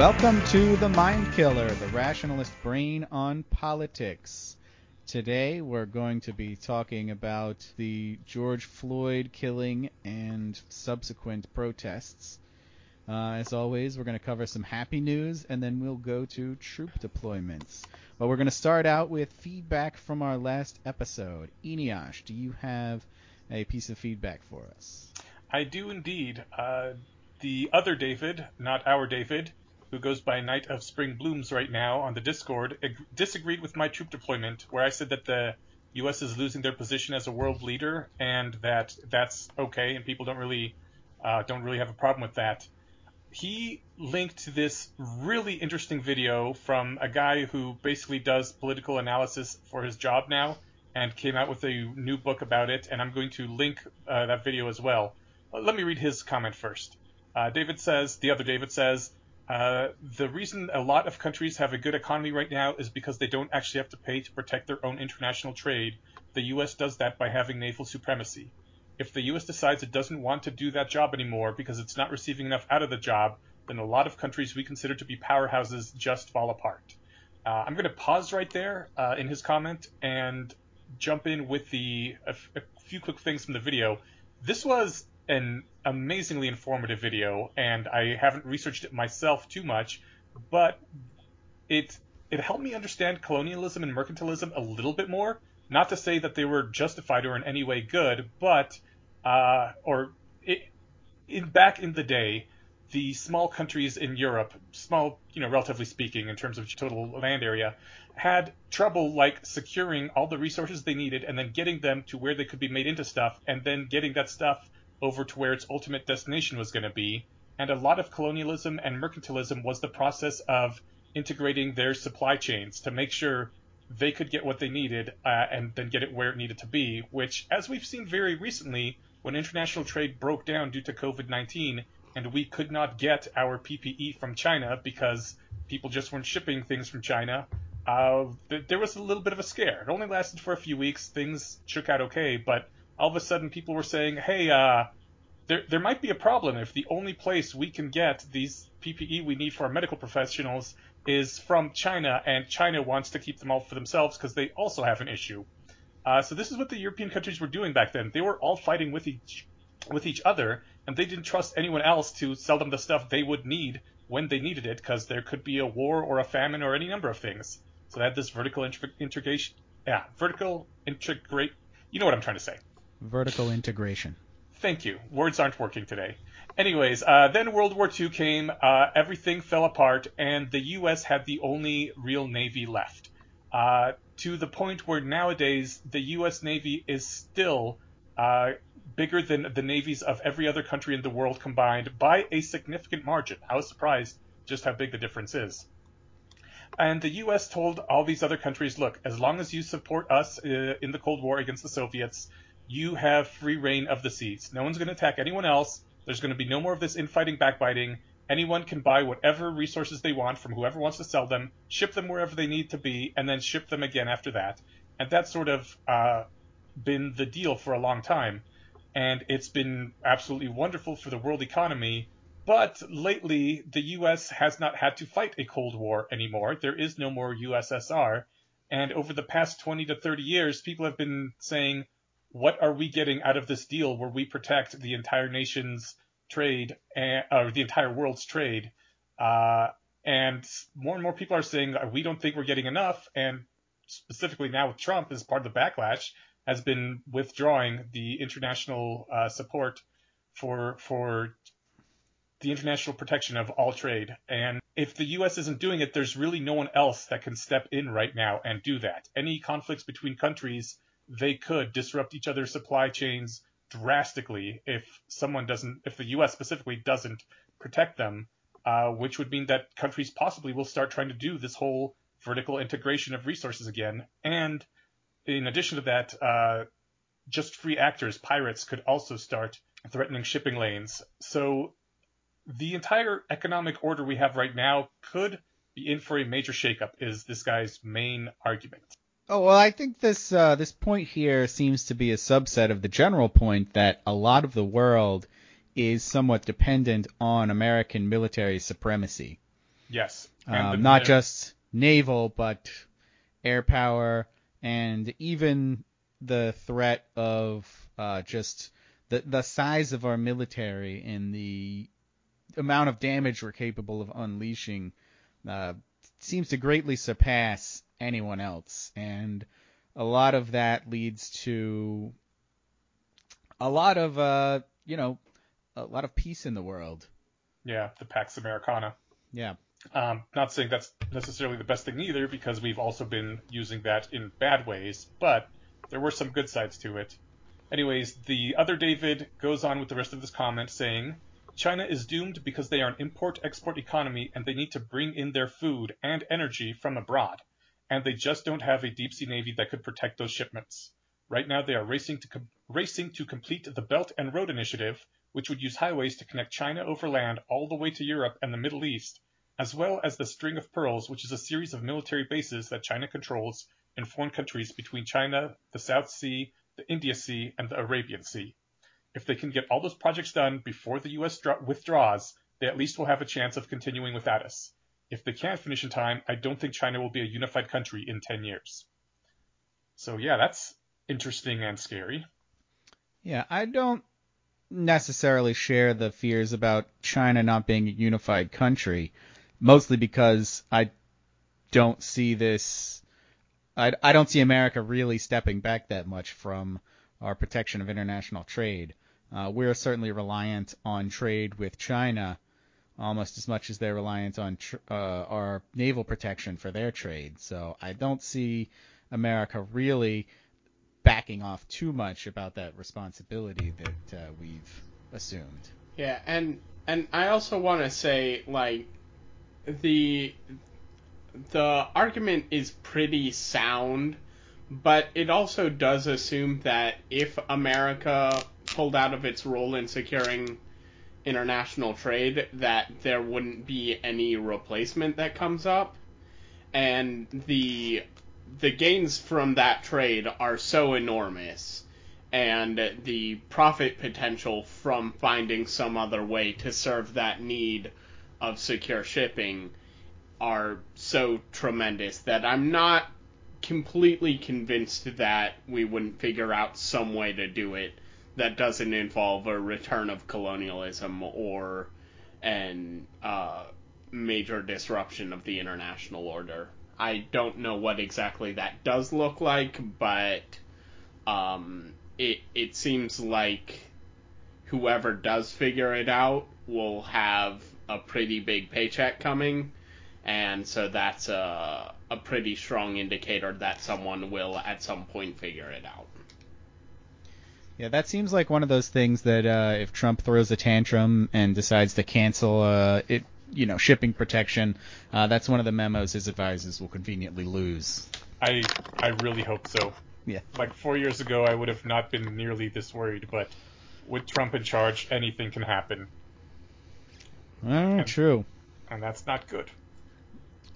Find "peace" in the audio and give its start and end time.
326.14-326.46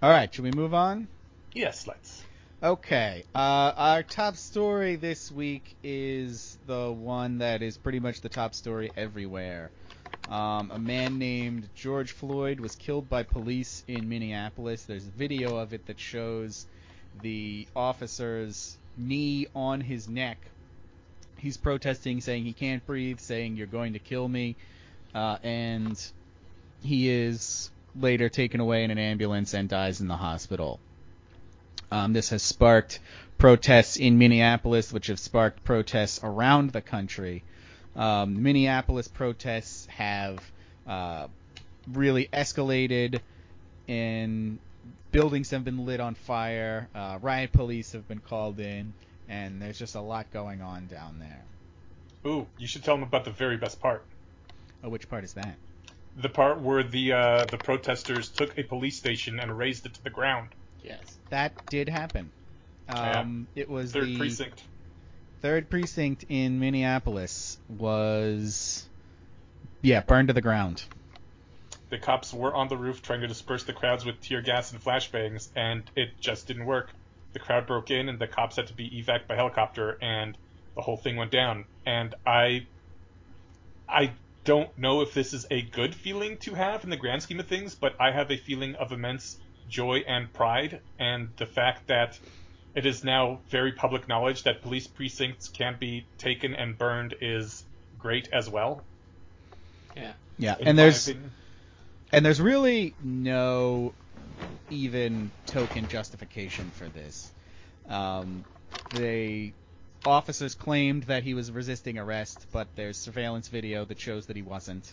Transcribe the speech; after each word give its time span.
All 0.02 0.08
right, 0.08 0.32
should 0.32 0.44
we 0.44 0.52
move 0.52 0.72
on? 0.72 1.08
Yes, 1.52 1.86
let's. 1.86 2.24
Okay. 2.64 3.24
Uh, 3.34 3.72
our 3.76 4.02
top 4.02 4.36
story 4.36 4.96
this 4.96 5.30
week 5.30 5.76
is 5.82 6.56
the 6.66 6.90
one 6.90 7.38
that 7.38 7.60
is 7.60 7.76
pretty 7.76 8.00
much 8.00 8.22
the 8.22 8.30
top 8.30 8.54
story 8.54 8.90
everywhere. 8.96 9.70
Um, 10.30 10.70
a 10.70 10.78
man 10.78 11.18
named 11.18 11.68
George 11.74 12.12
Floyd 12.12 12.60
was 12.60 12.74
killed 12.74 13.06
by 13.10 13.22
police 13.22 13.84
in 13.86 14.08
Minneapolis. 14.08 14.84
There's 14.84 15.06
a 15.06 15.10
video 15.10 15.58
of 15.58 15.74
it 15.74 15.84
that 15.88 16.00
shows 16.00 16.64
the 17.20 17.68
officer's 17.76 18.78
knee 18.96 19.46
on 19.54 19.82
his 19.82 20.08
neck. 20.08 20.38
He's 21.36 21.58
protesting, 21.58 22.22
saying 22.22 22.44
he 22.44 22.54
can't 22.54 22.86
breathe, 22.86 23.18
saying 23.18 23.58
you're 23.58 23.66
going 23.66 23.92
to 23.92 23.98
kill 23.98 24.26
me, 24.26 24.56
uh, 25.14 25.36
and 25.42 26.02
he 26.82 27.10
is 27.10 27.70
later 27.94 28.30
taken 28.30 28.60
away 28.60 28.84
in 28.84 28.90
an 28.90 28.96
ambulance 28.96 29.52
and 29.52 29.68
dies 29.68 30.00
in 30.00 30.08
the 30.08 30.16
hospital. 30.16 30.80
Um, 31.94 32.12
this 32.12 32.30
has 32.30 32.42
sparked 32.42 32.98
protests 33.38 33.96
in 33.98 34.18
Minneapolis, 34.18 34.92
which 34.92 35.06
have 35.06 35.20
sparked 35.20 35.62
protests 35.62 36.18
around 36.24 36.70
the 36.70 36.80
country. 36.80 37.44
Um, 37.94 38.42
Minneapolis 38.42 39.06
protests 39.06 39.86
have 39.86 40.40
uh, 40.88 41.28
really 41.92 42.28
escalated, 42.32 43.20
and 43.86 44.58
buildings 45.12 45.50
have 45.50 45.64
been 45.64 45.86
lit 45.86 46.00
on 46.00 46.16
fire. 46.16 46.88
Uh, 46.92 47.20
riot 47.22 47.52
police 47.52 47.92
have 47.92 48.08
been 48.08 48.18
called 48.18 48.58
in, 48.58 48.92
and 49.28 49.62
there's 49.62 49.78
just 49.78 49.94
a 49.94 50.00
lot 50.00 50.32
going 50.32 50.62
on 50.62 50.88
down 50.88 51.20
there. 51.20 51.44
Ooh, 52.26 52.48
you 52.58 52.66
should 52.66 52.82
tell 52.82 52.96
them 52.96 53.04
about 53.04 53.24
the 53.24 53.30
very 53.30 53.56
best 53.56 53.78
part. 53.78 54.04
Oh, 54.82 54.88
which 54.88 55.08
part 55.08 55.22
is 55.22 55.34
that? 55.34 55.54
The 56.16 56.28
part 56.28 56.60
where 56.60 56.82
the 56.82 57.12
uh, 57.12 57.44
the 57.44 57.58
protesters 57.58 58.30
took 58.30 58.58
a 58.58 58.64
police 58.64 58.96
station 58.96 59.38
and 59.38 59.56
razed 59.56 59.86
it 59.86 59.94
to 59.94 60.02
the 60.02 60.10
ground. 60.10 60.48
Yes. 60.84 61.18
That 61.30 61.66
did 61.66 61.88
happen. 61.88 62.30
Um, 62.88 63.46
It 63.54 63.68
was 63.68 63.92
Third 63.92 64.06
the 64.06 64.18
precinct. 64.18 64.62
third 65.40 65.70
precinct 65.70 66.26
in 66.28 66.60
Minneapolis 66.60 67.58
was, 67.68 68.86
yeah, 69.82 70.02
burned 70.02 70.28
to 70.28 70.34
the 70.34 70.42
ground. 70.42 70.84
The 71.90 71.98
cops 71.98 72.32
were 72.32 72.54
on 72.54 72.68
the 72.68 72.76
roof 72.76 73.02
trying 73.02 73.22
to 73.22 73.26
disperse 73.26 73.64
the 73.64 73.72
crowds 73.72 74.04
with 74.04 74.20
tear 74.20 74.42
gas 74.42 74.72
and 74.72 74.82
flashbangs, 74.82 75.48
and 75.56 75.82
it 75.96 76.10
just 76.20 76.46
didn't 76.46 76.66
work. 76.66 76.90
The 77.32 77.38
crowd 77.38 77.66
broke 77.66 77.90
in, 77.90 78.08
and 78.08 78.18
the 78.18 78.26
cops 78.26 78.56
had 78.56 78.66
to 78.68 78.74
be 78.74 78.90
evac 78.90 79.26
by 79.26 79.36
helicopter, 79.36 79.96
and 80.02 80.36
the 80.76 80.82
whole 80.82 80.96
thing 80.96 81.16
went 81.16 81.30
down. 81.30 81.64
And 81.86 82.14
I, 82.26 82.66
I 83.88 84.12
don't 84.44 84.76
know 84.78 85.00
if 85.00 85.14
this 85.14 85.32
is 85.32 85.46
a 85.50 85.62
good 85.62 85.94
feeling 85.94 86.36
to 86.38 86.54
have 86.54 86.84
in 86.84 86.90
the 86.90 86.96
grand 86.96 87.22
scheme 87.22 87.40
of 87.40 87.46
things, 87.46 87.74
but 87.74 87.94
I 88.00 88.10
have 88.10 88.30
a 88.30 88.36
feeling 88.36 88.74
of 88.76 88.92
immense 88.92 89.38
joy 89.68 90.02
and 90.06 90.32
pride, 90.32 90.80
and 90.98 91.28
the 91.36 91.46
fact 91.46 91.88
that 91.88 92.18
it 92.74 92.86
is 92.86 93.04
now 93.04 93.40
very 93.50 93.72
public 93.72 94.08
knowledge 94.08 94.42
that 94.44 94.62
police 94.62 94.86
precincts 94.86 95.48
can 95.48 95.76
be 95.78 96.06
taken 96.18 96.54
and 96.54 96.76
burned 96.76 97.14
is 97.20 97.64
great 97.98 98.28
as 98.32 98.48
well. 98.48 98.82
Yeah. 99.96 100.12
Yeah, 100.38 100.56
in 100.58 100.68
and 100.68 100.78
there's 100.78 101.08
opinion. 101.08 101.30
and 102.12 102.26
there's 102.26 102.40
really 102.40 102.94
no 103.02 103.94
even 104.70 105.30
token 105.46 105.86
justification 105.88 106.70
for 106.72 106.86
this. 106.88 107.30
Um, 107.88 108.44
the 108.94 109.52
officers 110.04 110.54
claimed 110.54 111.04
that 111.04 111.22
he 111.22 111.34
was 111.34 111.50
resisting 111.50 111.98
arrest, 111.98 112.46
but 112.52 112.66
there's 112.76 112.96
surveillance 112.96 113.48
video 113.48 113.84
that 113.84 113.98
shows 114.00 114.26
that 114.26 114.36
he 114.36 114.42
wasn't. 114.42 114.90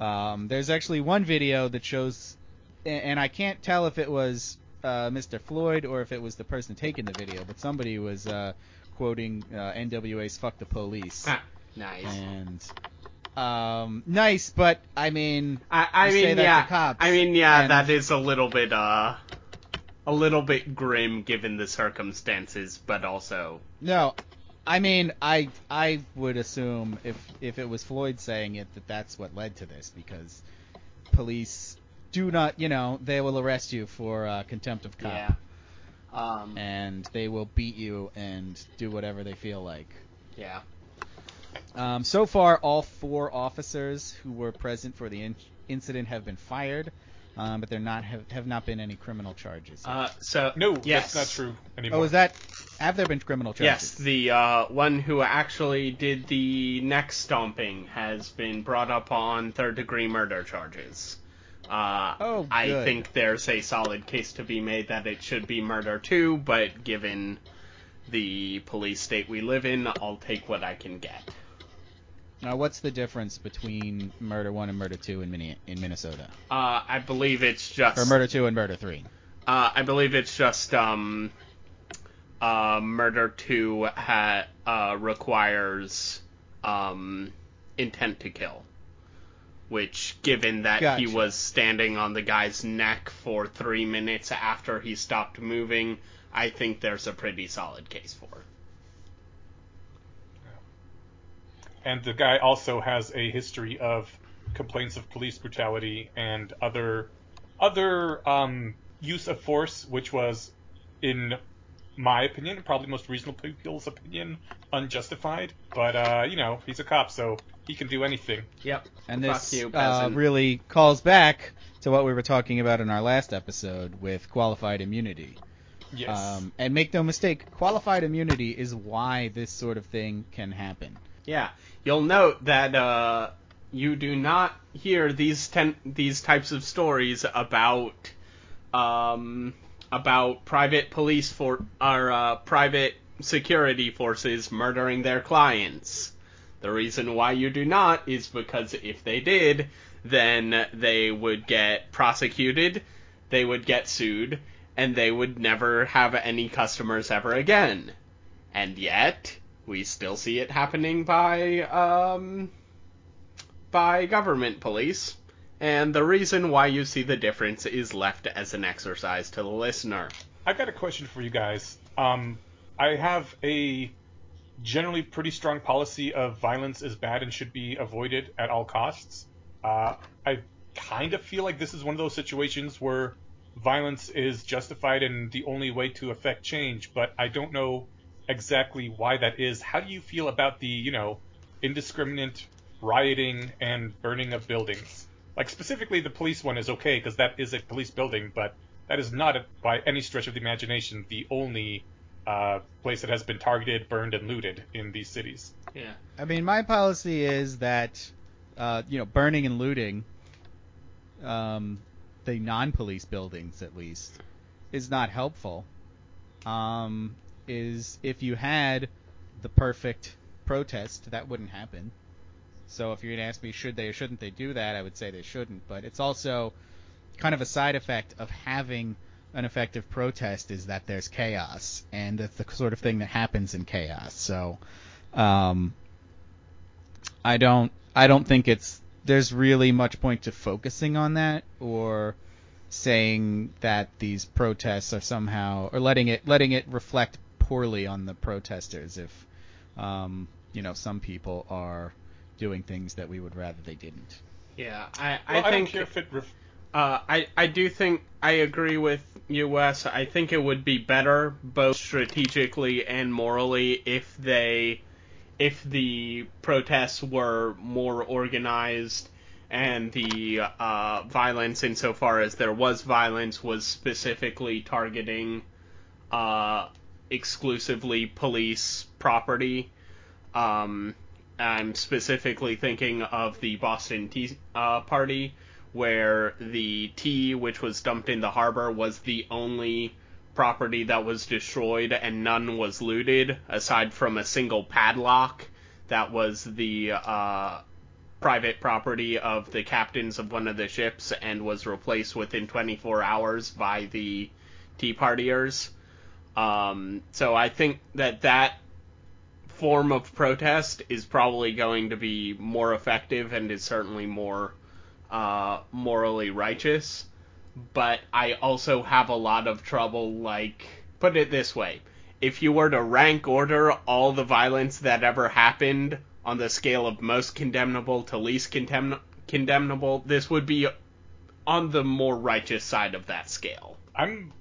Um, 0.00 0.48
there's 0.48 0.70
actually 0.70 1.00
one 1.00 1.24
video 1.24 1.68
that 1.68 1.84
shows, 1.84 2.36
a- 2.36 2.37
and 2.84 3.18
I 3.18 3.28
can't 3.28 3.62
tell 3.62 3.86
if 3.86 3.98
it 3.98 4.10
was 4.10 4.56
uh, 4.84 5.10
Mr. 5.10 5.40
Floyd 5.40 5.84
or 5.84 6.00
if 6.00 6.12
it 6.12 6.20
was 6.22 6.36
the 6.36 6.44
person 6.44 6.74
taking 6.74 7.04
the 7.04 7.12
video, 7.12 7.44
but 7.44 7.58
somebody 7.58 7.98
was 7.98 8.26
uh, 8.26 8.52
quoting 8.96 9.44
uh, 9.52 9.56
NWA's 9.72 10.36
"Fuck 10.36 10.58
the 10.58 10.66
Police." 10.66 11.24
Ah, 11.26 11.42
nice. 11.76 12.04
and 12.04 12.64
um, 13.36 14.02
nice, 14.06 14.50
but 14.50 14.80
I 14.96 15.10
mean, 15.10 15.60
I, 15.70 15.88
I 15.92 16.10
mean, 16.10 16.38
yeah. 16.38 16.66
cops, 16.66 16.98
I 17.00 17.10
mean, 17.10 17.34
yeah. 17.34 17.62
and- 17.62 17.70
That 17.70 17.88
is 17.90 18.10
a 18.10 18.16
little 18.16 18.48
bit, 18.48 18.72
uh, 18.72 19.14
a 20.06 20.12
little 20.12 20.42
bit 20.42 20.74
grim 20.74 21.22
given 21.22 21.56
the 21.56 21.66
circumstances, 21.66 22.80
but 22.84 23.04
also, 23.04 23.60
no, 23.80 24.14
I 24.66 24.80
mean, 24.80 25.12
I 25.22 25.48
I 25.70 26.00
would 26.14 26.36
assume 26.36 26.98
if 27.04 27.16
if 27.40 27.58
it 27.58 27.68
was 27.68 27.84
Floyd 27.84 28.20
saying 28.20 28.56
it 28.56 28.72
that 28.74 28.86
that's 28.86 29.18
what 29.18 29.34
led 29.34 29.56
to 29.56 29.66
this 29.66 29.90
because 29.94 30.42
police 31.12 31.76
do 32.12 32.30
not, 32.30 32.58
you 32.58 32.68
know, 32.68 32.98
they 33.02 33.20
will 33.20 33.38
arrest 33.38 33.72
you 33.72 33.86
for 33.86 34.26
uh, 34.26 34.42
contempt 34.44 34.84
of 34.84 34.96
cop 34.98 35.12
yeah. 35.12 35.32
Um, 36.12 36.56
and 36.56 37.08
they 37.12 37.28
will 37.28 37.44
beat 37.44 37.76
you 37.76 38.10
and 38.16 38.58
do 38.78 38.90
whatever 38.90 39.24
they 39.24 39.34
feel 39.34 39.62
like. 39.62 39.88
yeah. 40.36 40.60
Um, 41.74 42.02
so 42.02 42.26
far, 42.26 42.58
all 42.58 42.82
four 42.82 43.32
officers 43.34 44.12
who 44.22 44.32
were 44.32 44.52
present 44.52 44.96
for 44.96 45.08
the 45.08 45.22
in- 45.22 45.36
incident 45.68 46.08
have 46.08 46.24
been 46.24 46.36
fired, 46.36 46.90
um, 47.36 47.60
but 47.60 47.68
there 47.70 47.78
not 47.78 48.04
have, 48.04 48.28
have 48.30 48.46
not 48.46 48.66
been 48.66 48.80
any 48.80 48.96
criminal 48.96 49.34
charges. 49.34 49.82
Uh, 49.84 50.08
so 50.20 50.52
No, 50.56 50.80
yes. 50.82 51.12
that's 51.12 51.14
not 51.14 51.44
true 51.44 51.54
anymore. 51.76 52.00
oh, 52.00 52.02
is 52.04 52.12
that? 52.12 52.34
Have 52.80 52.96
there 52.96 53.06
been 53.06 53.20
criminal 53.20 53.52
charges? 53.52 53.64
Yes, 53.64 53.94
the 53.94 54.30
uh, 54.30 54.64
one 54.66 54.98
who 55.00 55.20
actually 55.20 55.90
did 55.90 56.26
the 56.26 56.80
neck 56.80 57.12
stomping 57.12 57.86
has 57.88 58.30
been 58.30 58.62
brought 58.62 58.90
up 58.90 59.12
on 59.12 59.52
third 59.52 59.76
degree 59.76 60.08
murder 60.08 60.42
charges. 60.42 61.16
Uh, 61.68 62.14
Oh, 62.20 62.46
I 62.50 62.68
think 62.84 63.12
there's 63.12 63.48
a 63.48 63.60
solid 63.60 64.06
case 64.06 64.32
to 64.34 64.44
be 64.44 64.60
made 64.60 64.88
that 64.88 65.06
it 65.06 65.22
should 65.22 65.46
be 65.46 65.60
murder 65.60 65.98
too, 65.98 66.36
but 66.38 66.82
given 66.84 67.38
the 68.08 68.60
police 68.60 69.00
state 69.00 69.28
we 69.28 69.40
live 69.42 69.66
in, 69.66 69.86
I'll 69.86 70.16
take 70.16 70.48
what 70.48 70.64
I 70.64 70.74
can 70.74 70.98
get. 70.98 71.22
Now, 72.40 72.56
what's 72.56 72.80
the 72.80 72.90
difference 72.90 73.36
between 73.36 74.12
Murder 74.20 74.52
One 74.52 74.68
and 74.68 74.78
Murder 74.78 74.96
Two 74.96 75.22
in, 75.22 75.30
Minne- 75.30 75.56
in 75.66 75.80
Minnesota, 75.80 76.28
Uh, 76.50 76.82
I 76.88 77.00
believe 77.04 77.42
it's 77.42 77.68
just 77.68 77.98
or 77.98 78.06
Murder 78.06 78.26
Two 78.28 78.46
and 78.46 78.54
Murder 78.54 78.76
Three? 78.76 79.04
Uh, 79.46 79.70
I 79.74 79.82
believe 79.82 80.14
it's 80.14 80.36
just 80.36 80.72
um, 80.72 81.30
uh, 82.40 82.80
murder 82.82 83.28
two 83.30 83.86
ha- 83.86 84.46
uh, 84.66 84.96
requires 85.00 86.20
um, 86.62 87.32
intent 87.76 88.20
to 88.20 88.30
kill, 88.30 88.62
which, 89.68 90.16
given 90.22 90.62
that 90.62 90.98
he 90.98 91.06
was 91.06 91.34
standing 91.34 91.96
on 91.96 92.12
the 92.12 92.22
guy's 92.22 92.64
neck 92.64 93.10
for 93.10 93.46
three 93.46 93.84
minutes 93.84 94.32
after 94.32 94.80
he 94.80 94.94
stopped 94.94 95.40
moving, 95.40 95.98
I 96.32 96.50
think 96.50 96.80
there's 96.80 97.06
a 97.06 97.12
pretty 97.12 97.46
solid 97.46 97.88
case 97.88 98.14
for. 98.14 98.28
and 101.88 102.04
the 102.04 102.12
guy 102.12 102.36
also 102.36 102.80
has 102.80 103.12
a 103.14 103.30
history 103.30 103.78
of 103.78 104.10
complaints 104.52 104.98
of 104.98 105.08
police 105.10 105.38
brutality 105.38 106.10
and 106.16 106.52
other 106.60 107.08
other 107.60 108.28
um, 108.28 108.74
use 109.00 109.26
of 109.26 109.40
force, 109.40 109.86
which 109.88 110.12
was, 110.12 110.50
in 111.02 111.34
my 111.96 112.22
opinion, 112.22 112.62
probably 112.62 112.86
most 112.88 113.08
reasonable 113.08 113.40
people's 113.40 113.86
opinion, 113.86 114.36
unjustified. 114.72 115.52
But 115.74 115.96
uh, 115.96 116.26
you 116.28 116.36
know, 116.36 116.60
he's 116.66 116.78
a 116.78 116.84
cop, 116.84 117.10
so 117.10 117.38
he 117.68 117.74
can 117.74 117.86
do 117.86 118.02
anything. 118.02 118.42
Yep. 118.62 118.88
And 119.06 119.22
this 119.22 119.52
you, 119.52 119.70
uh, 119.72 120.10
really 120.12 120.60
calls 120.68 121.00
back 121.00 121.52
to 121.82 121.90
what 121.90 122.04
we 122.04 122.12
were 122.12 122.22
talking 122.22 122.58
about 122.58 122.80
in 122.80 122.90
our 122.90 123.02
last 123.02 123.32
episode 123.32 124.00
with 124.00 124.28
qualified 124.30 124.80
immunity. 124.80 125.36
Yes. 125.94 126.18
Um, 126.18 126.52
and 126.58 126.74
make 126.74 126.92
no 126.92 127.02
mistake, 127.02 127.50
qualified 127.52 128.02
immunity 128.02 128.50
is 128.50 128.74
why 128.74 129.28
this 129.28 129.50
sort 129.50 129.76
of 129.76 129.86
thing 129.86 130.24
can 130.32 130.50
happen. 130.50 130.98
Yeah, 131.24 131.50
you'll 131.84 132.02
note 132.02 132.44
that 132.46 132.74
uh, 132.74 133.30
you 133.70 133.96
do 133.96 134.16
not 134.16 134.58
hear 134.72 135.12
these 135.12 135.48
ten- 135.48 135.76
these 135.84 136.22
types 136.22 136.52
of 136.52 136.64
stories 136.64 137.24
about 137.34 138.12
um, 138.72 139.52
about 139.92 140.44
private 140.46 140.90
police 140.90 141.30
for 141.30 141.64
or 141.80 142.10
uh, 142.10 142.36
private 142.36 142.94
security 143.20 143.90
forces 143.90 144.50
murdering 144.50 145.02
their 145.02 145.20
clients. 145.20 146.12
The 146.60 146.70
reason 146.70 147.14
why 147.14 147.32
you 147.32 147.50
do 147.50 147.64
not 147.64 148.08
is 148.08 148.28
because 148.28 148.74
if 148.74 149.04
they 149.04 149.20
did, 149.20 149.68
then 150.04 150.66
they 150.72 151.10
would 151.10 151.46
get 151.46 151.92
prosecuted, 151.92 152.82
they 153.30 153.44
would 153.44 153.64
get 153.64 153.88
sued, 153.88 154.40
and 154.76 154.94
they 154.94 155.10
would 155.10 155.38
never 155.38 155.84
have 155.86 156.14
any 156.14 156.48
customers 156.48 157.10
ever 157.10 157.32
again. 157.32 157.92
And 158.54 158.78
yet, 158.78 159.36
we 159.66 159.84
still 159.84 160.16
see 160.16 160.38
it 160.38 160.50
happening 160.50 161.04
by 161.04 161.60
um 161.62 162.50
by 163.70 164.06
government 164.06 164.60
police. 164.60 165.16
And 165.60 165.94
the 165.94 166.04
reason 166.04 166.50
why 166.50 166.68
you 166.68 166.84
see 166.84 167.02
the 167.02 167.16
difference 167.16 167.66
is 167.66 167.92
left 167.92 168.26
as 168.28 168.54
an 168.54 168.64
exercise 168.64 169.30
to 169.32 169.42
the 169.42 169.48
listener. 169.48 170.08
I've 170.46 170.56
got 170.56 170.68
a 170.68 170.72
question 170.72 171.06
for 171.06 171.20
you 171.20 171.30
guys. 171.30 171.76
Um, 171.96 172.38
I 172.78 172.94
have 172.94 173.34
a 173.42 173.90
generally 174.62 175.02
pretty 175.02 175.30
strong 175.30 175.60
policy 175.60 176.12
of 176.14 176.38
violence 176.38 176.82
is 176.82 176.96
bad 176.96 177.22
and 177.22 177.32
should 177.32 177.52
be 177.52 177.76
avoided 177.76 178.34
at 178.38 178.50
all 178.50 178.64
costs. 178.64 179.26
Uh, 179.62 179.94
I 180.26 180.40
kind 180.74 181.14
of 181.14 181.22
feel 181.22 181.44
like 181.44 181.58
this 181.58 181.74
is 181.74 181.84
one 181.84 181.94
of 181.94 181.98
those 181.98 182.14
situations 182.14 182.80
where 182.80 183.14
violence 183.56 184.08
is 184.08 184.42
justified 184.44 185.02
and 185.02 185.30
the 185.32 185.44
only 185.44 185.70
way 185.70 185.88
to 185.90 186.10
affect 186.10 186.42
change, 186.42 186.92
but 186.94 187.12
I 187.18 187.28
don't 187.28 187.52
know 187.52 187.86
exactly 188.28 188.88
why 188.88 189.16
that 189.16 189.40
is. 189.40 189.62
How 189.62 189.80
do 189.80 189.92
you 189.92 190.00
feel 190.00 190.28
about 190.28 190.60
the, 190.60 190.66
you 190.66 190.92
know, 190.92 191.18
indiscriminate 191.62 192.46
rioting 192.80 193.52
and 193.60 194.00
burning 194.02 194.32
of 194.32 194.46
buildings? 194.46 195.06
Like 195.36 195.48
specifically, 195.48 196.00
the 196.00 196.10
police 196.10 196.42
one 196.42 196.58
is 196.58 196.68
okay 196.68 196.98
because 196.98 197.16
that 197.16 197.34
is 197.38 197.54
a 197.54 197.60
police 197.60 197.90
building, 197.90 198.32
but 198.34 198.54
that 198.88 198.98
is 198.98 199.12
not, 199.12 199.36
by 199.62 199.78
any 199.78 200.00
stretch 200.00 200.26
of 200.26 200.34
the 200.34 200.40
imagination, 200.40 201.04
the 201.08 201.26
only 201.30 201.84
uh, 202.28 202.60
place 202.82 203.00
that 203.00 203.08
has 203.08 203.22
been 203.22 203.38
targeted, 203.38 203.88
burned, 203.88 204.12
and 204.12 204.28
looted 204.28 204.62
in 204.74 204.92
these 204.92 205.08
cities. 205.08 205.54
Yeah. 205.74 205.94
I 206.18 206.26
mean, 206.26 206.44
my 206.44 206.60
policy 206.60 207.24
is 207.24 207.58
that, 207.58 208.10
uh, 208.58 208.82
you 208.86 208.98
know, 208.98 209.06
burning 209.06 209.46
and 209.46 209.58
looting, 209.58 210.04
um, 211.24 211.78
the 212.26 212.38
non-police 212.38 213.06
buildings 213.06 213.62
at 213.62 213.74
least, 213.74 214.12
is 214.72 214.90
not 214.90 215.08
helpful. 215.08 215.64
Um, 216.44 217.16
is 217.46 217.98
if 218.02 218.22
you 218.22 218.34
had 218.34 218.90
the 219.40 219.48
perfect 219.48 220.14
protest, 220.44 221.10
that 221.12 221.28
wouldn't 221.28 221.48
happen. 221.48 221.90
So 222.66 222.92
if 222.92 223.02
you're 223.02 223.16
gonna 223.16 223.26
ask 223.26 223.42
me, 223.42 223.52
should 223.52 223.74
they 223.74 223.88
or 223.88 223.94
shouldn't 223.94 224.20
they 224.20 224.30
do 224.30 224.52
that, 224.52 224.76
I 224.76 224.82
would 224.82 224.98
say 224.98 225.10
they 225.10 225.22
shouldn't. 225.22 225.66
But 225.66 225.84
it's 225.84 225.98
also 225.98 226.52
kind 227.16 227.34
of 227.34 227.40
a 227.40 227.46
side 227.46 227.74
effect 227.74 228.14
of 228.18 228.28
having 228.28 228.96
an 229.34 229.44
effective 229.44 229.88
protest 229.90 230.50
is 230.50 230.66
that 230.66 230.86
there's 230.86 231.08
chaos, 231.08 231.82
and 231.92 232.18
that's 232.18 232.36
the 232.36 232.44
sort 232.52 232.72
of 232.72 232.78
thing 232.78 232.98
that 232.98 233.08
happens 233.08 233.54
in 233.54 233.64
chaos. 233.64 234.14
So, 234.14 234.58
um, 235.14 235.74
I 237.24 237.36
don't, 237.36 237.72
I 237.94 238.06
don't 238.06 238.26
think 238.26 238.48
it's 238.48 238.80
there's 239.04 239.32
really 239.32 239.72
much 239.72 240.00
point 240.00 240.22
to 240.22 240.32
focusing 240.32 240.96
on 240.96 241.14
that 241.14 241.44
or 241.60 242.14
saying 242.70 243.54
that 243.60 243.88
these 243.98 244.24
protests 244.26 244.92
are 244.92 245.00
somehow 245.00 245.70
or 245.72 245.80
letting 245.80 246.08
it 246.08 246.26
letting 246.28 246.52
it 246.52 246.66
reflect 246.68 247.18
poorly 247.38 247.86
on 247.86 248.04
the 248.04 248.14
protesters 248.14 248.98
if 248.98 249.26
um, 249.78 250.28
you 250.52 250.60
know 250.62 250.74
some 250.74 251.00
people 251.00 251.46
are 251.48 251.94
doing 252.36 252.62
things 252.62 252.94
that 252.94 253.08
we 253.08 253.20
would 253.20 253.34
rather 253.36 253.58
they 253.64 253.74
didn't. 253.74 254.20
Yeah, 254.56 254.86
I, 254.98 255.18
Well, 255.28 255.44
I 255.44 255.48
I, 255.48 255.50
think 255.50 255.52
don't 255.52 255.72
care 255.72 255.82
if 255.82 255.96
it. 255.96 256.06
Ref- 256.10 256.34
Uh, 256.74 257.00
I, 257.08 257.26
I 257.36 257.46
do 257.46 257.68
think 257.68 258.02
I 258.22 258.32
agree 258.32 258.76
with 258.76 259.00
Wes. 259.30 259.86
I 259.86 260.04
think 260.04 260.32
it 260.32 260.42
would 260.42 260.64
be 260.64 260.78
better, 260.78 261.34
both 261.42 261.76
strategically 261.76 262.86
and 262.86 263.12
morally, 263.12 263.82
if 263.84 264.16
they 264.18 264.82
if 265.38 265.62
the 265.62 266.26
protests 266.42 267.02
were 267.02 267.54
more 267.60 268.02
organized 268.02 269.08
and 269.50 269.92
the 269.92 270.40
uh, 270.58 271.02
violence, 271.04 271.62
insofar 271.62 272.20
as 272.20 272.34
there 272.34 272.52
was 272.52 272.82
violence, 272.82 273.42
was 273.42 273.64
specifically 273.64 274.60
targeting 274.60 275.42
uh, 276.10 276.68
exclusively 277.10 278.06
police 278.06 278.84
property. 278.98 279.70
Um, 280.34 280.94
I'm 281.38 281.74
specifically 281.74 282.56
thinking 282.56 283.02
of 283.02 283.40
the 283.40 283.56
Boston 283.56 284.08
Tea 284.08 284.36
uh, 284.54 284.80
Party, 284.82 285.34
where 285.72 286.34
the 286.40 286.88
tea, 286.96 287.34
which 287.34 287.62
was 287.62 287.80
dumped 287.80 288.08
in 288.08 288.20
the 288.20 288.30
harbor, 288.30 288.70
was 288.70 288.98
the 289.00 289.26
only 289.30 289.94
property 290.34 290.84
that 290.84 291.04
was 291.04 291.26
destroyed 291.26 291.92
and 291.92 292.22
none 292.22 292.56
was 292.56 292.80
looted, 292.80 293.36
aside 293.48 293.92
from 293.92 294.16
a 294.16 294.24
single 294.24 294.64
padlock 294.64 295.46
that 295.88 296.12
was 296.12 296.44
the 296.44 296.92
uh, 296.92 297.60
private 298.20 298.60
property 298.60 299.18
of 299.18 299.50
the 299.50 299.62
captains 299.62 300.18
of 300.18 300.30
one 300.30 300.48
of 300.48 300.56
the 300.56 300.68
ships 300.68 301.12
and 301.12 301.44
was 301.44 301.66
replaced 301.66 302.14
within 302.14 302.46
24 302.46 303.02
hours 303.02 303.50
by 303.50 303.86
the 303.86 304.30
Tea 304.78 304.94
Partiers. 304.94 305.70
Um, 306.36 307.02
so 307.12 307.34
I 307.34 307.48
think 307.48 307.80
that 307.94 308.22
that 308.22 308.58
form 309.48 309.90
of 309.90 310.14
protest 310.14 310.82
is 310.88 311.04
probably 311.04 311.52
going 311.52 311.90
to 311.90 311.96
be 311.96 312.34
more 312.38 312.74
effective 312.74 313.32
and 313.32 313.50
is 313.50 313.64
certainly 313.64 314.06
more 314.06 314.52
uh, 315.10 315.60
morally 315.72 316.30
righteous. 316.30 317.04
But 317.74 318.00
I 318.12 318.34
also 318.34 318.82
have 318.82 319.08
a 319.08 319.16
lot 319.16 319.48
of 319.48 319.62
trouble, 319.62 320.12
like, 320.14 320.66
put 321.00 321.16
it 321.16 321.30
this 321.30 321.56
way. 321.56 321.80
If 322.20 322.42
you 322.42 322.52
were 322.52 322.70
to 322.70 322.82
rank 322.82 323.26
order 323.26 323.72
all 323.72 324.12
the 324.12 324.24
violence 324.24 324.78
that 324.78 325.02
ever 325.02 325.28
happened 325.28 325.98
on 326.24 326.38
the 326.38 326.48
scale 326.48 326.86
of 326.86 327.00
most 327.00 327.34
condemnable 327.34 328.02
to 328.04 328.18
least 328.18 328.50
condemn- 328.50 329.00
condemnable, 329.26 330.02
this 330.06 330.28
would 330.28 330.46
be 330.46 330.68
on 331.46 331.70
the 331.70 331.82
more 331.82 332.16
righteous 332.16 332.62
side 332.62 332.94
of 332.94 333.06
that 333.06 333.30
scale. 333.30 333.78
I'm 333.94 334.32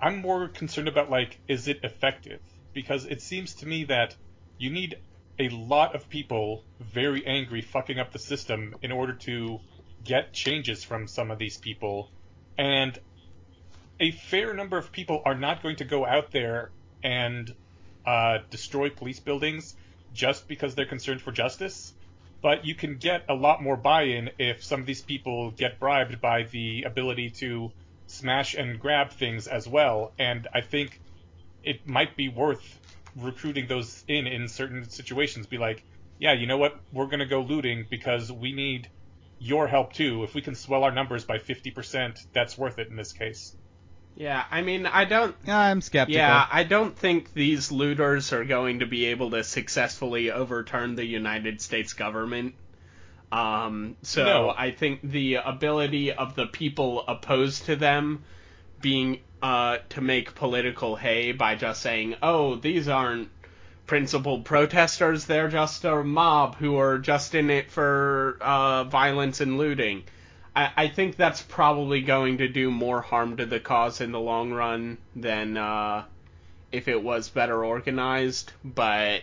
I'm 0.00 0.18
more 0.20 0.48
concerned 0.48 0.88
about 0.88 1.10
like 1.10 1.38
is 1.48 1.68
it 1.68 1.80
effective? 1.82 2.40
Because 2.74 3.06
it 3.06 3.22
seems 3.22 3.54
to 3.56 3.66
me 3.66 3.84
that 3.84 4.14
you 4.58 4.70
need 4.70 4.98
a 5.38 5.48
lot 5.48 5.94
of 5.94 6.08
people 6.08 6.62
very 6.78 7.26
angry 7.26 7.62
fucking 7.62 7.98
up 7.98 8.12
the 8.12 8.18
system 8.18 8.76
in 8.82 8.92
order 8.92 9.14
to 9.14 9.60
get 10.04 10.32
changes 10.32 10.84
from 10.84 11.08
some 11.08 11.30
of 11.30 11.38
these 11.38 11.56
people. 11.56 12.10
And 12.56 12.98
a 14.00 14.10
fair 14.10 14.54
number 14.54 14.78
of 14.78 14.92
people 14.92 15.22
are 15.24 15.34
not 15.34 15.62
going 15.62 15.76
to 15.76 15.84
go 15.84 16.06
out 16.06 16.30
there 16.30 16.70
and 17.02 17.52
uh, 18.06 18.38
destroy 18.50 18.90
police 18.90 19.20
buildings 19.20 19.74
just 20.12 20.46
because 20.48 20.74
they're 20.74 20.86
concerned 20.86 21.20
for 21.20 21.32
justice. 21.32 21.92
But 22.42 22.64
you 22.64 22.74
can 22.74 22.98
get 22.98 23.24
a 23.28 23.34
lot 23.34 23.62
more 23.62 23.76
buy 23.76 24.02
in 24.02 24.30
if 24.38 24.62
some 24.62 24.80
of 24.80 24.86
these 24.86 25.00
people 25.00 25.50
get 25.50 25.80
bribed 25.80 26.20
by 26.20 26.42
the 26.42 26.82
ability 26.82 27.30
to 27.40 27.72
smash 28.06 28.54
and 28.54 28.78
grab 28.78 29.10
things 29.12 29.46
as 29.46 29.66
well. 29.66 30.12
And 30.18 30.46
I 30.52 30.60
think 30.60 31.00
it 31.62 31.88
might 31.88 32.16
be 32.16 32.28
worth 32.28 32.80
recruiting 33.16 33.66
those 33.66 34.04
in 34.08 34.26
in 34.26 34.48
certain 34.48 34.88
situations. 34.90 35.46
Be 35.46 35.58
like, 35.58 35.82
yeah, 36.18 36.32
you 36.34 36.46
know 36.46 36.58
what? 36.58 36.78
We're 36.92 37.06
going 37.06 37.20
to 37.20 37.26
go 37.26 37.40
looting 37.40 37.86
because 37.88 38.30
we 38.30 38.52
need 38.52 38.88
your 39.44 39.68
help 39.68 39.92
too. 39.92 40.24
If 40.24 40.34
we 40.34 40.40
can 40.40 40.54
swell 40.54 40.84
our 40.84 40.90
numbers 40.90 41.24
by 41.24 41.38
50%, 41.38 42.26
that's 42.32 42.56
worth 42.56 42.78
it 42.78 42.88
in 42.88 42.96
this 42.96 43.12
case. 43.12 43.54
Yeah, 44.16 44.42
I 44.50 44.62
mean, 44.62 44.86
I 44.86 45.04
don't. 45.04 45.34
I'm 45.46 45.80
skeptical. 45.80 46.16
Yeah, 46.16 46.46
I 46.50 46.62
don't 46.62 46.96
think 46.96 47.34
these 47.34 47.70
looters 47.72 48.32
are 48.32 48.44
going 48.44 48.78
to 48.78 48.86
be 48.86 49.06
able 49.06 49.30
to 49.32 49.42
successfully 49.44 50.30
overturn 50.30 50.94
the 50.94 51.04
United 51.04 51.60
States 51.60 51.92
government. 51.92 52.54
Um, 53.32 53.96
so 54.02 54.24
No. 54.24 54.54
I 54.56 54.70
think 54.70 55.00
the 55.02 55.34
ability 55.34 56.12
of 56.12 56.36
the 56.36 56.46
people 56.46 57.04
opposed 57.06 57.66
to 57.66 57.76
them 57.76 58.22
being 58.80 59.20
uh, 59.42 59.78
to 59.90 60.00
make 60.00 60.34
political 60.36 60.94
hay 60.96 61.32
by 61.32 61.56
just 61.56 61.82
saying, 61.82 62.14
"Oh, 62.22 62.54
these 62.54 62.88
aren't 62.88 63.28
principled 63.86 64.44
protesters; 64.44 65.26
they're 65.26 65.48
just 65.48 65.84
a 65.84 66.02
mob 66.02 66.56
who 66.56 66.78
are 66.78 66.98
just 66.98 67.34
in 67.34 67.50
it 67.50 67.70
for 67.70 68.36
uh, 68.40 68.84
violence 68.84 69.40
and 69.40 69.58
looting." 69.58 70.04
I, 70.56 70.70
I 70.76 70.88
think 70.88 71.16
that's 71.16 71.42
probably 71.42 72.02
going 72.02 72.38
to 72.38 72.48
do 72.48 72.70
more 72.70 73.00
harm 73.00 73.36
to 73.38 73.46
the 73.46 73.60
cause 73.60 74.00
in 74.00 74.12
the 74.12 74.20
long 74.20 74.52
run 74.52 74.98
than 75.16 75.56
uh, 75.56 76.04
if 76.70 76.88
it 76.88 77.02
was 77.02 77.28
better 77.28 77.64
organized. 77.64 78.52
But 78.64 79.22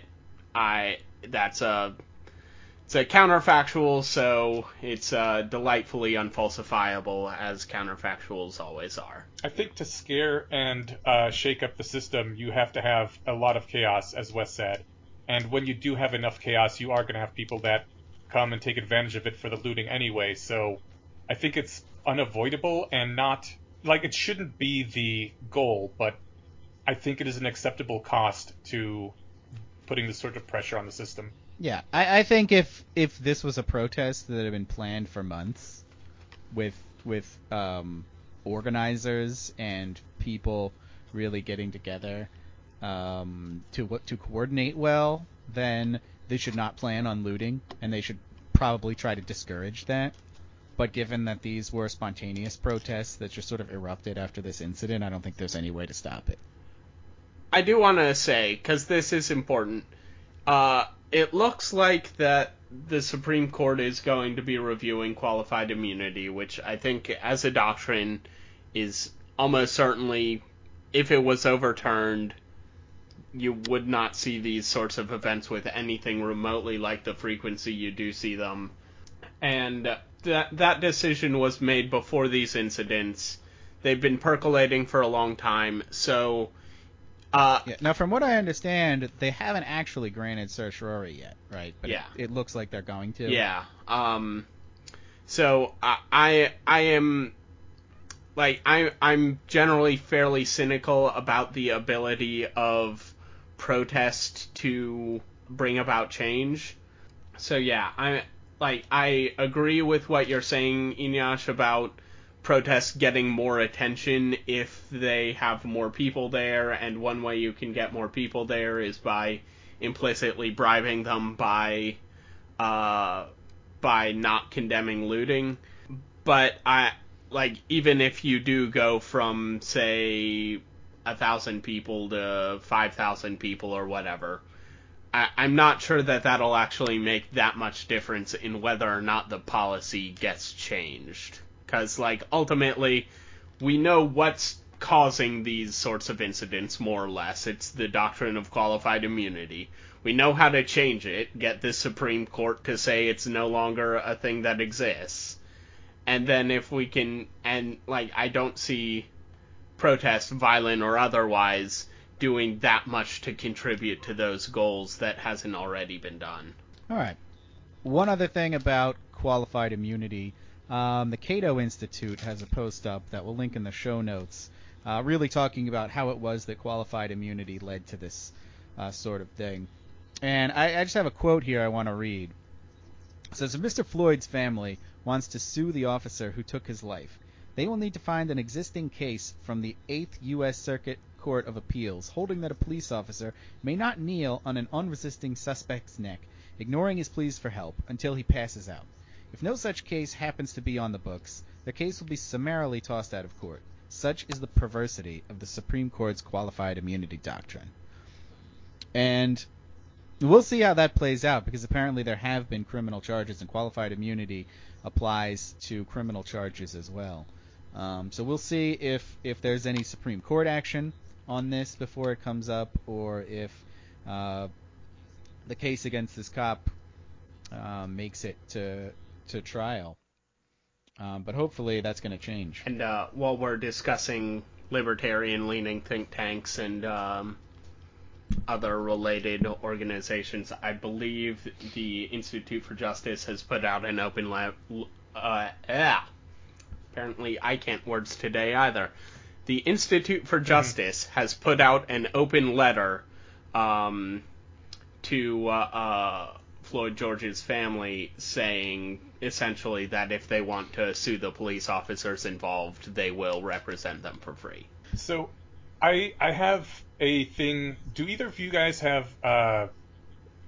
I 0.54 1.00
that's 1.28 1.62
a 1.62 1.94
it's 2.94 2.96
a 2.98 3.06
counterfactual, 3.06 4.04
so 4.04 4.68
it's 4.82 5.14
uh, 5.14 5.44
delightfully 5.44 6.16
unfalsifiable 6.16 7.34
as 7.40 7.66
counterfactuals 7.66 8.60
always 8.60 8.98
are. 8.98 9.26
I 9.46 9.48
think 9.48 9.76
to 9.76 9.86
scare 9.86 10.46
and 10.52 10.98
uh, 11.06 11.32
shake 11.32 11.64
up 11.64 11.78
the 11.78 11.86
system, 11.86 12.36
you 12.36 12.52
have 12.52 12.74
to 12.74 12.82
have 12.82 13.18
a 13.26 13.32
lot 13.32 13.56
of 13.56 13.70
chaos, 13.70 14.14
as 14.14 14.34
Wes 14.34 14.52
said. 14.52 14.84
And 15.30 15.50
when 15.50 15.68
you 15.68 15.74
do 15.74 15.96
have 15.96 16.14
enough 16.14 16.42
chaos, 16.42 16.82
you 16.82 16.92
are 16.92 17.04
going 17.04 17.14
to 17.14 17.22
have 17.22 17.34
people 17.34 17.60
that 17.60 17.86
come 18.30 18.52
and 18.52 18.62
take 18.62 18.76
advantage 18.76 19.16
of 19.16 19.26
it 19.26 19.38
for 19.38 19.48
the 19.48 19.56
looting 19.56 19.88
anyway. 19.88 20.34
So 20.34 20.82
I 21.30 21.36
think 21.36 21.56
it's 21.56 21.86
unavoidable 22.06 22.90
and 22.92 23.16
not 23.16 23.50
like 23.86 24.04
it 24.04 24.14
shouldn't 24.14 24.58
be 24.58 24.84
the 24.84 25.32
goal, 25.50 25.94
but 25.98 26.16
I 26.86 26.96
think 26.96 27.22
it 27.22 27.28
is 27.28 27.38
an 27.38 27.46
acceptable 27.46 28.02
cost 28.02 28.52
to 28.66 29.14
putting 29.92 30.08
this 30.08 30.18
sort 30.18 30.38
of 30.38 30.48
pressure 30.48 30.78
on 30.78 30.86
the 30.86 30.92
system. 30.92 31.34
Yeah, 31.60 31.82
I, 31.92 32.20
I 32.20 32.24
think 32.24 32.54
if 32.54 32.86
if 32.96 33.20
this 33.20 33.44
was 33.44 33.58
a 33.58 33.64
protest 33.64 34.30
that 34.30 34.42
had 34.42 34.54
been 34.54 34.66
planned 34.66 35.10
for 35.10 35.22
months, 35.22 35.84
with 36.56 36.74
with 37.04 37.28
um, 37.52 38.06
organizers 38.46 39.54
and 39.58 40.00
people 40.20 40.72
really 41.12 41.42
getting 41.42 41.74
together 41.74 42.30
um, 42.82 43.66
to 43.74 44.00
to 44.06 44.16
coordinate 44.16 44.78
well, 44.78 45.26
then 45.54 46.00
they 46.30 46.38
should 46.38 46.56
not 46.56 46.78
plan 46.78 47.06
on 47.06 47.26
looting, 47.26 47.60
and 47.82 47.92
they 47.92 48.00
should 48.00 48.20
probably 48.54 48.96
try 48.96 49.14
to 49.14 49.20
discourage 49.20 49.84
that. 49.88 50.14
But 50.78 50.94
given 50.94 51.26
that 51.26 51.42
these 51.42 51.74
were 51.74 51.90
spontaneous 51.90 52.56
protests 52.56 53.18
that 53.18 53.32
just 53.32 53.50
sort 53.50 53.60
of 53.60 53.70
erupted 53.74 54.18
after 54.18 54.42
this 54.42 54.62
incident, 54.62 55.04
I 55.04 55.10
don't 55.10 55.22
think 55.22 55.36
there's 55.36 55.58
any 55.58 55.70
way 55.70 55.86
to 55.86 55.94
stop 55.94 56.30
it. 56.30 56.40
I 57.54 57.62
do 57.62 57.80
want 57.80 57.98
to 57.98 58.16
say, 58.16 58.56
because 58.56 58.86
this 58.86 59.12
is 59.12 59.30
important, 59.30 59.84
uh, 60.48 60.86
it 61.12 61.34
looks 61.34 61.74
like 61.74 62.16
that 62.18 62.54
the 62.88 63.02
Supreme 63.02 63.52
Court 63.52 63.82
is 63.82 64.00
going 64.00 64.38
to 64.38 64.42
be 64.42 64.58
reviewing 64.58 65.16
qualified 65.16 65.72
immunity, 65.72 66.30
which 66.30 66.60
I 66.62 66.78
think, 66.78 67.10
as 67.10 67.44
a 67.44 67.52
doctrine, 67.52 68.22
is 68.74 69.12
almost 69.38 69.74
certainly, 69.74 70.42
if 70.94 71.12
it 71.12 71.22
was 71.22 71.46
overturned, 71.46 72.34
you 73.34 73.54
would 73.54 73.88
not 73.88 74.16
see 74.16 74.40
these 74.40 74.66
sorts 74.66 74.98
of 74.98 75.12
events 75.12 75.50
with 75.50 75.66
anything 75.68 76.22
remotely 76.24 76.78
like 76.78 77.04
the 77.04 77.14
frequency 77.14 77.74
you 77.74 77.92
do 77.92 78.14
see 78.14 78.36
them. 78.36 78.72
And 79.42 79.98
that 80.24 80.48
that 80.54 80.80
decision 80.80 81.40
was 81.40 81.60
made 81.60 81.90
before 81.90 82.28
these 82.28 82.56
incidents. 82.56 83.40
They've 83.82 84.00
been 84.00 84.20
percolating 84.20 84.86
for 84.86 85.02
a 85.02 85.08
long 85.08 85.36
time, 85.36 85.84
so 85.90 86.52
uh, 87.34 87.60
Yeah. 87.66 87.76
Now, 87.82 87.94
from 87.94 88.10
what 88.10 88.24
I 88.24 88.38
understand, 88.38 89.10
they 89.20 89.32
haven't 89.32 89.64
actually 89.64 90.10
granted 90.10 90.52
certiorari 90.52 91.14
yet, 91.14 91.36
right? 91.52 91.74
But 91.82 91.90
Yeah. 91.90 92.04
It, 92.16 92.26
it 92.26 92.32
looks 92.32 92.56
like 92.56 92.70
they're 92.70 92.82
going 92.82 93.14
to. 93.14 93.30
Yeah. 93.30 93.66
Um. 93.88 94.48
So 95.28 95.74
I 95.82 95.98
I, 96.12 96.54
I 96.68 96.80
am 96.82 97.34
like 98.36 98.62
I 98.66 98.92
I'm 99.02 99.40
generally 99.48 99.98
fairly 99.98 100.46
cynical 100.46 101.10
about 101.10 101.54
the 101.54 101.70
ability 101.70 102.48
of 102.48 103.14
protest 103.58 104.54
to 104.56 105.22
bring 105.50 105.80
about 105.80 106.10
change. 106.10 106.76
So 107.38 107.56
yeah, 107.56 107.90
I 107.98 108.24
like 108.60 108.86
I 108.92 109.34
agree 109.38 109.82
with 109.82 110.10
what 110.10 110.28
you're 110.28 110.42
saying, 110.42 110.96
Eneasz, 110.96 111.48
about 111.48 111.94
protests 112.44 112.92
getting 112.94 113.30
more 113.30 113.60
attention 113.60 114.36
if 114.48 114.84
they 114.92 115.34
have 115.34 115.64
more 115.64 115.90
people 115.90 116.30
there, 116.30 116.72
and 116.72 117.00
one 117.00 117.22
way 117.22 117.38
you 117.38 117.54
can 117.54 117.74
get 117.74 117.94
more 117.94 118.08
people 118.08 118.46
there 118.46 118.80
is 118.80 118.98
by 118.98 119.42
implicitly 119.80 120.50
bribing 120.50 121.04
them 121.04 121.36
by 121.36 121.96
uh, 122.60 123.26
by 123.82 124.12
not 124.12 124.52
condemning 124.52 125.06
looting. 125.06 125.58
But 126.24 126.56
I 126.66 126.94
like 127.30 127.58
even 127.70 128.02
if 128.02 128.24
you 128.24 128.40
do 128.40 128.70
go 128.70 129.00
from 129.00 129.60
say 129.62 130.62
a 131.06 131.16
thousand 131.16 131.64
people 131.64 132.10
to 132.10 132.60
five 132.64 132.94
thousand 132.94 133.40
people 133.40 133.72
or 133.72 133.88
whatever, 133.88 134.42
I, 135.14 135.28
I'm 135.38 135.56
not 135.56 135.82
sure 135.82 136.02
that 136.02 136.24
that'll 136.24 136.56
actually 136.56 136.98
make 136.98 137.32
that 137.34 137.58
much 137.58 137.88
difference 137.88 138.34
in 138.34 138.62
whether 138.62 138.90
or 138.90 139.02
not 139.02 139.30
the 139.30 139.40
policy 139.40 140.12
gets 140.12 140.54
changed. 140.54 141.40
Because 141.72 141.98
like 141.98 142.24
ultimately, 142.34 143.08
we 143.62 143.78
know 143.78 144.04
what's 144.04 144.58
causing 144.82 145.44
these 145.44 145.74
sorts 145.74 146.10
of 146.10 146.20
incidents 146.20 146.82
more 146.82 147.06
or 147.06 147.10
less. 147.10 147.48
It's 147.48 147.72
the 147.72 147.88
doctrine 147.88 148.36
of 148.36 148.52
qualified 148.52 149.06
immunity. 149.06 149.70
We 150.04 150.12
know 150.12 150.34
how 150.34 150.50
to 150.50 150.66
change 150.66 151.06
it. 151.06 151.38
Get 151.40 151.62
the 151.62 151.72
Supreme 151.72 152.26
Court 152.26 152.66
to 152.66 152.78
say 152.78 153.08
it's 153.08 153.26
no 153.26 153.48
longer 153.48 153.96
a 153.96 154.16
thing 154.16 154.42
that 154.42 154.60
exists. 154.60 155.38
And 156.06 156.28
then 156.28 156.52
if 156.52 156.74
we 156.74 156.88
can, 156.88 157.28
and 157.46 157.78
like, 157.88 158.12
I 158.18 158.28
don't 158.28 158.58
see 158.58 159.06
protests, 159.78 160.30
violent 160.30 160.82
or 160.82 160.98
otherwise, 160.98 161.88
doing 162.20 162.60
that 162.60 162.86
much 162.86 163.22
to 163.22 163.34
contribute 163.34 164.04
to 164.04 164.14
those 164.14 164.48
goals 164.48 164.98
that 164.98 165.20
hasn't 165.20 165.56
already 165.56 165.98
been 166.00 166.18
done. 166.18 166.54
All 166.90 166.98
right. 166.98 167.16
One 167.84 168.10
other 168.10 168.28
thing 168.28 168.56
about 168.56 168.98
qualified 169.14 169.72
immunity. 169.72 170.34
Um, 170.72 171.10
the 171.10 171.18
Cato 171.18 171.60
Institute 171.60 172.22
has 172.22 172.42
a 172.42 172.48
post 172.48 172.88
up 172.88 173.04
that 173.10 173.26
we'll 173.26 173.36
link 173.36 173.58
in 173.58 173.66
the 173.66 173.74
show 173.74 174.00
notes, 174.00 174.50
uh, 174.86 175.02
really 175.04 175.28
talking 175.28 175.68
about 175.68 175.90
how 175.90 176.12
it 176.12 176.18
was 176.18 176.46
that 176.46 176.60
qualified 176.60 177.12
immunity 177.12 177.60
led 177.60 177.86
to 177.88 177.98
this 177.98 178.32
uh, 178.78 178.90
sort 178.90 179.20
of 179.20 179.30
thing. 179.32 179.68
And 180.22 180.50
I, 180.54 180.80
I 180.80 180.84
just 180.86 180.94
have 180.94 181.06
a 181.06 181.12
quote 181.12 181.44
here 181.44 181.62
I 181.62 181.68
want 181.68 181.90
to 181.90 181.94
read. 181.94 182.30
It 183.32 183.36
says, 183.36 183.54
Mr. 183.58 183.86
Floyd's 183.86 184.26
family 184.26 184.80
wants 185.04 185.28
to 185.30 185.40
sue 185.40 185.74
the 185.74 185.86
officer 185.86 186.32
who 186.32 186.42
took 186.42 186.66
his 186.68 186.84
life, 186.84 187.20
they 187.56 187.68
will 187.68 187.76
need 187.76 187.96
to 187.96 188.00
find 188.00 188.32
an 188.32 188.40
existing 188.40 188.92
case 188.92 189.34
from 189.44 189.60
the 189.60 189.76
8th 189.90 190.20
U.S. 190.22 190.58
Circuit 190.58 191.00
Court 191.20 191.48
of 191.48 191.58
Appeals 191.58 192.08
holding 192.08 192.40
that 192.42 192.52
a 192.52 192.56
police 192.56 192.94
officer 192.94 193.34
may 193.62 193.76
not 193.76 194.00
kneel 194.00 194.42
on 194.46 194.56
an 194.56 194.70
unresisting 194.72 195.36
suspect's 195.36 196.00
neck, 196.00 196.22
ignoring 196.60 196.96
his 196.96 197.10
pleas 197.10 197.38
for 197.38 197.50
help, 197.50 197.76
until 197.90 198.16
he 198.16 198.24
passes 198.24 198.70
out. 198.70 198.86
If 199.34 199.44
no 199.44 199.56
such 199.56 199.86
case 199.86 200.14
happens 200.14 200.54
to 200.54 200.62
be 200.62 200.78
on 200.78 200.92
the 200.92 200.98
books, 200.98 201.44
the 201.66 201.72
case 201.72 202.00
will 202.00 202.08
be 202.08 202.16
summarily 202.16 202.82
tossed 202.82 203.14
out 203.14 203.26
of 203.26 203.40
court. 203.40 203.62
Such 203.90 204.26
is 204.30 204.40
the 204.40 204.48
perversity 204.48 205.24
of 205.30 205.40
the 205.40 205.46
Supreme 205.46 205.90
Court's 205.90 206.22
qualified 206.22 206.78
immunity 206.78 207.18
doctrine. 207.18 207.70
And 208.94 209.44
we'll 210.20 210.44
see 210.44 210.60
how 210.62 210.76
that 210.76 210.96
plays 210.96 211.26
out 211.26 211.46
because 211.46 211.64
apparently 211.64 212.04
there 212.04 212.16
have 212.16 212.50
been 212.50 212.64
criminal 212.64 213.02
charges 213.02 213.42
and 213.42 213.50
qualified 213.50 213.92
immunity 213.92 214.48
applies 214.84 215.56
to 215.62 215.86
criminal 215.86 216.24
charges 216.24 216.76
as 216.76 216.90
well. 216.90 217.26
Um, 217.76 218.12
so 218.12 218.24
we'll 218.24 218.38
see 218.38 218.72
if 218.72 219.18
if 219.24 219.42
there's 219.42 219.66
any 219.66 219.84
Supreme 219.84 220.22
Court 220.22 220.48
action 220.48 220.94
on 221.28 221.50
this 221.50 221.76
before 221.76 222.12
it 222.12 222.22
comes 222.24 222.50
up, 222.50 222.70
or 222.86 223.22
if 223.22 223.52
uh, 224.08 224.48
the 225.48 225.56
case 225.56 225.86
against 225.86 226.16
this 226.16 226.28
cop 226.28 226.70
uh, 227.52 227.88
makes 227.88 228.26
it 228.26 228.36
to 228.50 228.92
to 229.30 229.42
trial. 229.42 229.98
Um, 231.00 231.24
but 231.24 231.34
hopefully 231.34 231.82
that's 231.82 232.00
going 232.00 232.12
to 232.12 232.18
change. 232.18 232.62
And 232.66 232.82
uh, 232.82 233.08
while 233.14 233.36
we're 233.36 233.58
discussing 233.58 234.44
libertarian-leaning 234.70 235.82
think 235.82 236.12
tanks 236.12 236.60
and 236.60 236.86
um, 236.86 237.38
other 238.48 238.80
related 238.80 239.46
organizations, 239.46 240.52
I 240.62 240.74
believe 240.74 241.40
the 241.74 242.04
Institute 242.04 242.64
for 242.64 242.76
Justice 242.76 243.26
has 243.26 243.42
put 243.42 243.66
out 243.66 243.84
an 243.84 244.00
open 244.00 244.30
lab. 244.30 244.54
Uh, 245.16 245.50
yeah. 245.68 246.02
Apparently, 246.92 247.40
I 247.42 247.58
can't 247.58 247.86
words 247.88 248.16
today 248.16 248.54
either. 248.54 248.92
The 249.46 249.58
Institute 249.58 250.28
for 250.28 250.40
Justice 250.40 251.06
has 251.16 251.34
put 251.34 251.60
out 251.60 251.90
an 251.90 252.10
open 252.14 252.56
letter 252.56 253.04
um, 253.56 254.24
to 255.04 255.48
uh, 255.48 255.52
uh, 255.52 256.38
Floyd 256.72 256.96
George's 256.96 257.42
family 257.42 258.14
saying 258.18 259.00
essentially 259.22 259.88
that 259.88 260.12
if 260.14 260.28
they 260.28 260.42
want 260.42 260.74
to 260.74 260.96
sue 260.96 261.18
the 261.18 261.30
police 261.30 261.68
officers 261.68 262.26
involved, 262.26 262.96
they 262.96 263.12
will 263.12 263.42
represent 263.42 264.02
them 264.02 264.18
for 264.22 264.34
free. 264.34 264.66
So, 264.96 265.30
I 265.82 266.14
I 266.20 266.32
have 266.32 266.68
a 267.00 267.26
thing. 267.26 267.76
Do 267.94 268.08
either 268.08 268.28
of 268.28 268.40
you 268.40 268.50
guys 268.50 268.80
have 268.80 269.08
uh, 269.22 269.68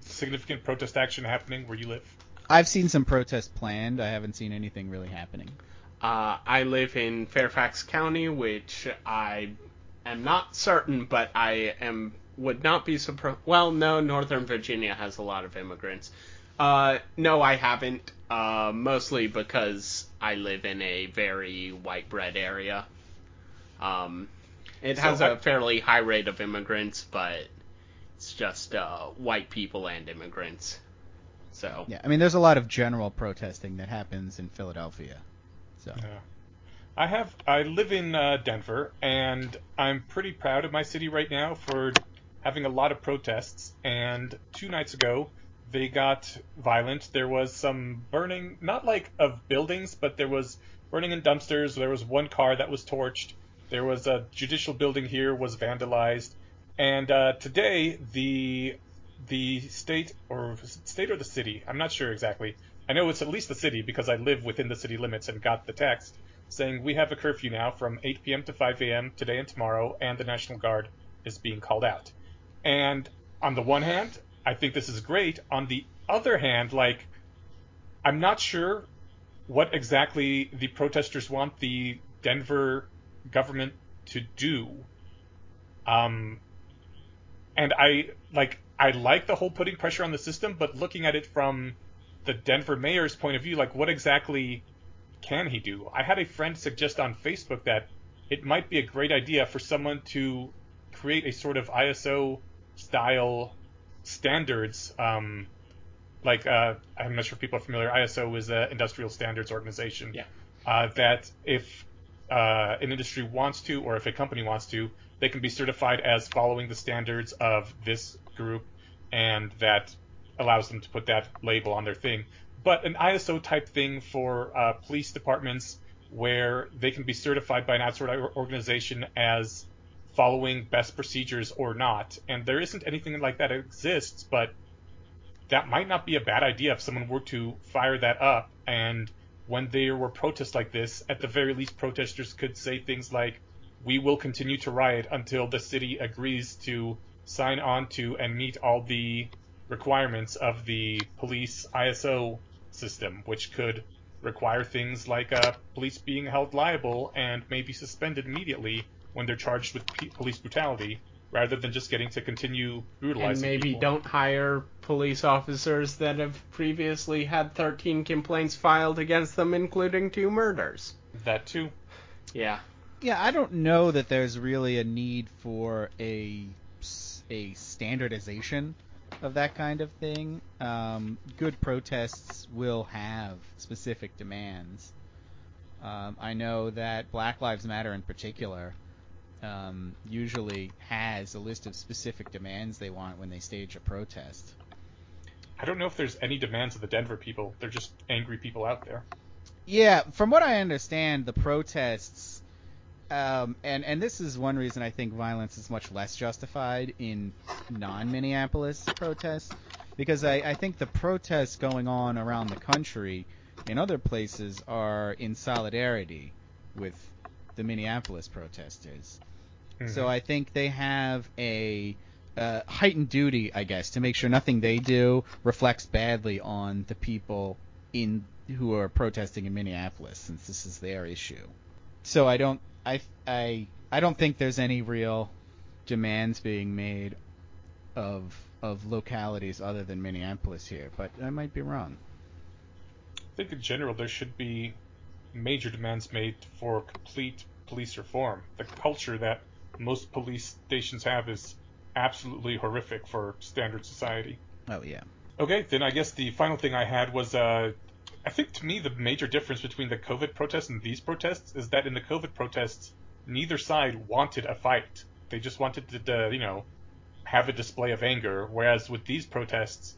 significant 0.01 0.63
protest 0.63 0.95
action 0.95 1.25
happening 1.25 1.67
where 1.67 1.77
you 1.77 1.88
live? 1.88 2.07
I've 2.49 2.67
seen 2.69 2.88
some 2.88 3.03
protests 3.03 3.49
planned. 3.49 4.01
I 4.01 4.07
haven't 4.07 4.36
seen 4.38 4.53
anything 4.53 4.89
really 4.89 5.09
happening. 5.09 5.49
Uh, 6.01 6.38
I 6.45 6.63
live 6.63 6.95
in 6.95 7.25
Fairfax 7.25 7.83
County, 7.83 8.29
which 8.29 8.88
I 9.05 9.49
am 10.05 10.23
not 10.23 10.55
certain, 10.55 11.05
but 11.05 11.31
I 11.36 11.75
am 11.81 12.13
would 12.38 12.63
not 12.63 12.86
be 12.86 12.98
surprised. 12.98 13.39
Well, 13.46 13.72
no, 13.72 14.00
Northern 14.00 14.46
Virginia 14.46 14.93
has 14.93 15.17
a 15.17 15.22
lot 15.22 15.46
of 15.46 15.56
immigrants. 15.56 16.12
Uh, 16.60 17.00
no, 17.17 17.41
I 17.41 17.56
haven't. 17.56 18.12
Uh, 18.30 18.72
mostly 18.74 19.28
because 19.28 20.06
I 20.19 20.36
live 20.36 20.65
in 20.65 20.82
a 20.82 21.06
very 21.08 21.72
white 21.72 22.10
bread 22.10 22.36
area. 22.36 22.86
Um, 23.80 24.28
it 24.82 24.98
So 24.98 25.04
has 25.04 25.22
I- 25.22 25.30
a 25.30 25.38
fairly 25.38 25.80
high 25.80 26.00
rate 26.00 26.28
of 26.28 26.41
immigrants, 26.41 27.06
but 27.12 27.48
it's 28.17 28.34
just 28.34 28.74
uh, 28.74 29.08
white 29.17 29.50
people 29.50 29.88
and 29.88 30.10
immigrants. 30.10 30.80
So 31.52 31.86
Yeah, 31.88 32.02
I 32.04 32.08
mean, 32.08 32.19
there's 32.19 32.34
a 32.34 32.39
lot 32.39 32.58
of 32.58 32.67
general 32.67 33.12
protesting 33.12 33.78
that 33.78 33.89
happens 33.89 34.39
in 34.39 34.50
Philadelphia. 34.50 35.22
So 35.78 35.93
Yeah. 35.96 36.19
I 36.96 37.08
have. 37.08 37.36
I 37.48 37.63
live 37.63 37.91
in 37.91 38.13
uh, 38.13 38.38
Denver, 38.38 38.93
and 39.02 39.56
I'm 39.78 40.04
pretty 40.10 40.32
proud 40.32 40.63
of 40.65 40.72
my 40.72 40.84
city 40.84 41.08
right 41.10 41.30
now 41.30 41.56
for 41.56 41.91
having 42.43 42.65
a 42.65 42.69
lot 42.69 42.91
of 42.91 43.01
protests. 43.01 43.73
And 43.84 44.38
two 44.53 44.69
nights 44.69 44.93
ago, 44.93 45.29
they 45.71 45.88
got 45.88 46.38
violent. 46.58 47.10
There 47.13 47.27
was 47.27 47.56
some 47.56 48.06
burning, 48.12 48.58
not 48.62 48.86
like 48.86 49.10
of 49.17 49.47
buildings, 49.47 49.95
but 49.95 50.17
there 50.17 50.27
was 50.27 50.58
burning 50.91 51.12
in 51.12 51.21
dumpsters. 51.21 51.75
There 51.75 51.89
was 51.89 52.03
one 52.03 52.27
car 52.27 52.56
that 52.56 52.69
was 52.69 52.86
torched. 52.86 53.34
There 53.69 53.84
was 53.84 54.06
a 54.08 54.27
judicial 54.32 54.73
building 54.73 55.06
here 55.06 55.34
was 55.34 55.56
vandalized. 55.56 56.36
And 56.77 57.10
uh, 57.10 57.34
today, 57.34 57.97
the 58.13 58.75
the 59.27 59.62
state 59.62 60.13
or 60.27 60.58
state 60.86 61.10
or 61.10 61.17
the 61.17 61.23
city, 61.23 61.63
I'm 61.67 61.77
not 61.77 61.91
sure 61.91 62.12
exactly. 62.12 62.56
I 62.89 62.93
know 62.93 63.08
it's 63.10 63.21
at 63.21 63.29
least 63.29 63.47
the 63.47 63.56
city 63.56 63.82
because 63.82 64.10
I 64.10 64.17
live 64.17 64.43
within 64.43 64.67
the 64.67 64.75
city 64.75 64.97
limits 64.97 65.29
and 65.29 65.41
got 65.41 65.65
the 65.65 65.73
text 65.73 66.17
saying 66.49 66.84
we 66.84 66.95
have 66.95 67.12
a 67.12 67.15
curfew 67.15 67.49
now 67.49 67.71
from 67.71 67.99
8 68.03 68.23
p.m. 68.23 68.43
to 68.43 68.53
5 68.53 68.82
a.m. 68.82 69.13
today 69.15 69.39
and 69.39 69.47
tomorrow, 69.47 69.97
and 70.01 70.17
the 70.17 70.23
National 70.23 70.60
Guard 70.60 70.89
is 71.25 71.38
being 71.38 71.62
called 71.62 71.84
out. 71.84 72.12
And 72.63 73.08
on 73.41 73.56
the 73.56 73.62
one 73.62 73.82
hand, 73.82 74.17
I 74.45 74.54
think 74.54 74.73
this 74.73 74.89
is 74.89 75.02
great. 75.02 75.39
On 75.52 75.67
the 75.67 75.86
other 76.08 76.38
hand, 76.38 76.73
like, 76.73 77.06
I'm 78.04 78.19
not 78.19 78.39
sure 78.39 78.86
what 79.47 79.73
exactly 79.73 80.49
the 80.54 80.67
protesters 80.67 81.30
want 81.30 81.60
the 81.60 81.99
Denver 82.21 82.88
government 83.32 83.73
to 84.08 84.21
do. 84.36 84.69
Um, 85.86 86.39
and 87.56 87.73
I 87.78 88.10
like 88.34 88.60
I 88.80 88.91
like 88.91 89.28
the 89.28 89.36
whole 89.36 89.52
putting 89.52 89.76
pressure 89.76 90.04
on 90.04 90.12
the 90.12 90.17
system, 90.17 90.56
but 90.58 90.76
looking 90.76 91.06
at 91.06 91.15
it 91.15 91.26
from 91.26 91.76
the 92.26 92.34
Denver 92.34 92.76
mayor's 92.76 93.15
point 93.15 93.36
of 93.36 93.43
view, 93.43 93.56
like 93.56 93.76
what 93.76 93.89
exactly 93.89 94.63
can 95.21 95.47
he 95.47 95.60
do? 95.60 95.89
I 95.93 96.04
had 96.04 96.19
a 96.19 96.26
friend 96.26 96.58
suggest 96.58 96.99
on 96.99 97.15
Facebook 97.15 97.63
that 97.65 97.89
it 98.30 98.43
might 98.43 98.69
be 98.69 98.80
a 98.80 98.82
great 98.82 99.12
idea 99.12 99.45
for 99.45 99.60
someone 99.60 100.02
to 100.06 100.54
create 100.93 101.26
a 101.26 101.32
sort 101.32 101.58
of 101.58 101.69
ISO 101.69 102.39
style 102.75 103.53
standards. 104.03 104.93
Um, 104.97 105.47
like 106.23 106.47
uh, 106.47 106.75
I'm 106.97 107.15
not 107.15 107.25
sure 107.25 107.36
if 107.36 107.39
people 107.39 107.57
are 107.57 107.62
familiar. 107.62 107.89
ISO 107.89 108.38
is 108.38 108.49
an 108.49 108.69
industrial 108.71 109.09
standards 109.09 109.51
organization. 109.51 110.13
Yeah. 110.13 110.23
Uh, 110.65 110.88
that 110.95 111.29
if 111.43 111.86
uh, 112.31 112.77
an 112.81 112.91
industry 112.91 113.23
wants 113.23 113.62
to, 113.62 113.83
or 113.83 113.97
if 113.97 114.05
a 114.05 114.12
company 114.12 114.43
wants 114.43 114.67
to, 114.67 114.89
they 115.19 115.29
can 115.29 115.41
be 115.41 115.49
certified 115.49 115.99
as 115.99 116.27
following 116.27 116.69
the 116.69 116.75
standards 116.75 117.33
of 117.33 117.73
this 117.86 118.17
group, 118.36 118.65
and 119.12 119.51
that 119.59 119.93
allows 120.39 120.69
them 120.69 120.81
to 120.81 120.89
put 120.89 121.07
that 121.07 121.27
label 121.41 121.73
on 121.73 121.83
their 121.83 121.95
thing. 121.95 122.25
But 122.63 122.86
an 122.86 122.95
ISO 122.95 123.41
type 123.41 123.69
thing 123.69 124.01
for 124.01 124.57
uh, 124.57 124.73
police 124.73 125.12
departments 125.12 125.77
where 126.12 126.69
they 126.79 126.91
can 126.91 127.03
be 127.03 127.13
certified 127.13 127.67
by 127.67 127.75
an 127.75 127.81
outside 127.81 128.09
organization 128.36 129.05
as 129.17 129.65
following 130.15 130.67
best 130.69 130.95
procedures 130.95 131.52
or 131.52 131.73
not. 131.73 132.17
And 132.28 132.45
there 132.45 132.60
isn't 132.60 132.84
anything 132.86 133.19
like 133.19 133.39
that 133.39 133.52
exists, 133.52 134.23
but 134.23 134.54
that 135.49 135.67
might 135.67 135.88
not 135.88 136.06
be 136.06 136.15
a 136.15 136.21
bad 136.21 136.43
idea 136.43 136.73
if 136.73 136.82
someone 136.82 137.08
were 137.08 137.19
to 137.21 137.54
fire 137.71 137.97
that 137.97 138.21
up. 138.21 138.49
And 138.65 139.12
when 139.47 139.69
there 139.69 139.95
were 139.95 140.10
protests 140.10 140.56
like 140.56 140.71
this, 140.71 141.04
at 141.10 141.19
the 141.19 141.28
very 141.28 141.54
least, 141.54 141.78
protesters 141.78 142.34
could 142.34 142.58
say 142.58 142.80
things 142.80 143.12
like, 143.12 143.39
we 143.84 143.99
will 143.99 144.17
continue 144.17 144.58
to 144.58 144.71
riot 144.71 145.08
until 145.12 145.47
the 145.47 145.60
city 145.60 145.97
agrees 145.97 146.56
to 146.56 146.97
sign 147.26 147.60
on 147.60 147.88
to 147.89 148.17
and 148.17 148.36
meet 148.36 148.58
all 148.58 148.82
the 148.84 149.28
requirements 149.67 150.36
of 150.36 150.65
the 150.65 151.02
police 151.17 151.65
ISO 151.73 152.39
system, 152.71 153.23
which 153.26 153.52
could 153.54 153.84
require 154.21 154.63
things 154.63 155.08
like 155.08 155.34
uh, 155.34 155.54
police 155.73 155.97
being 155.97 156.26
held 156.26 156.54
liable 156.54 157.12
and 157.15 157.43
maybe 157.49 157.73
suspended 157.73 158.26
immediately 158.26 158.88
when 159.13 159.26
they're 159.26 159.36
charged 159.36 159.73
with 159.73 159.86
p- 159.93 160.10
police 160.10 160.38
brutality, 160.38 160.99
rather 161.32 161.56
than 161.56 161.71
just 161.71 161.89
getting 161.89 162.10
to 162.10 162.21
continue 162.21 162.84
brutalizing 162.99 163.32
and 163.32 163.41
maybe 163.41 163.69
people. 163.69 163.82
don't 163.82 164.06
hire 164.06 164.63
police 164.82 165.23
officers 165.23 165.95
that 165.95 166.19
have 166.19 166.39
previously 166.52 167.26
had 167.26 167.56
13 167.56 168.04
complaints 168.04 168.56
filed 168.56 168.99
against 168.99 169.36
them, 169.36 169.54
including 169.54 170.12
two 170.12 170.30
murders. 170.30 170.93
that 171.26 171.45
too. 171.45 171.69
Yeah. 172.34 172.60
yeah, 173.02 173.21
I 173.21 173.32
don't 173.32 173.52
know 173.54 173.91
that 173.91 174.10
there's 174.10 174.38
really 174.39 174.80
a 174.80 174.84
need 174.84 175.28
for 175.39 175.89
a 175.99 176.47
a 177.30 177.54
standardization 177.54 178.76
of 179.21 179.36
that 179.36 179.56
kind 179.56 179.82
of 179.82 179.89
thing. 179.93 180.41
Um, 180.60 181.17
good 181.38 181.60
protests 181.62 182.47
will 182.54 182.84
have 182.86 183.38
specific 183.58 184.17
demands. 184.17 184.91
Um, 185.84 186.17
I 186.19 186.34
know 186.34 186.69
that 186.71 187.12
Black 187.12 187.41
Lives 187.41 187.65
Matter 187.65 187.93
in 187.93 188.02
particular 188.02 188.73
um, 189.43 189.95
usually 190.10 190.71
has 190.89 191.36
a 191.36 191.39
list 191.39 191.67
of 191.67 191.75
specific 191.75 192.32
demands 192.32 192.77
they 192.77 192.89
want 192.89 193.19
when 193.19 193.29
they 193.29 193.39
stage 193.39 193.75
a 193.75 193.79
protest. 193.79 194.53
I 195.60 195.65
don't 195.65 195.77
know 195.77 195.86
if 195.86 195.95
there's 195.95 196.17
any 196.21 196.38
demands 196.38 196.75
of 196.75 196.82
the 196.82 196.88
Denver 196.88 197.17
people. 197.17 197.53
They're 197.60 197.69
just 197.69 197.91
angry 198.10 198.38
people 198.38 198.65
out 198.65 198.86
there. 198.86 199.03
Yeah, 199.65 200.01
from 200.12 200.29
what 200.29 200.43
I 200.43 200.62
understand, 200.62 201.25
the 201.25 201.34
protests, 201.34 202.41
um, 203.12 203.56
and 203.63 203.86
and 203.86 204.01
this 204.01 204.19
is 204.19 204.38
one 204.38 204.58
reason 204.58 204.82
I 204.82 204.89
think 204.89 205.13
violence 205.13 205.58
is 205.58 205.69
much 205.69 205.91
less 205.91 206.15
justified 206.15 206.93
in 206.99 207.34
non-Minneapolis 207.69 208.84
protests, 208.97 209.51
because 209.95 210.23
I, 210.23 210.36
I 210.36 210.56
think 210.56 210.77
the 210.77 210.88
protests 210.88 211.56
going 211.58 211.88
on 211.88 212.17
around 212.17 212.47
the 212.49 212.58
country 212.58 213.25
in 213.67 213.77
other 213.77 213.97
places 213.97 214.62
are 214.67 215.13
in 215.13 215.36
solidarity 215.36 216.34
with 216.75 216.95
the 217.56 217.63
Minneapolis 217.63 218.27
protesters. 218.27 219.19
Mm-hmm. 219.79 219.93
So 219.93 220.07
I 220.07 220.19
think 220.19 220.53
they 220.53 220.67
have 220.69 221.27
a 221.38 221.95
uh, 222.38 222.62
heightened 222.67 223.09
duty, 223.09 223.53
I 223.53 223.63
guess, 223.63 223.91
to 223.91 223.99
make 223.99 224.15
sure 224.15 224.29
nothing 224.29 224.59
they 224.59 224.77
do 224.77 225.23
reflects 225.43 225.86
badly 225.86 226.39
on 226.39 226.86
the 226.88 226.95
people 226.95 227.57
in 227.91 228.23
who 228.57 228.73
are 228.73 228.89
protesting 228.89 229.45
in 229.45 229.53
Minneapolis, 229.53 230.17
since 230.17 230.45
this 230.47 230.65
is 230.65 230.79
their 230.79 231.05
issue. 231.05 231.47
So 232.03 232.27
I 232.27 232.38
don't, 232.38 232.59
I, 232.86 233.01
I, 233.25 233.67
I 233.91 233.99
don't 233.99 234.17
think 234.17 234.38
there's 234.38 234.59
any 234.59 234.81
real 234.81 235.31
demands 235.86 236.39
being 236.39 236.75
made 236.75 237.15
of 237.95 238.36
of 238.62 238.89
localities 238.89 239.59
other 239.59 239.83
than 239.83 240.01
Minneapolis 240.01 240.65
here, 240.65 240.89
but 240.95 241.12
I 241.21 241.29
might 241.29 241.53
be 241.53 241.62
wrong. 241.62 241.97
I 243.17 243.36
think 243.36 243.51
in 243.51 243.62
general 243.62 243.93
there 243.93 244.07
should 244.07 244.38
be 244.38 244.73
major 245.33 245.69
demands 245.69 246.13
made 246.13 246.36
for 246.59 246.81
complete 246.81 247.43
police 247.67 247.97
reform. 247.97 248.41
The 248.57 248.63
culture 248.63 249.17
that 249.17 249.41
most 249.79 250.12
police 250.12 250.55
stations 250.65 251.03
have 251.03 251.29
is 251.29 251.55
absolutely 251.95 252.57
horrific 252.57 253.07
for 253.07 253.36
standard 253.39 253.86
society. 253.86 254.38
Oh 254.67 254.81
yeah. 254.83 255.01
Okay, 255.39 255.65
then 255.69 255.81
I 255.81 255.89
guess 255.89 256.12
the 256.12 256.31
final 256.31 256.57
thing 256.57 256.73
I 256.73 256.86
had 256.86 257.13
was 257.13 257.33
uh, 257.36 257.71
I 258.25 258.29
think 258.29 258.53
to 258.53 258.65
me 258.65 258.79
the 258.79 258.89
major 258.89 259.27
difference 259.27 259.62
between 259.62 259.89
the 259.89 259.97
COVID 259.97 260.33
protests 260.33 260.69
and 260.69 260.81
these 260.81 261.01
protests 261.01 261.55
is 261.55 261.69
that 261.69 261.88
in 261.88 261.93
the 261.93 262.01
COVID 262.01 262.33
protests, 262.33 262.93
neither 263.25 263.57
side 263.57 264.07
wanted 264.07 264.45
a 264.45 264.55
fight. 264.55 265.03
They 265.29 265.39
just 265.39 265.59
wanted 265.59 265.88
to, 265.89 266.25
uh, 266.25 266.29
you 266.29 266.39
know, 266.39 266.63
have 267.25 267.49
a 267.49 267.53
display 267.53 267.91
of 267.91 268.03
anger. 268.03 268.45
Whereas 268.45 268.89
with 268.89 269.05
these 269.05 269.25
protests, 269.25 269.97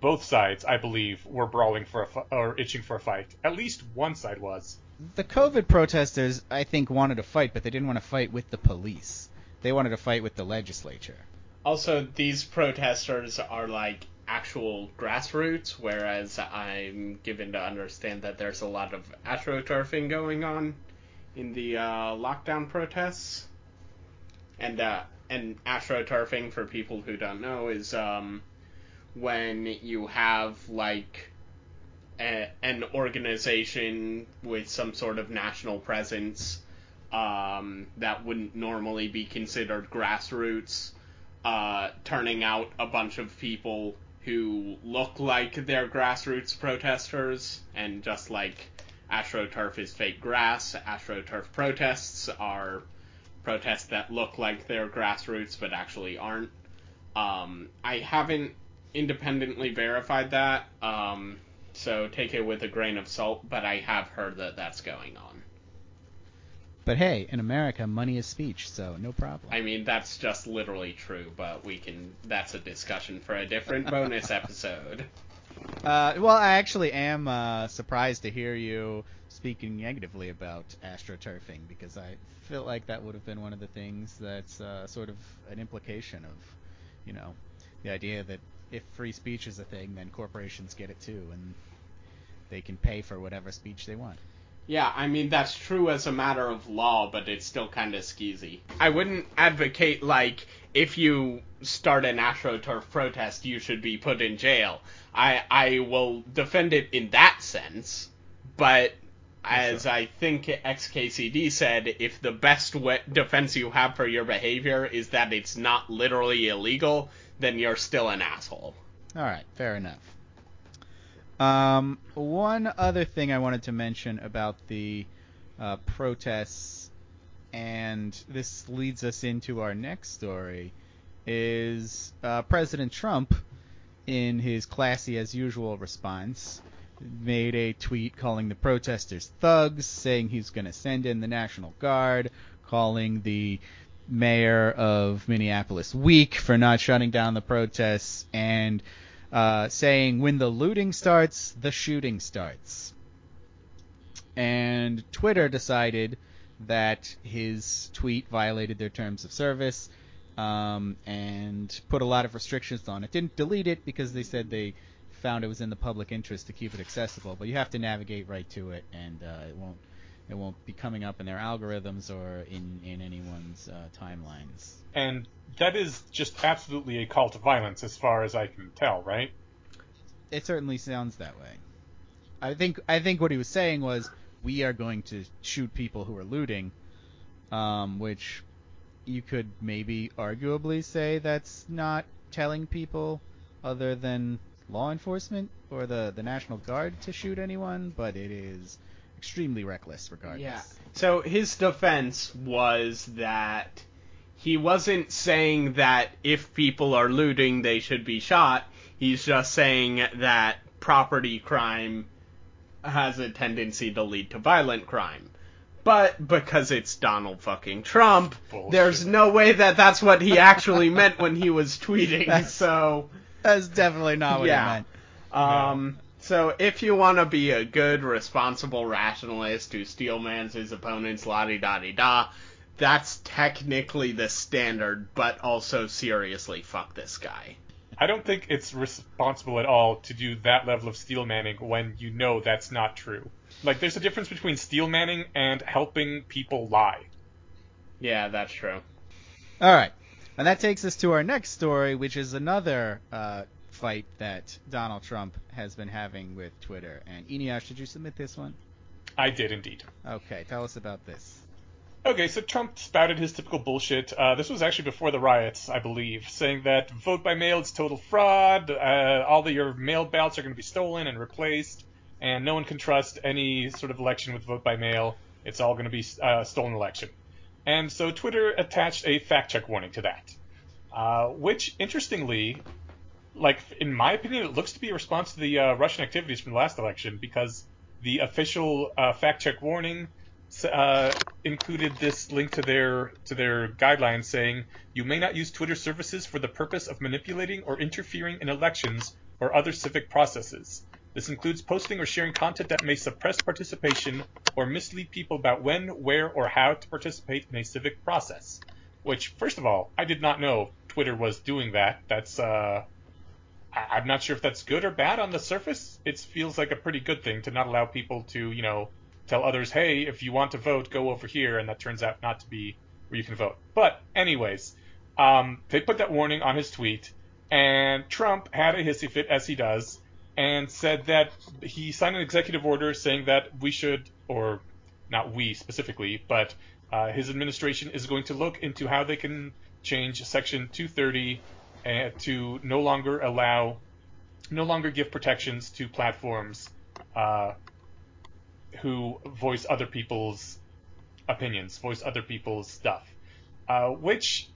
both 0.00 0.24
sides, 0.24 0.64
I 0.64 0.78
believe, 0.78 1.24
were 1.26 1.46
brawling 1.46 1.84
for 1.84 2.02
a 2.02 2.06
fu- 2.06 2.26
or 2.30 2.58
itching 2.58 2.82
for 2.82 2.96
a 2.96 3.00
fight. 3.00 3.34
At 3.44 3.56
least 3.56 3.82
one 3.94 4.14
side 4.14 4.40
was. 4.40 4.78
The 5.14 5.24
COVID 5.24 5.68
protesters, 5.68 6.42
I 6.50 6.64
think, 6.64 6.88
wanted 6.88 7.16
to 7.16 7.22
fight, 7.22 7.52
but 7.52 7.62
they 7.62 7.70
didn't 7.70 7.86
want 7.86 7.98
to 7.98 8.04
fight 8.04 8.32
with 8.32 8.50
the 8.50 8.56
police. 8.56 9.28
They 9.60 9.72
wanted 9.72 9.90
to 9.90 9.98
fight 9.98 10.22
with 10.22 10.36
the 10.36 10.44
legislature. 10.44 11.18
Also, 11.64 12.06
these 12.14 12.44
protesters 12.44 13.38
are 13.38 13.68
like 13.68 14.06
actual 14.26 14.90
grassroots, 14.98 15.72
whereas 15.72 16.38
I'm 16.38 17.18
given 17.22 17.52
to 17.52 17.60
understand 17.60 18.22
that 18.22 18.38
there's 18.38 18.62
a 18.62 18.68
lot 18.68 18.94
of 18.94 19.04
astroturfing 19.24 20.08
going 20.08 20.44
on 20.44 20.74
in 21.34 21.52
the 21.52 21.76
uh, 21.76 21.82
lockdown 22.14 22.68
protests. 22.68 23.46
And 24.58 24.80
uh, 24.80 25.02
and 25.28 25.62
astroturfing, 25.64 26.52
for 26.52 26.64
people 26.64 27.02
who 27.02 27.16
don't 27.18 27.42
know, 27.42 27.68
is 27.68 27.92
um, 27.92 28.42
when 29.14 29.66
you 29.66 30.06
have 30.06 30.56
like 30.68 31.30
a, 32.20 32.50
an 32.62 32.84
organization 32.94 34.26
with 34.42 34.68
some 34.68 34.94
sort 34.94 35.18
of 35.18 35.30
national 35.30 35.78
presence 35.78 36.60
um, 37.12 37.86
that 37.98 38.24
wouldn't 38.24 38.54
normally 38.54 39.08
be 39.08 39.24
considered 39.24 39.90
grassroots, 39.90 40.92
uh, 41.44 41.90
turning 42.04 42.42
out 42.42 42.70
a 42.78 42.86
bunch 42.86 43.18
of 43.18 43.36
people 43.38 43.94
who 44.22 44.76
look 44.82 45.20
like 45.20 45.66
they're 45.66 45.88
grassroots 45.88 46.58
protesters, 46.58 47.60
and 47.74 48.02
just 48.02 48.28
like 48.28 48.66
AstroTurf 49.10 49.78
is 49.78 49.92
fake 49.92 50.20
grass, 50.20 50.74
AstroTurf 50.86 51.44
protests 51.52 52.28
are 52.28 52.82
protests 53.44 53.84
that 53.84 54.12
look 54.12 54.38
like 54.38 54.66
they're 54.66 54.88
grassroots 54.88 55.58
but 55.58 55.72
actually 55.72 56.18
aren't. 56.18 56.50
Um, 57.14 57.68
I 57.84 57.98
haven't 57.98 58.52
independently 58.92 59.70
verified 59.72 60.32
that, 60.32 60.66
um, 60.82 61.38
so 61.76 62.08
take 62.08 62.34
it 62.34 62.42
with 62.42 62.62
a 62.62 62.68
grain 62.68 62.98
of 62.98 63.08
salt, 63.08 63.48
but 63.48 63.64
I 63.64 63.76
have 63.76 64.08
heard 64.08 64.36
that 64.38 64.56
that's 64.56 64.80
going 64.80 65.16
on. 65.16 65.42
But 66.84 66.96
hey, 66.96 67.26
in 67.28 67.40
America, 67.40 67.86
money 67.86 68.16
is 68.16 68.26
speech, 68.26 68.70
so 68.70 68.96
no 68.96 69.12
problem. 69.12 69.52
I 69.52 69.60
mean, 69.60 69.84
that's 69.84 70.18
just 70.18 70.46
literally 70.46 70.92
true, 70.92 71.32
but 71.36 71.64
we 71.64 71.78
can. 71.78 72.14
That's 72.24 72.54
a 72.54 72.60
discussion 72.60 73.18
for 73.20 73.34
a 73.34 73.44
different 73.44 73.90
bonus 73.90 74.30
episode. 74.30 75.04
Uh, 75.84 76.14
well, 76.18 76.36
I 76.36 76.58
actually 76.58 76.92
am 76.92 77.26
uh, 77.26 77.66
surprised 77.66 78.22
to 78.22 78.30
hear 78.30 78.54
you 78.54 79.04
speaking 79.28 79.76
negatively 79.76 80.28
about 80.28 80.64
astroturfing 80.84 81.66
because 81.68 81.96
I 81.96 82.16
feel 82.42 82.64
like 82.64 82.86
that 82.86 83.02
would 83.02 83.14
have 83.14 83.26
been 83.26 83.40
one 83.40 83.52
of 83.52 83.58
the 83.58 83.66
things 83.66 84.16
that's 84.18 84.60
uh, 84.60 84.86
sort 84.86 85.08
of 85.08 85.16
an 85.50 85.58
implication 85.58 86.24
of, 86.24 86.54
you 87.04 87.12
know, 87.12 87.34
the 87.82 87.90
idea 87.90 88.22
that 88.22 88.38
if 88.70 88.82
free 88.92 89.12
speech 89.12 89.46
is 89.46 89.58
a 89.58 89.64
thing, 89.64 89.94
then 89.94 90.10
corporations 90.10 90.74
get 90.74 90.90
it 90.90 91.00
too, 91.00 91.30
and 91.32 91.54
they 92.50 92.60
can 92.60 92.76
pay 92.76 93.02
for 93.02 93.18
whatever 93.18 93.52
speech 93.52 93.86
they 93.86 93.96
want. 93.96 94.18
Yeah, 94.66 94.92
I 94.94 95.06
mean, 95.06 95.28
that's 95.28 95.56
true 95.56 95.90
as 95.90 96.06
a 96.06 96.12
matter 96.12 96.48
of 96.48 96.68
law, 96.68 97.08
but 97.10 97.28
it's 97.28 97.46
still 97.46 97.68
kind 97.68 97.94
of 97.94 98.02
skeezy. 98.02 98.60
I 98.80 98.88
wouldn't 98.88 99.26
advocate, 99.38 100.02
like, 100.02 100.46
if 100.74 100.98
you 100.98 101.42
start 101.62 102.04
an 102.04 102.16
AstroTurf 102.16 102.90
protest, 102.90 103.44
you 103.44 103.60
should 103.60 103.80
be 103.80 103.96
put 103.96 104.20
in 104.20 104.38
jail. 104.38 104.80
I, 105.14 105.44
I 105.50 105.78
will 105.78 106.24
defend 106.32 106.72
it 106.72 106.88
in 106.92 107.10
that 107.10 107.38
sense, 107.40 108.08
but 108.56 108.92
as 109.44 109.82
sure. 109.82 109.92
I 109.92 110.06
think 110.06 110.46
XKCD 110.46 111.52
said, 111.52 111.94
if 112.00 112.20
the 112.20 112.32
best 112.32 112.74
we- 112.74 112.98
defense 113.10 113.54
you 113.54 113.70
have 113.70 113.94
for 113.94 114.06
your 114.06 114.24
behavior 114.24 114.84
is 114.84 115.10
that 115.10 115.32
it's 115.32 115.56
not 115.56 115.88
literally 115.88 116.48
illegal, 116.48 117.10
then 117.38 117.58
you're 117.58 117.76
still 117.76 118.08
an 118.08 118.20
asshole. 118.20 118.74
All 119.14 119.22
right, 119.22 119.44
fair 119.54 119.76
enough. 119.76 120.15
Um, 121.38 121.98
one 122.14 122.72
other 122.78 123.04
thing 123.04 123.32
I 123.32 123.38
wanted 123.38 123.64
to 123.64 123.72
mention 123.72 124.18
about 124.20 124.56
the 124.68 125.06
uh, 125.60 125.76
protests, 125.78 126.90
and 127.52 128.18
this 128.28 128.68
leads 128.68 129.04
us 129.04 129.22
into 129.22 129.60
our 129.60 129.74
next 129.74 130.10
story, 130.14 130.72
is 131.26 132.12
uh, 132.22 132.42
President 132.42 132.92
Trump, 132.92 133.34
in 134.06 134.38
his 134.38 134.66
classy 134.66 135.18
as 135.18 135.34
usual 135.34 135.76
response, 135.76 136.62
made 137.00 137.54
a 137.54 137.72
tweet 137.74 138.16
calling 138.16 138.48
the 138.48 138.54
protesters 138.54 139.30
thugs, 139.40 139.84
saying 139.84 140.28
he's 140.28 140.50
going 140.50 140.64
to 140.64 140.72
send 140.72 141.04
in 141.04 141.20
the 141.20 141.26
National 141.26 141.74
Guard, 141.78 142.30
calling 142.66 143.20
the 143.22 143.58
mayor 144.08 144.70
of 144.70 145.28
Minneapolis 145.28 145.94
weak 145.94 146.36
for 146.36 146.56
not 146.56 146.80
shutting 146.80 147.10
down 147.10 147.34
the 147.34 147.40
protests, 147.40 148.24
and 148.32 148.82
uh, 149.32 149.68
saying 149.68 150.20
when 150.20 150.38
the 150.38 150.48
looting 150.48 150.92
starts, 150.92 151.54
the 151.60 151.70
shooting 151.70 152.20
starts. 152.20 152.92
And 154.36 155.02
Twitter 155.12 155.48
decided 155.48 156.18
that 156.60 157.14
his 157.22 157.90
tweet 157.92 158.28
violated 158.28 158.78
their 158.78 158.88
terms 158.88 159.24
of 159.24 159.32
service 159.32 159.88
um, 160.36 160.96
and 161.06 161.80
put 161.88 162.02
a 162.02 162.04
lot 162.04 162.24
of 162.24 162.34
restrictions 162.34 162.88
on 162.88 163.04
it. 163.04 163.10
Didn't 163.10 163.36
delete 163.36 163.66
it 163.66 163.84
because 163.84 164.12
they 164.12 164.22
said 164.22 164.50
they 164.50 164.74
found 165.22 165.44
it 165.44 165.48
was 165.48 165.60
in 165.60 165.70
the 165.70 165.76
public 165.76 166.12
interest 166.12 166.46
to 166.46 166.52
keep 166.52 166.74
it 166.74 166.80
accessible, 166.80 167.36
but 167.38 167.48
you 167.48 167.54
have 167.54 167.70
to 167.70 167.78
navigate 167.78 168.28
right 168.28 168.48
to 168.50 168.70
it, 168.70 168.84
and 168.92 169.22
uh, 169.22 169.48
it 169.48 169.56
won't 169.56 169.76
it 170.28 170.34
won't 170.34 170.56
be 170.66 170.72
coming 170.72 171.04
up 171.04 171.20
in 171.20 171.26
their 171.26 171.38
algorithms 171.38 172.10
or 172.10 172.40
in 172.50 172.80
in 172.84 173.00
anyone's 173.00 173.68
uh, 173.68 173.88
timelines. 174.00 174.74
And 174.94 175.28
that 175.58 175.76
is 175.76 176.02
just 176.10 176.44
absolutely 176.44 176.98
a 176.98 177.06
call 177.06 177.30
to 177.30 177.38
violence, 177.38 177.84
as 177.84 177.96
far 177.96 178.24
as 178.24 178.34
I 178.34 178.46
can 178.46 178.70
tell, 178.74 179.02
right? 179.02 179.30
It 180.30 180.46
certainly 180.46 180.78
sounds 180.78 181.16
that 181.16 181.38
way. 181.38 181.52
I 182.42 182.54
think 182.54 182.80
I 182.88 183.00
think 183.00 183.20
what 183.20 183.30
he 183.30 183.36
was 183.36 183.48
saying 183.48 183.80
was 183.80 184.10
we 184.42 184.62
are 184.64 184.72
going 184.72 185.02
to 185.04 185.24
shoot 185.42 185.72
people 185.74 186.04
who 186.04 186.16
are 186.16 186.24
looting, 186.24 186.72
um, 187.52 187.98
which 187.98 188.42
you 189.04 189.22
could 189.22 189.50
maybe 189.60 190.10
arguably 190.18 190.82
say 190.82 191.18
that's 191.18 191.64
not 191.68 192.04
telling 192.32 192.66
people 192.66 193.20
other 193.62 193.94
than 193.94 194.38
law 194.68 194.90
enforcement 194.90 195.50
or 195.70 195.86
the 195.86 196.12
the 196.14 196.22
National 196.22 196.58
Guard 196.58 197.00
to 197.02 197.12
shoot 197.12 197.38
anyone, 197.38 197.92
but 197.96 198.16
it 198.16 198.30
is 198.30 198.78
extremely 199.18 199.64
reckless 199.64 200.10
regardless. 200.10 200.42
Yeah. 200.42 200.60
So 200.94 201.20
his 201.20 201.56
defense 201.56 202.34
was 202.34 203.04
that 203.16 203.82
he 204.36 204.56
wasn't 204.56 205.10
saying 205.12 205.74
that 205.74 206.10
if 206.22 206.52
people 206.54 206.94
are 206.94 207.08
looting, 207.08 207.62
they 207.62 207.80
should 207.80 208.04
be 208.04 208.20
shot. 208.20 208.64
He's 208.98 209.24
just 209.24 209.52
saying 209.52 210.02
that 210.16 210.56
property 210.80 211.38
crime 211.38 212.06
has 212.84 213.18
a 213.18 213.28
tendency 213.30 213.92
to 213.94 214.02
lead 214.02 214.30
to 214.30 214.38
violent 214.38 214.86
crime. 214.86 215.30
But 215.84 216.26
because 216.26 216.70
it's 216.70 216.96
Donald 216.96 217.40
fucking 217.42 217.82
Trump, 217.84 218.34
Bullshit. 218.50 218.72
there's 218.72 219.06
no 219.06 219.30
way 219.30 219.52
that 219.52 219.76
that's 219.76 220.02
what 220.02 220.20
he 220.20 220.38
actually 220.38 220.90
meant 220.90 221.18
when 221.20 221.36
he 221.36 221.48
was 221.50 221.78
tweeting. 221.78 222.26
That's- 222.26 222.52
So, 222.52 223.08
That's 223.42 223.68
definitely 223.68 224.16
not 224.16 224.40
what 224.40 224.48
Yeah. 224.48 224.64
he 224.64 224.72
meant. 224.74 224.86
um, 225.32 225.98
so 226.26 226.54
if 226.58 226.82
you 226.82 226.96
want 226.96 227.18
to 227.18 227.24
be 227.24 227.52
a 227.52 227.64
good, 227.64 228.02
responsible 228.02 228.84
rationalist 228.84 229.72
who 229.72 229.82
steelmans 229.82 230.52
his 230.52 230.72
opponents, 230.72 231.24
la 231.24 231.46
di 231.46 231.58
da 231.58 231.78
di 231.78 231.92
da, 231.92 232.28
that's 232.76 233.20
technically 233.22 234.10
the 234.10 234.28
standard, 234.28 235.08
but 235.14 235.40
also 235.40 235.86
seriously, 235.86 236.62
fuck 236.62 236.94
this 236.94 237.18
guy. 237.18 237.56
I 237.96 238.06
don't 238.06 238.24
think 238.24 238.46
it's 238.50 238.74
responsible 238.74 239.60
at 239.60 239.66
all 239.66 240.00
to 240.00 240.14
do 240.14 240.36
that 240.42 240.66
level 240.66 240.88
of 240.88 240.96
steel 240.96 241.24
manning 241.24 241.56
when 241.60 241.94
you 241.98 242.10
know 242.10 242.40
that's 242.40 242.72
not 242.72 242.96
true. 242.96 243.30
Like, 243.62 243.78
there's 243.78 243.96
a 243.96 244.00
difference 244.00 244.28
between 244.28 244.56
steel 244.56 244.88
manning 244.88 245.26
and 245.34 245.62
helping 245.62 246.24
people 246.28 246.68
lie. 246.68 247.02
Yeah, 248.00 248.28
that's 248.28 248.52
true. 248.52 248.80
All 249.60 249.72
right. 249.72 249.92
And 250.36 250.46
that 250.46 250.60
takes 250.60 250.84
us 250.84 250.96
to 250.96 251.12
our 251.12 251.22
next 251.22 251.50
story, 251.50 251.94
which 251.94 252.16
is 252.16 252.34
another 252.34 253.00
uh, 253.10 253.44
fight 253.76 254.06
that 254.18 254.58
Donald 254.68 255.02
Trump 255.02 255.36
has 255.52 255.74
been 255.74 255.88
having 255.88 256.34
with 256.34 256.58
Twitter. 256.60 257.02
And 257.06 257.28
Eneasz, 257.28 257.68
did 257.68 257.78
you 257.78 257.86
submit 257.86 258.16
this 258.16 258.36
one? 258.36 258.54
I 259.16 259.30
did 259.30 259.52
indeed. 259.52 259.84
Okay, 260.06 260.44
tell 260.48 260.64
us 260.64 260.76
about 260.76 261.06
this. 261.06 261.38
Okay, 262.04 262.28
so 262.28 262.40
Trump 262.40 262.78
spouted 262.78 263.18
his 263.18 263.32
typical 263.32 263.58
bullshit. 263.58 264.12
Uh, 264.12 264.36
this 264.36 264.48
was 264.48 264.62
actually 264.62 264.84
before 264.84 265.10
the 265.10 265.18
riots, 265.18 265.68
I 265.68 265.80
believe, 265.80 266.28
saying 266.28 266.62
that 266.62 266.90
vote 266.90 267.24
by 267.24 267.34
mail 267.34 267.58
is 267.58 267.72
total 267.72 267.96
fraud. 267.96 268.70
Uh, 268.70 269.24
all 269.26 269.40
of 269.40 269.52
your 269.52 269.74
mail 269.74 270.04
ballots 270.04 270.38
are 270.38 270.42
going 270.42 270.54
to 270.54 270.56
be 270.56 270.62
stolen 270.62 271.08
and 271.08 271.18
replaced, 271.18 271.84
and 272.20 272.44
no 272.44 272.54
one 272.54 272.64
can 272.64 272.78
trust 272.78 273.18
any 273.24 273.70
sort 273.70 273.90
of 273.90 273.98
election 273.98 274.34
with 274.34 274.44
vote 274.44 274.62
by 274.62 274.76
mail. 274.76 275.16
It's 275.44 275.60
all 275.60 275.74
going 275.74 275.84
to 275.84 275.90
be 275.90 276.04
uh, 276.22 276.44
stolen 276.44 276.74
election. 276.74 277.08
And 277.66 277.90
so 277.90 278.12
Twitter 278.12 278.50
attached 278.50 279.08
a 279.08 279.18
fact 279.18 279.50
check 279.50 279.68
warning 279.68 279.90
to 279.92 280.02
that, 280.02 280.32
uh, 280.92 281.26
which 281.26 281.74
interestingly, 281.80 282.62
like 283.36 283.60
in 283.80 283.92
my 283.92 284.12
opinion, 284.12 284.44
it 284.44 284.54
looks 284.54 284.72
to 284.72 284.80
be 284.80 284.90
a 284.90 284.94
response 284.94 285.34
to 285.34 285.40
the 285.40 285.58
uh, 285.58 285.74
Russian 285.74 286.04
activities 286.04 286.40
from 286.40 286.52
the 286.52 286.58
last 286.58 286.78
election 286.78 287.18
because 287.20 287.66
the 288.00 288.18
official 288.18 288.90
uh, 288.96 289.12
fact 289.12 289.42
check 289.42 289.62
warning 289.62 290.08
uh, 290.64 291.12
included 291.44 291.92
this 291.98 292.32
link 292.32 292.52
to 292.52 292.62
their 292.62 293.12
to 293.26 293.34
their 293.34 293.68
guidelines 293.68 294.24
saying 294.24 294.64
you 294.94 295.04
may 295.04 295.18
not 295.18 295.36
use 295.36 295.50
Twitter 295.50 295.74
services 295.74 296.26
for 296.26 296.38
the 296.38 296.48
purpose 296.48 296.86
of 296.86 297.00
manipulating 297.00 297.62
or 297.64 297.80
interfering 297.80 298.38
in 298.40 298.48
elections 298.48 299.16
or 299.40 299.54
other 299.54 299.72
civic 299.72 300.08
processes. 300.08 300.86
This 301.14 301.28
includes 301.28 301.62
posting 301.62 301.98
or 301.98 302.06
sharing 302.06 302.32
content 302.32 302.68
that 302.70 302.84
may 302.84 302.94
suppress 302.94 303.40
participation 303.40 304.24
or 304.54 304.66
mislead 304.66 305.10
people 305.10 305.38
about 305.38 305.62
when, 305.62 305.88
where, 305.88 306.30
or 306.30 306.48
how 306.48 306.74
to 306.74 306.88
participate 306.88 307.46
in 307.50 307.56
a 307.56 307.64
civic 307.64 308.04
process. 308.04 308.60
Which, 309.02 309.34
first 309.38 309.58
of 309.58 309.66
all, 309.66 309.92
I 309.96 310.04
did 310.04 310.20
not 310.20 310.40
know 310.40 310.74
Twitter 310.88 311.14
was 311.14 311.40
doing 311.40 311.72
that. 311.72 312.02
That's 312.08 312.38
uh, 312.38 312.84
I'm 313.76 314.06
not 314.06 314.22
sure 314.22 314.34
if 314.34 314.42
that's 314.42 314.62
good 314.62 314.84
or 314.84 314.90
bad 314.90 315.18
on 315.18 315.30
the 315.30 315.38
surface. 315.38 315.98
It 316.04 316.18
feels 316.18 316.56
like 316.56 316.70
a 316.70 316.76
pretty 316.76 317.00
good 317.00 317.22
thing 317.22 317.42
to 317.42 317.50
not 317.50 317.66
allow 317.66 317.84
people 317.84 318.22
to, 318.28 318.50
you 318.50 318.62
know, 318.62 318.88
tell 319.26 319.44
others, 319.44 319.70
hey, 319.70 320.02
if 320.02 320.22
you 320.22 320.32
want 320.32 320.52
to 320.52 320.58
vote, 320.58 320.90
go 320.90 321.10
over 321.10 321.26
here, 321.26 321.58
and 321.58 321.68
that 321.68 321.78
turns 321.78 322.02
out 322.02 322.22
not 322.22 322.40
to 322.40 322.48
be 322.48 322.76
where 323.08 323.18
you 323.18 323.24
can 323.24 323.34
vote. 323.34 323.56
But, 323.74 324.00
anyways, 324.14 324.74
um, 325.18 325.60
they 325.68 325.80
put 325.80 325.98
that 325.98 326.10
warning 326.10 326.40
on 326.40 326.56
his 326.56 326.70
tweet, 326.70 327.12
and 327.50 328.08
Trump 328.08 328.48
had 328.54 328.76
a 328.76 328.84
hissy 328.84 329.10
fit, 329.10 329.26
as 329.26 329.46
he 329.46 329.54
does, 329.54 330.00
and 330.38 330.70
said 330.70 331.06
that 331.06 331.32
he 331.62 331.92
signed 331.92 332.16
an 332.16 332.22
executive 332.22 332.64
order 332.64 332.94
saying 332.94 333.26
that 333.26 333.60
we 333.60 333.70
should, 333.70 334.08
or 334.26 334.60
not 335.10 335.32
we 335.32 335.54
specifically, 335.54 336.22
but 336.28 336.54
uh, 336.92 337.12
his 337.12 337.28
administration 337.28 337.90
is 337.90 338.06
going 338.06 338.24
to 338.24 338.34
look 338.34 338.58
into 338.62 338.86
how 338.86 339.04
they 339.04 339.16
can 339.16 339.52
change 339.82 340.24
Section 340.24 340.68
230 340.72 341.40
uh, 341.40 341.40
to 342.18 342.60
no 342.62 342.80
longer 342.80 343.20
allow, 343.20 343.76
no 344.50 344.64
longer 344.64 344.90
give 344.90 345.10
protections 345.10 345.70
to 345.70 345.88
platforms 345.88 346.68
uh, 347.14 347.52
who 348.82 349.20
voice 349.24 349.66
other 349.68 349.86
people's 349.86 350.58
opinions, 351.28 351.78
voice 351.78 352.02
other 352.04 352.22
people's 352.22 352.70
stuff. 352.70 353.08
Uh, 353.68 353.88
which 353.88 354.48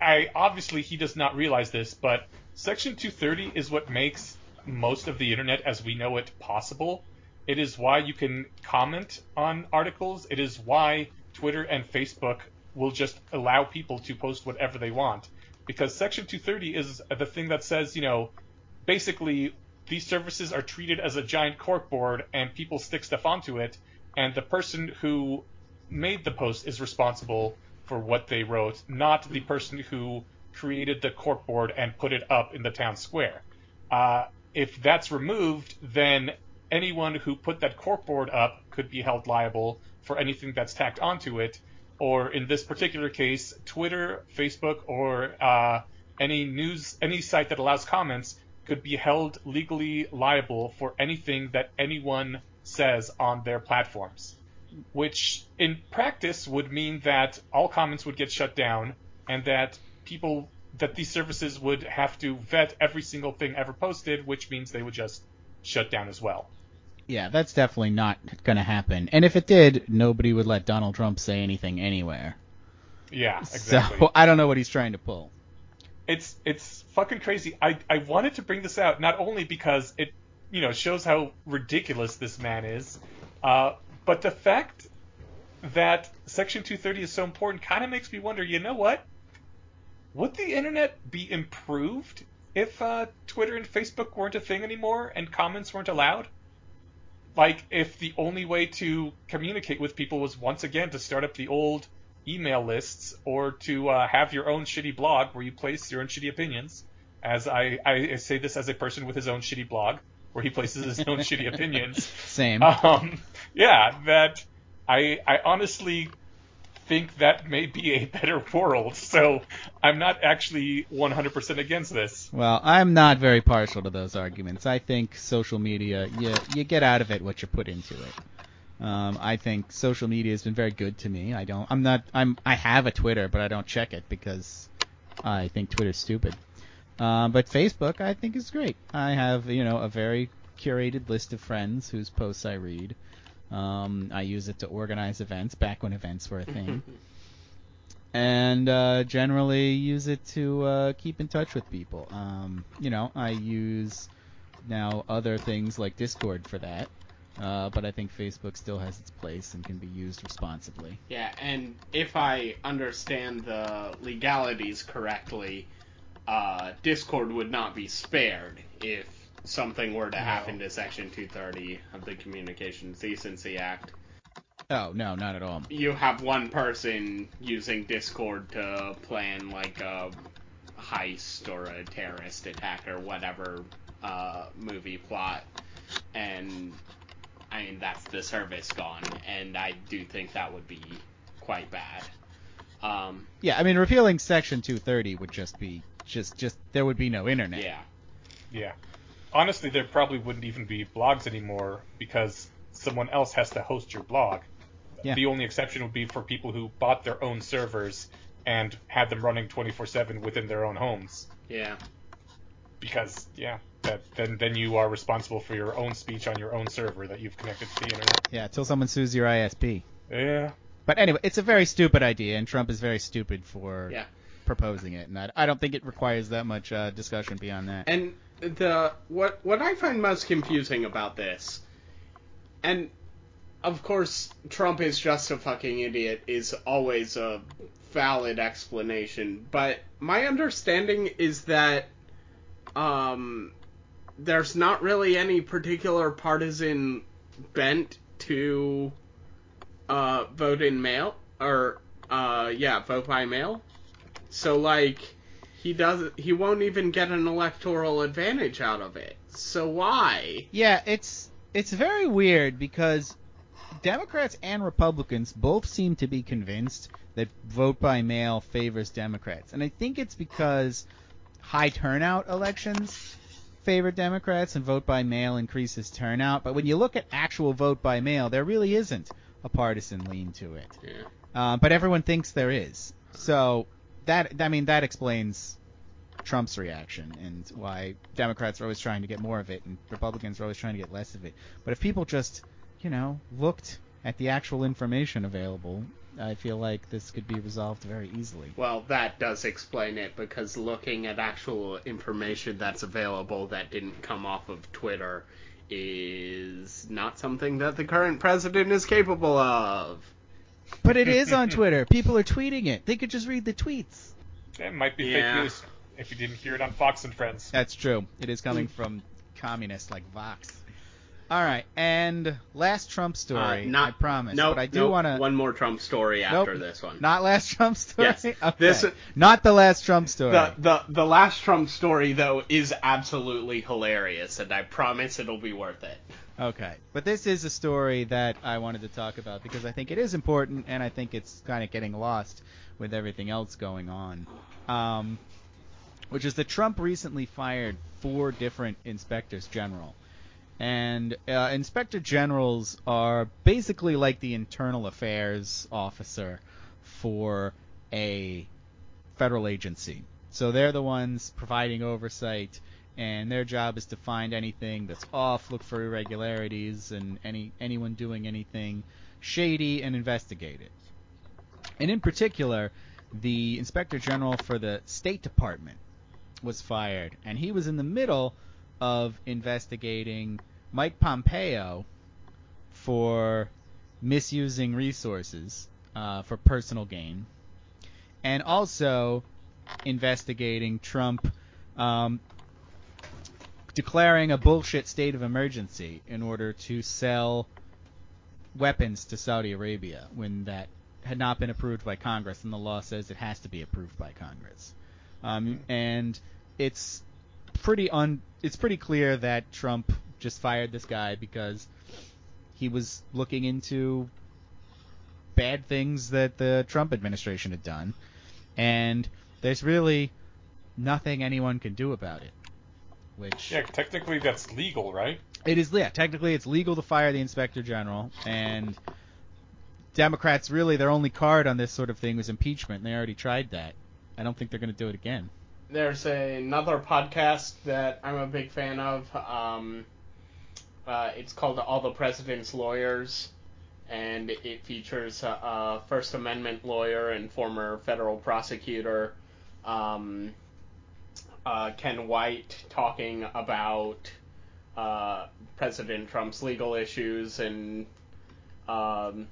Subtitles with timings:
[0.00, 5.18] I obviously he does not realize this, but Section 230 is what makes most of
[5.18, 7.02] the internet as we know it possible.
[7.46, 10.26] It is why you can comment on articles.
[10.30, 12.40] It is why Twitter and Facebook
[12.74, 15.28] will just allow people to post whatever they want.
[15.66, 18.30] Because Section 230 is the thing that says, you know,
[18.86, 19.54] basically
[19.88, 23.76] these services are treated as a giant corkboard and people stick stuff onto it,
[24.16, 25.44] and the person who
[25.90, 31.10] made the post is responsible for what they wrote, not the person who created the
[31.10, 33.42] corkboard and put it up in the town square.
[33.90, 34.24] Uh,
[34.54, 36.32] if that's removed, then
[36.70, 41.40] anyone who put that corkboard up could be held liable for anything that's tacked onto
[41.40, 41.60] it,
[41.98, 45.82] or in this particular case, Twitter, Facebook, or uh,
[46.20, 51.70] any news, any site that allows comments could be held legally liable for anything that
[51.78, 54.34] anyone says on their platforms.
[54.92, 58.94] Which in practice would mean that all comments would get shut down
[59.28, 64.26] and that people that these services would have to vet every single thing ever posted,
[64.26, 65.22] which means they would just
[65.62, 66.50] shut down as well.
[67.06, 69.08] Yeah, that's definitely not going to happen.
[69.12, 72.36] And if it did, nobody would let Donald Trump say anything anywhere.
[73.10, 73.98] Yeah, exactly.
[73.98, 75.30] So I don't know what he's trying to pull.
[76.08, 77.56] it's it's fucking crazy.
[77.60, 80.12] I I wanted to bring this out not only because it
[80.50, 82.98] you know shows how ridiculous this man is,
[83.42, 84.86] uh, but the fact
[85.74, 88.42] that Section 230 is so important kind of makes me wonder.
[88.42, 89.04] You know what?
[90.14, 95.30] Would the internet be improved if uh, Twitter and Facebook weren't a thing anymore and
[95.30, 96.26] comments weren't allowed?
[97.36, 101.34] Like if the only way to communicate with people was once again to start up
[101.34, 101.86] the old
[102.26, 106.08] email lists or to uh, have your own shitty blog where you place your own
[106.08, 106.84] shitty opinions.
[107.22, 109.98] As I, I say this as a person with his own shitty blog
[110.32, 112.04] where he places his own shitty opinions.
[112.26, 112.62] Same.
[112.62, 113.20] Um,
[113.54, 114.44] yeah, that
[114.88, 116.08] I I honestly
[116.86, 118.96] think that may be a better world.
[118.96, 119.42] So
[119.82, 122.30] I'm not actually 100% against this.
[122.32, 124.66] Well, I'm not very partial to those arguments.
[124.66, 128.84] I think social media, you, you get out of it what you put into it.
[128.84, 131.32] Um, I think social media has been very good to me.
[131.34, 134.68] I don't, I'm not, I'm, I have a Twitter, but I don't check it because
[135.24, 136.34] I think Twitter's stupid.
[136.98, 138.76] Um, but Facebook, I think is great.
[138.92, 142.94] I have, you know, a very curated list of friends whose posts I read.
[143.50, 146.82] Um, I use it to organize events back when events were a thing.
[148.14, 152.08] and uh, generally use it to uh, keep in touch with people.
[152.10, 154.08] Um, you know, I use
[154.68, 156.88] now other things like Discord for that,
[157.40, 160.98] uh, but I think Facebook still has its place and can be used responsibly.
[161.08, 165.66] Yeah, and if I understand the legalities correctly,
[166.26, 169.06] uh, Discord would not be spared if
[169.44, 170.22] something were to No.
[170.22, 173.92] happen to Section 230 of the Communications Decency Act.
[174.70, 175.62] Oh no, not at all.
[175.68, 180.10] You have one person using Discord to plan like a
[180.78, 183.64] heist or a terrorist attack or whatever
[184.02, 185.44] uh, movie plot,
[186.14, 186.72] and
[187.50, 191.04] I mean that's the service gone, and I do think that would be
[191.40, 192.04] quite bad.
[192.82, 197.10] Um, Yeah, I mean, repealing Section 230 would just be just just there would be
[197.10, 197.62] no internet.
[197.62, 197.78] yeah.
[198.52, 198.72] Yeah.
[199.36, 204.02] Honestly, there probably wouldn't even be blogs anymore because someone else has to host your
[204.02, 204.40] blog.
[205.04, 205.14] Yeah.
[205.14, 208.08] The only exception would be for people who bought their own servers
[208.46, 211.26] and had them running 24/7 within their own homes.
[211.50, 211.76] Yeah.
[212.80, 216.68] Because yeah, that then then you are responsible for your own speech on your own
[216.68, 218.20] server that you've connected to the internet.
[218.32, 219.82] Yeah, till someone sues your ISP.
[220.10, 220.52] Yeah.
[220.86, 224.06] But anyway, it's a very stupid idea, and Trump is very stupid for Yeah.
[224.46, 227.88] proposing it, and I, I don't think it requires that much uh, discussion beyond that.
[227.88, 231.60] And the what what I find most confusing about this,
[232.62, 232.90] and
[233.62, 237.40] of course Trump is just a fucking idiot, is always a
[237.92, 239.46] valid explanation.
[239.50, 241.86] But my understanding is that
[242.74, 243.52] um,
[244.18, 247.02] there's not really any particular partisan
[247.54, 248.92] bent to
[249.88, 251.80] uh, vote in mail or
[252.10, 253.62] uh, yeah, vote by mail.
[254.30, 254.98] So like
[255.62, 259.16] he doesn't he won't even get an electoral advantage out of it.
[259.28, 260.46] So why?
[260.50, 263.16] Yeah, it's it's very weird because
[263.82, 269.52] Democrats and Republicans both seem to be convinced that vote by mail favors Democrats.
[269.52, 270.86] And I think it's because
[271.40, 273.16] high turnout elections
[273.62, 276.44] favor Democrats and vote by mail increases turnout.
[276.44, 279.10] But when you look at actual vote by mail, there really isn't
[279.42, 280.78] a partisan lean to it.
[280.82, 280.90] Yeah.
[281.34, 282.92] Uh, but everyone thinks there is.
[283.12, 283.66] So
[284.06, 285.56] that I mean that explains
[286.24, 290.40] Trump's reaction and why Democrats are always trying to get more of it and Republicans
[290.40, 291.34] are always trying to get less of it.
[291.64, 292.42] But if people just,
[292.80, 295.84] you know, looked at the actual information available,
[296.20, 298.52] I feel like this could be resolved very easily.
[298.56, 304.24] Well, that does explain it because looking at actual information that's available that didn't come
[304.24, 305.24] off of Twitter
[305.68, 310.04] is not something that the current president is capable of.
[310.82, 311.84] But it is on Twitter.
[311.86, 312.86] People are tweeting it.
[312.86, 314.10] They could just read the tweets.
[314.58, 315.34] It might be Yeah.
[315.34, 315.62] fake news
[315.98, 317.50] if you didn't hear it on Fox and Friends.
[317.50, 318.06] That's true.
[318.20, 319.02] It is coming from
[319.36, 320.52] communists like Vox.
[321.28, 323.64] All right, and last Trump story.
[323.64, 324.36] Uh, not I promise.
[324.36, 325.16] No, but I do want to.
[325.16, 326.32] one more Trump story Nope.
[326.32, 326.98] after this one.
[327.00, 328.06] Not last Trump story.
[328.06, 328.24] Yes.
[328.24, 328.54] Okay.
[328.58, 328.84] This-
[329.16, 330.30] not the last Trump story.
[330.30, 335.52] The, the the last Trump story though is absolutely hilarious, and I promise it'll be
[335.52, 335.98] worth it.
[336.38, 339.90] Okay, but this is a story that I wanted to talk about because I think
[339.90, 342.42] it is important, and I think it's kind of getting lost
[342.78, 344.26] with everything else going on.
[344.68, 345.18] Um,
[346.10, 349.96] which is that Trump recently fired four different inspectors general,
[350.60, 356.38] and uh, inspector generals are basically like the internal affairs officer
[356.82, 357.54] for
[357.94, 358.46] a
[359.16, 360.04] federal agency.
[360.30, 362.60] So they're the ones providing oversight,
[362.96, 367.94] and their job is to find anything that's off, look for irregularities, and any anyone
[367.94, 368.82] doing anything
[369.20, 370.72] shady, and investigate it.
[371.78, 372.72] And in particular,
[373.12, 375.78] the inspector general for the State Department
[376.42, 378.34] was fired, and he was in the middle
[378.80, 380.40] of investigating
[380.72, 381.84] Mike Pompeo
[382.70, 383.48] for
[384.02, 387.26] misusing resources uh, for personal gain,
[388.22, 389.22] and also
[389.84, 391.26] investigating Trump
[391.76, 392.20] um,
[393.76, 397.46] declaring a bullshit state of emergency in order to sell
[398.56, 400.68] weapons to Saudi Arabia when that
[401.04, 403.96] had not been approved by Congress, and the law says it has to be approved
[403.98, 404.74] by Congress.
[405.22, 406.18] Um, and
[406.58, 407.02] it's
[407.62, 411.68] pretty un it's pretty clear that Trump just fired this guy because
[412.54, 414.08] he was looking into
[415.34, 417.92] bad things that the Trump administration had done,
[418.56, 419.06] and
[419.42, 420.10] there's really
[420.78, 422.30] nothing anyone can do about it.
[423.16, 425.20] Which Yeah, technically that's legal, right?
[425.46, 428.76] it is, yeah, technically it's legal to fire the inspector general, and
[429.94, 433.14] Democrats really their only card on this sort of thing was impeachment, and they already
[433.14, 433.74] tried that.
[434.18, 435.30] I don't think they're going to do it again.
[435.70, 439.14] There's another podcast that I'm a big fan of.
[439.16, 439.86] Um,
[440.86, 443.30] uh, it's called All the President's Lawyers,
[443.88, 449.14] and it features a, a First Amendment lawyer and former federal prosecutor
[449.64, 450.34] um,
[451.46, 454.10] uh, Ken White talking about
[454.76, 457.86] uh, President Trump's legal issues and
[458.68, 459.28] um,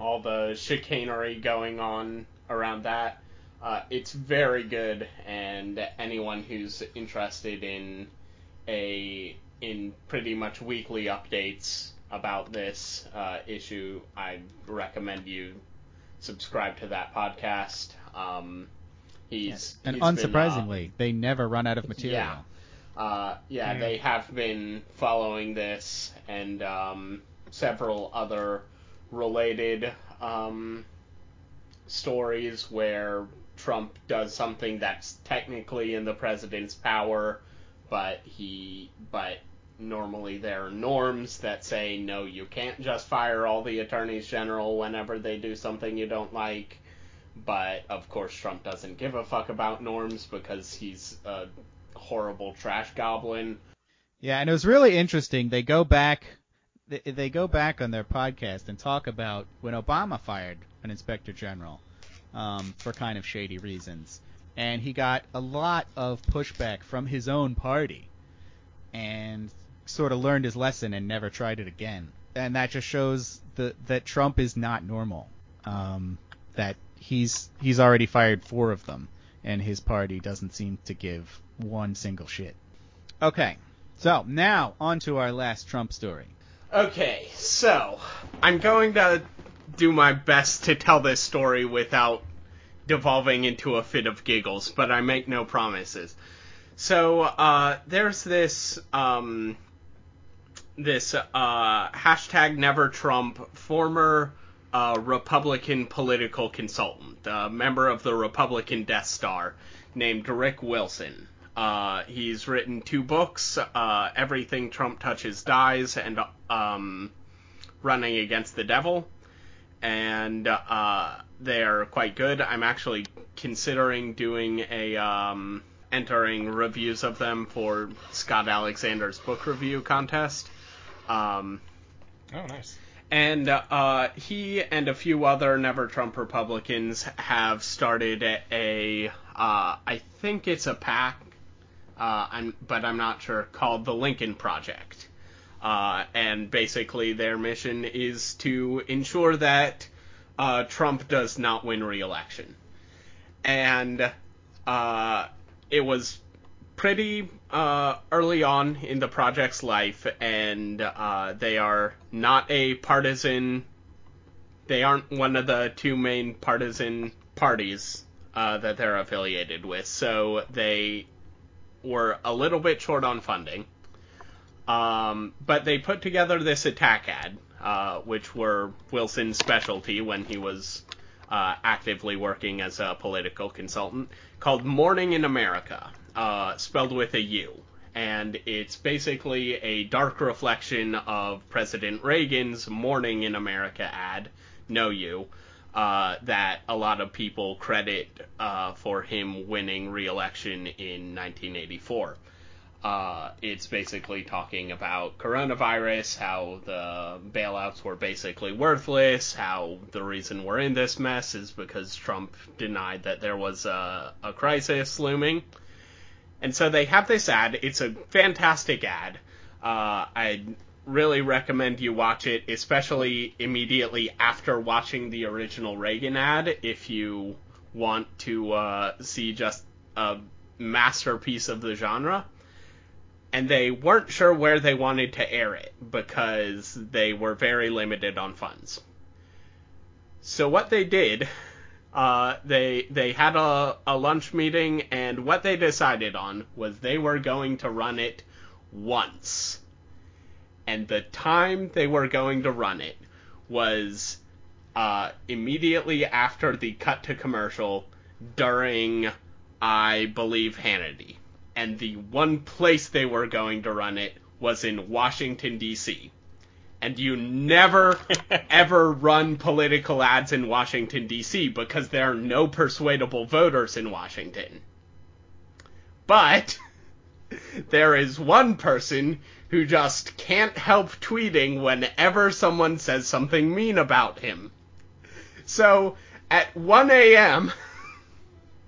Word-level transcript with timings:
all 0.00 0.20
the 0.22 0.54
chicanery 0.56 1.36
going 1.38 1.78
on 1.80 2.26
around 2.48 2.84
that. 2.84 3.22
Uh, 3.62 3.82
it's 3.90 4.12
very 4.12 4.62
good, 4.62 5.06
and 5.26 5.86
anyone 5.98 6.42
who's 6.42 6.82
interested 6.94 7.62
in 7.62 8.08
a 8.66 9.36
in 9.60 9.92
pretty 10.08 10.34
much 10.34 10.60
weekly 10.60 11.06
updates 11.06 11.90
about 12.10 12.52
this 12.52 13.06
uh, 13.14 13.38
issue, 13.46 14.00
I 14.16 14.40
recommend 14.66 15.26
you 15.26 15.54
subscribe 16.20 16.78
to 16.78 16.88
that 16.88 17.14
podcast. 17.14 17.88
Um, 18.14 18.68
he's 19.30 19.76
and 19.84 19.96
he's 19.96 20.00
been, 20.00 20.02
uh, 20.02 20.28
unsurprisingly, 20.28 20.90
they 20.96 21.12
never 21.12 21.48
run 21.48 21.66
out 21.66 21.78
of 21.78 21.88
material. 21.88 22.18
Yeah. 22.96 23.02
uh, 23.02 23.38
yeah, 23.48 23.78
they 23.78 23.96
have 23.98 24.32
been 24.34 24.82
following 24.96 25.54
this 25.54 26.12
and 26.28 26.62
um, 26.62 27.22
several 27.50 28.10
other 28.12 28.62
related 29.10 29.92
um, 30.20 30.84
stories 31.86 32.70
where 32.70 33.26
Trump 33.56 33.98
does 34.08 34.34
something 34.34 34.78
that's 34.78 35.14
technically 35.24 35.94
in 35.94 36.04
the 36.04 36.14
president's 36.14 36.74
power, 36.74 37.40
but 37.88 38.20
he 38.24 38.90
but 39.10 39.38
normally 39.78 40.38
there 40.38 40.66
are 40.66 40.70
norms 40.70 41.38
that 41.38 41.64
say 41.64 41.98
no, 41.98 42.24
you 42.24 42.46
can't 42.46 42.80
just 42.80 43.08
fire 43.08 43.46
all 43.46 43.62
the 43.62 43.80
attorneys 43.80 44.26
general 44.26 44.78
whenever 44.78 45.18
they 45.18 45.36
do 45.36 45.54
something 45.54 45.96
you 45.96 46.06
don't 46.06 46.32
like. 46.32 46.78
But 47.44 47.84
of 47.88 48.08
course, 48.08 48.34
Trump 48.34 48.64
doesn't 48.64 48.98
give 48.98 49.14
a 49.14 49.24
fuck 49.24 49.48
about 49.48 49.82
norms 49.82 50.26
because 50.26 50.74
he's 50.74 51.18
a 51.24 51.46
horrible 51.94 52.54
trash 52.54 52.94
goblin. 52.94 53.58
Yeah, 54.20 54.40
and 54.40 54.48
it 54.48 54.52
was 54.52 54.64
really 54.64 54.96
interesting. 54.96 55.48
They 55.48 55.62
go 55.62 55.84
back, 55.84 56.24
they, 56.88 57.00
they 57.04 57.30
go 57.30 57.46
back 57.46 57.80
on 57.80 57.90
their 57.90 58.04
podcast 58.04 58.68
and 58.68 58.78
talk 58.78 59.06
about 59.06 59.46
when 59.60 59.74
Obama 59.74 60.18
fired 60.20 60.58
an 60.82 60.90
inspector 60.90 61.32
general 61.32 61.80
um, 62.32 62.74
for 62.78 62.92
kind 62.92 63.18
of 63.18 63.26
shady 63.26 63.58
reasons, 63.58 64.20
and 64.56 64.80
he 64.80 64.92
got 64.92 65.24
a 65.34 65.40
lot 65.40 65.86
of 65.96 66.22
pushback 66.22 66.82
from 66.82 67.06
his 67.06 67.28
own 67.28 67.54
party, 67.54 68.08
and 68.94 69.50
sort 69.84 70.12
of 70.12 70.18
learned 70.18 70.44
his 70.44 70.56
lesson 70.56 70.94
and 70.94 71.06
never 71.06 71.30
tried 71.30 71.60
it 71.60 71.68
again. 71.68 72.10
And 72.34 72.56
that 72.56 72.70
just 72.70 72.86
shows 72.86 73.40
the, 73.54 73.74
that 73.86 74.04
Trump 74.04 74.38
is 74.38 74.56
not 74.56 74.82
normal. 74.82 75.28
Um, 75.64 76.18
that 76.54 76.76
he's 77.06 77.48
he's 77.60 77.78
already 77.78 78.06
fired 78.06 78.44
four 78.44 78.72
of 78.72 78.84
them, 78.86 79.08
and 79.44 79.62
his 79.62 79.78
party 79.78 80.18
doesn't 80.18 80.54
seem 80.54 80.78
to 80.84 80.94
give 80.94 81.40
one 81.56 81.94
single 81.94 82.26
shit. 82.26 82.56
Okay, 83.22 83.56
so 83.96 84.24
now 84.26 84.74
on 84.80 84.98
to 85.00 85.18
our 85.18 85.30
last 85.32 85.68
Trump 85.68 85.92
story. 85.92 86.26
Okay, 86.72 87.28
so 87.34 88.00
I'm 88.42 88.58
going 88.58 88.94
to 88.94 89.22
do 89.76 89.92
my 89.92 90.12
best 90.12 90.64
to 90.64 90.74
tell 90.74 91.00
this 91.00 91.20
story 91.20 91.64
without 91.64 92.22
devolving 92.88 93.44
into 93.44 93.76
a 93.76 93.82
fit 93.82 94.06
of 94.06 94.24
giggles, 94.24 94.68
but 94.70 94.90
I 94.90 95.00
make 95.00 95.28
no 95.28 95.44
promises. 95.44 96.14
So 96.74 97.22
uh, 97.22 97.78
there's 97.86 98.24
this 98.24 98.80
um, 98.92 99.56
this 100.76 101.14
uh, 101.14 101.88
hashtag 101.90 102.56
Never 102.56 102.88
Trump 102.88 103.56
former 103.56 104.32
uh, 104.72 104.98
Republican 105.00 105.86
political 105.86 106.48
consultant, 106.48 107.26
a 107.26 107.48
member 107.48 107.88
of 107.88 108.02
the 108.02 108.14
Republican 108.14 108.84
Death 108.84 109.06
Star, 109.06 109.54
named 109.94 110.28
Rick 110.28 110.62
Wilson. 110.62 111.28
Uh, 111.56 112.04
he's 112.04 112.46
written 112.46 112.82
two 112.82 113.02
books, 113.02 113.56
uh, 113.56 114.10
Everything 114.14 114.70
Trump 114.70 115.00
Touches 115.00 115.42
Dies, 115.42 115.96
and 115.96 116.20
um, 116.50 117.10
Running 117.82 118.18
Against 118.18 118.56
the 118.56 118.64
Devil. 118.64 119.08
And 119.80 120.46
uh, 120.46 121.14
they're 121.40 121.86
quite 121.86 122.14
good. 122.14 122.40
I'm 122.40 122.62
actually 122.62 123.06
considering 123.36 124.14
doing 124.14 124.64
a 124.70 124.96
um, 124.96 125.62
entering 125.92 126.50
reviews 126.50 127.04
of 127.04 127.18
them 127.18 127.46
for 127.46 127.90
Scott 128.12 128.48
Alexander's 128.48 129.18
book 129.18 129.46
review 129.46 129.80
contest. 129.80 130.48
Um, 131.08 131.60
Oh, 132.34 132.44
nice. 132.46 132.78
And 133.10 133.48
uh, 133.48 134.08
he 134.16 134.62
and 134.62 134.88
a 134.88 134.94
few 134.94 135.24
other 135.24 135.56
Never 135.58 135.86
Trump 135.86 136.16
Republicans 136.16 137.04
have 137.18 137.62
started 137.62 138.22
a, 138.50 139.08
uh, 139.08 139.76
I 139.86 140.00
think 140.20 140.48
it's 140.48 140.66
a 140.66 140.74
PAC, 140.74 141.20
uh, 141.98 142.26
I'm, 142.30 142.54
but 142.66 142.84
I'm 142.84 142.96
not 142.96 143.22
sure, 143.22 143.44
called 143.52 143.84
the 143.84 143.94
Lincoln 143.94 144.34
Project. 144.34 145.08
Uh, 145.62 146.04
and 146.14 146.50
basically, 146.50 147.12
their 147.12 147.38
mission 147.38 147.84
is 147.84 148.34
to 148.34 148.82
ensure 148.88 149.36
that 149.36 149.88
uh, 150.38 150.64
Trump 150.64 151.08
does 151.08 151.38
not 151.38 151.64
win 151.64 151.82
re-election. 151.82 152.54
And 153.44 154.12
uh, 154.66 155.28
it 155.70 155.80
was 155.80 156.18
pretty 156.76 157.28
uh, 157.50 157.96
early 158.12 158.42
on 158.42 158.76
in 158.76 158.98
the 158.98 159.08
project's 159.08 159.62
life, 159.62 160.06
and 160.20 160.80
uh, 160.80 161.34
they 161.38 161.58
are 161.58 161.94
not 162.12 162.50
a 162.50 162.74
partisan. 162.74 163.64
They 164.66 164.82
aren't 164.82 165.10
one 165.10 165.36
of 165.36 165.46
the 165.46 165.72
two 165.74 165.96
main 165.96 166.34
partisan 166.34 167.12
parties 167.34 168.04
uh, 168.34 168.58
that 168.58 168.76
they're 168.76 168.98
affiliated 168.98 169.64
with, 169.64 169.86
so 169.86 170.44
they 170.50 171.06
were 171.82 172.18
a 172.24 172.34
little 172.34 172.60
bit 172.60 172.80
short 172.80 173.04
on 173.04 173.20
funding. 173.20 173.64
Um, 174.68 175.32
but 175.44 175.64
they 175.64 175.78
put 175.78 176.02
together 176.02 176.42
this 176.42 176.66
attack 176.66 177.08
ad, 177.08 177.38
uh, 177.60 178.00
which 178.00 178.34
were 178.34 178.72
Wilson's 178.90 179.38
specialty 179.38 180.00
when 180.00 180.24
he 180.24 180.36
was 180.36 180.82
uh, 181.30 181.54
actively 181.62 182.16
working 182.16 182.60
as 182.60 182.80
a 182.80 182.96
political 182.98 183.48
consultant, 183.48 184.10
called 184.40 184.64
Mourning 184.64 185.12
in 185.12 185.24
America, 185.24 185.92
uh, 186.16 186.56
spelled 186.56 186.92
with 186.92 187.14
a 187.14 187.20
U. 187.20 187.62
And 187.94 188.38
it's 188.44 188.76
basically 188.76 189.54
a 189.54 189.84
dark 189.84 190.20
reflection 190.20 190.94
of 190.94 191.48
President 191.48 192.02
Reagan's 192.02 192.68
Morning 192.68 193.22
in 193.22 193.34
America 193.34 193.88
ad, 193.90 194.28
No 194.68 194.90
You, 194.90 195.28
uh, 195.74 196.16
that 196.22 196.60
a 196.68 196.76
lot 196.76 197.00
of 197.00 197.12
people 197.12 197.56
credit 197.56 198.08
uh, 198.38 198.72
for 198.74 199.02
him 199.02 199.46
winning 199.46 199.90
re-election 199.90 200.66
in 200.66 201.14
1984. 201.14 202.16
Uh, 202.84 203.32
it's 203.42 203.66
basically 203.66 204.22
talking 204.22 204.72
about 204.72 205.18
coronavirus, 205.18 206.18
how 206.18 206.60
the 206.64 207.18
bailouts 207.30 207.82
were 207.82 207.96
basically 207.96 208.52
worthless, 208.52 209.34
how 209.34 209.78
the 209.92 210.02
reason 210.02 210.44
we're 210.44 210.60
in 210.60 210.74
this 210.74 210.98
mess 210.98 211.34
is 211.34 211.50
because 211.50 211.96
Trump 211.96 212.36
denied 212.58 213.02
that 213.04 213.20
there 213.20 213.36
was 213.36 213.66
a, 213.66 214.12
a 214.22 214.32
crisis 214.32 215.00
looming. 215.00 215.42
And 216.40 216.54
so 216.54 216.68
they 216.68 216.84
have 216.86 217.08
this 217.08 217.28
ad. 217.28 217.58
It's 217.62 217.80
a 217.80 217.90
fantastic 218.08 218.84
ad. 218.84 219.18
Uh, 219.62 220.06
I 220.14 220.42
really 220.84 221.20
recommend 221.20 221.80
you 221.80 221.92
watch 221.92 222.26
it, 222.26 222.48
especially 222.48 223.34
immediately 223.38 224.10
after 224.18 224.58
watching 224.60 225.10
the 225.10 225.24
original 225.24 225.76
Reagan 225.76 226.16
ad, 226.16 226.58
if 226.62 226.88
you 226.90 227.36
want 227.74 228.06
to 228.20 228.52
uh, 228.52 228.92
see 229.00 229.32
just 229.32 229.64
a 229.96 230.18
masterpiece 230.58 231.48
of 231.48 231.60
the 231.60 231.74
genre 231.74 232.24
and 233.32 233.50
they 233.50 233.70
weren't 233.70 234.10
sure 234.10 234.32
where 234.32 234.60
they 234.60 234.72
wanted 234.72 235.12
to 235.12 235.32
air 235.32 235.54
it 235.54 235.74
because 235.90 236.72
they 236.72 237.12
were 237.12 237.34
very 237.34 237.68
limited 237.68 238.16
on 238.16 238.32
funds. 238.32 238.80
So 240.22 240.48
what 240.48 240.70
they 240.70 240.84
did, 240.84 241.28
uh, 241.96 242.36
they 242.44 242.86
they 242.90 243.12
had 243.12 243.34
a, 243.34 243.76
a 243.86 243.96
lunch 243.96 244.32
meeting, 244.32 244.82
and 244.92 245.24
what 245.24 245.42
they 245.42 245.56
decided 245.56 246.14
on 246.14 246.46
was 246.54 246.78
they 246.78 246.98
were 246.98 247.18
going 247.18 247.56
to 247.58 247.70
run 247.70 247.98
it 247.98 248.22
once, 248.70 249.58
and 250.66 250.86
the 250.86 251.00
time 251.00 251.70
they 251.72 251.88
were 251.88 252.06
going 252.06 252.44
to 252.44 252.52
run 252.52 252.80
it 252.80 252.96
was 253.48 254.18
uh, 254.76 255.10
immediately 255.26 256.04
after 256.04 256.56
the 256.56 256.72
cut 256.72 257.02
to 257.04 257.14
commercial 257.14 257.86
during, 258.36 259.08
I 259.60 260.06
believe, 260.06 260.56
Hannity 260.58 261.16
and 261.56 261.78
the 261.78 261.96
one 261.96 262.40
place 262.40 262.90
they 262.90 263.06
were 263.06 263.26
going 263.26 263.62
to 263.62 263.72
run 263.72 263.96
it 263.96 264.12
was 264.38 264.62
in 264.62 264.90
Washington 264.90 265.56
D.C. 265.56 266.12
And 266.86 267.00
you 267.00 267.16
never 267.16 267.98
ever 268.48 268.92
run 268.92 269.38
political 269.38 270.04
ads 270.04 270.30
in 270.30 270.46
Washington 270.46 271.08
D.C. 271.08 271.48
because 271.48 271.88
there 271.88 272.12
are 272.12 272.14
no 272.14 272.46
persuadable 272.46 273.24
voters 273.24 273.76
in 273.76 273.90
Washington. 273.90 274.60
But 276.06 276.56
there 277.70 277.96
is 277.96 278.20
one 278.20 278.54
person 278.54 279.18
who 279.48 279.66
just 279.66 280.16
can't 280.16 280.56
help 280.56 280.92
tweeting 281.00 281.60
whenever 281.60 282.30
someone 282.30 282.78
says 282.78 283.08
something 283.08 283.52
mean 283.52 283.78
about 283.78 284.20
him. 284.20 284.52
So 285.44 285.96
at 286.30 286.56
1 286.56 286.92
a.m., 286.92 287.52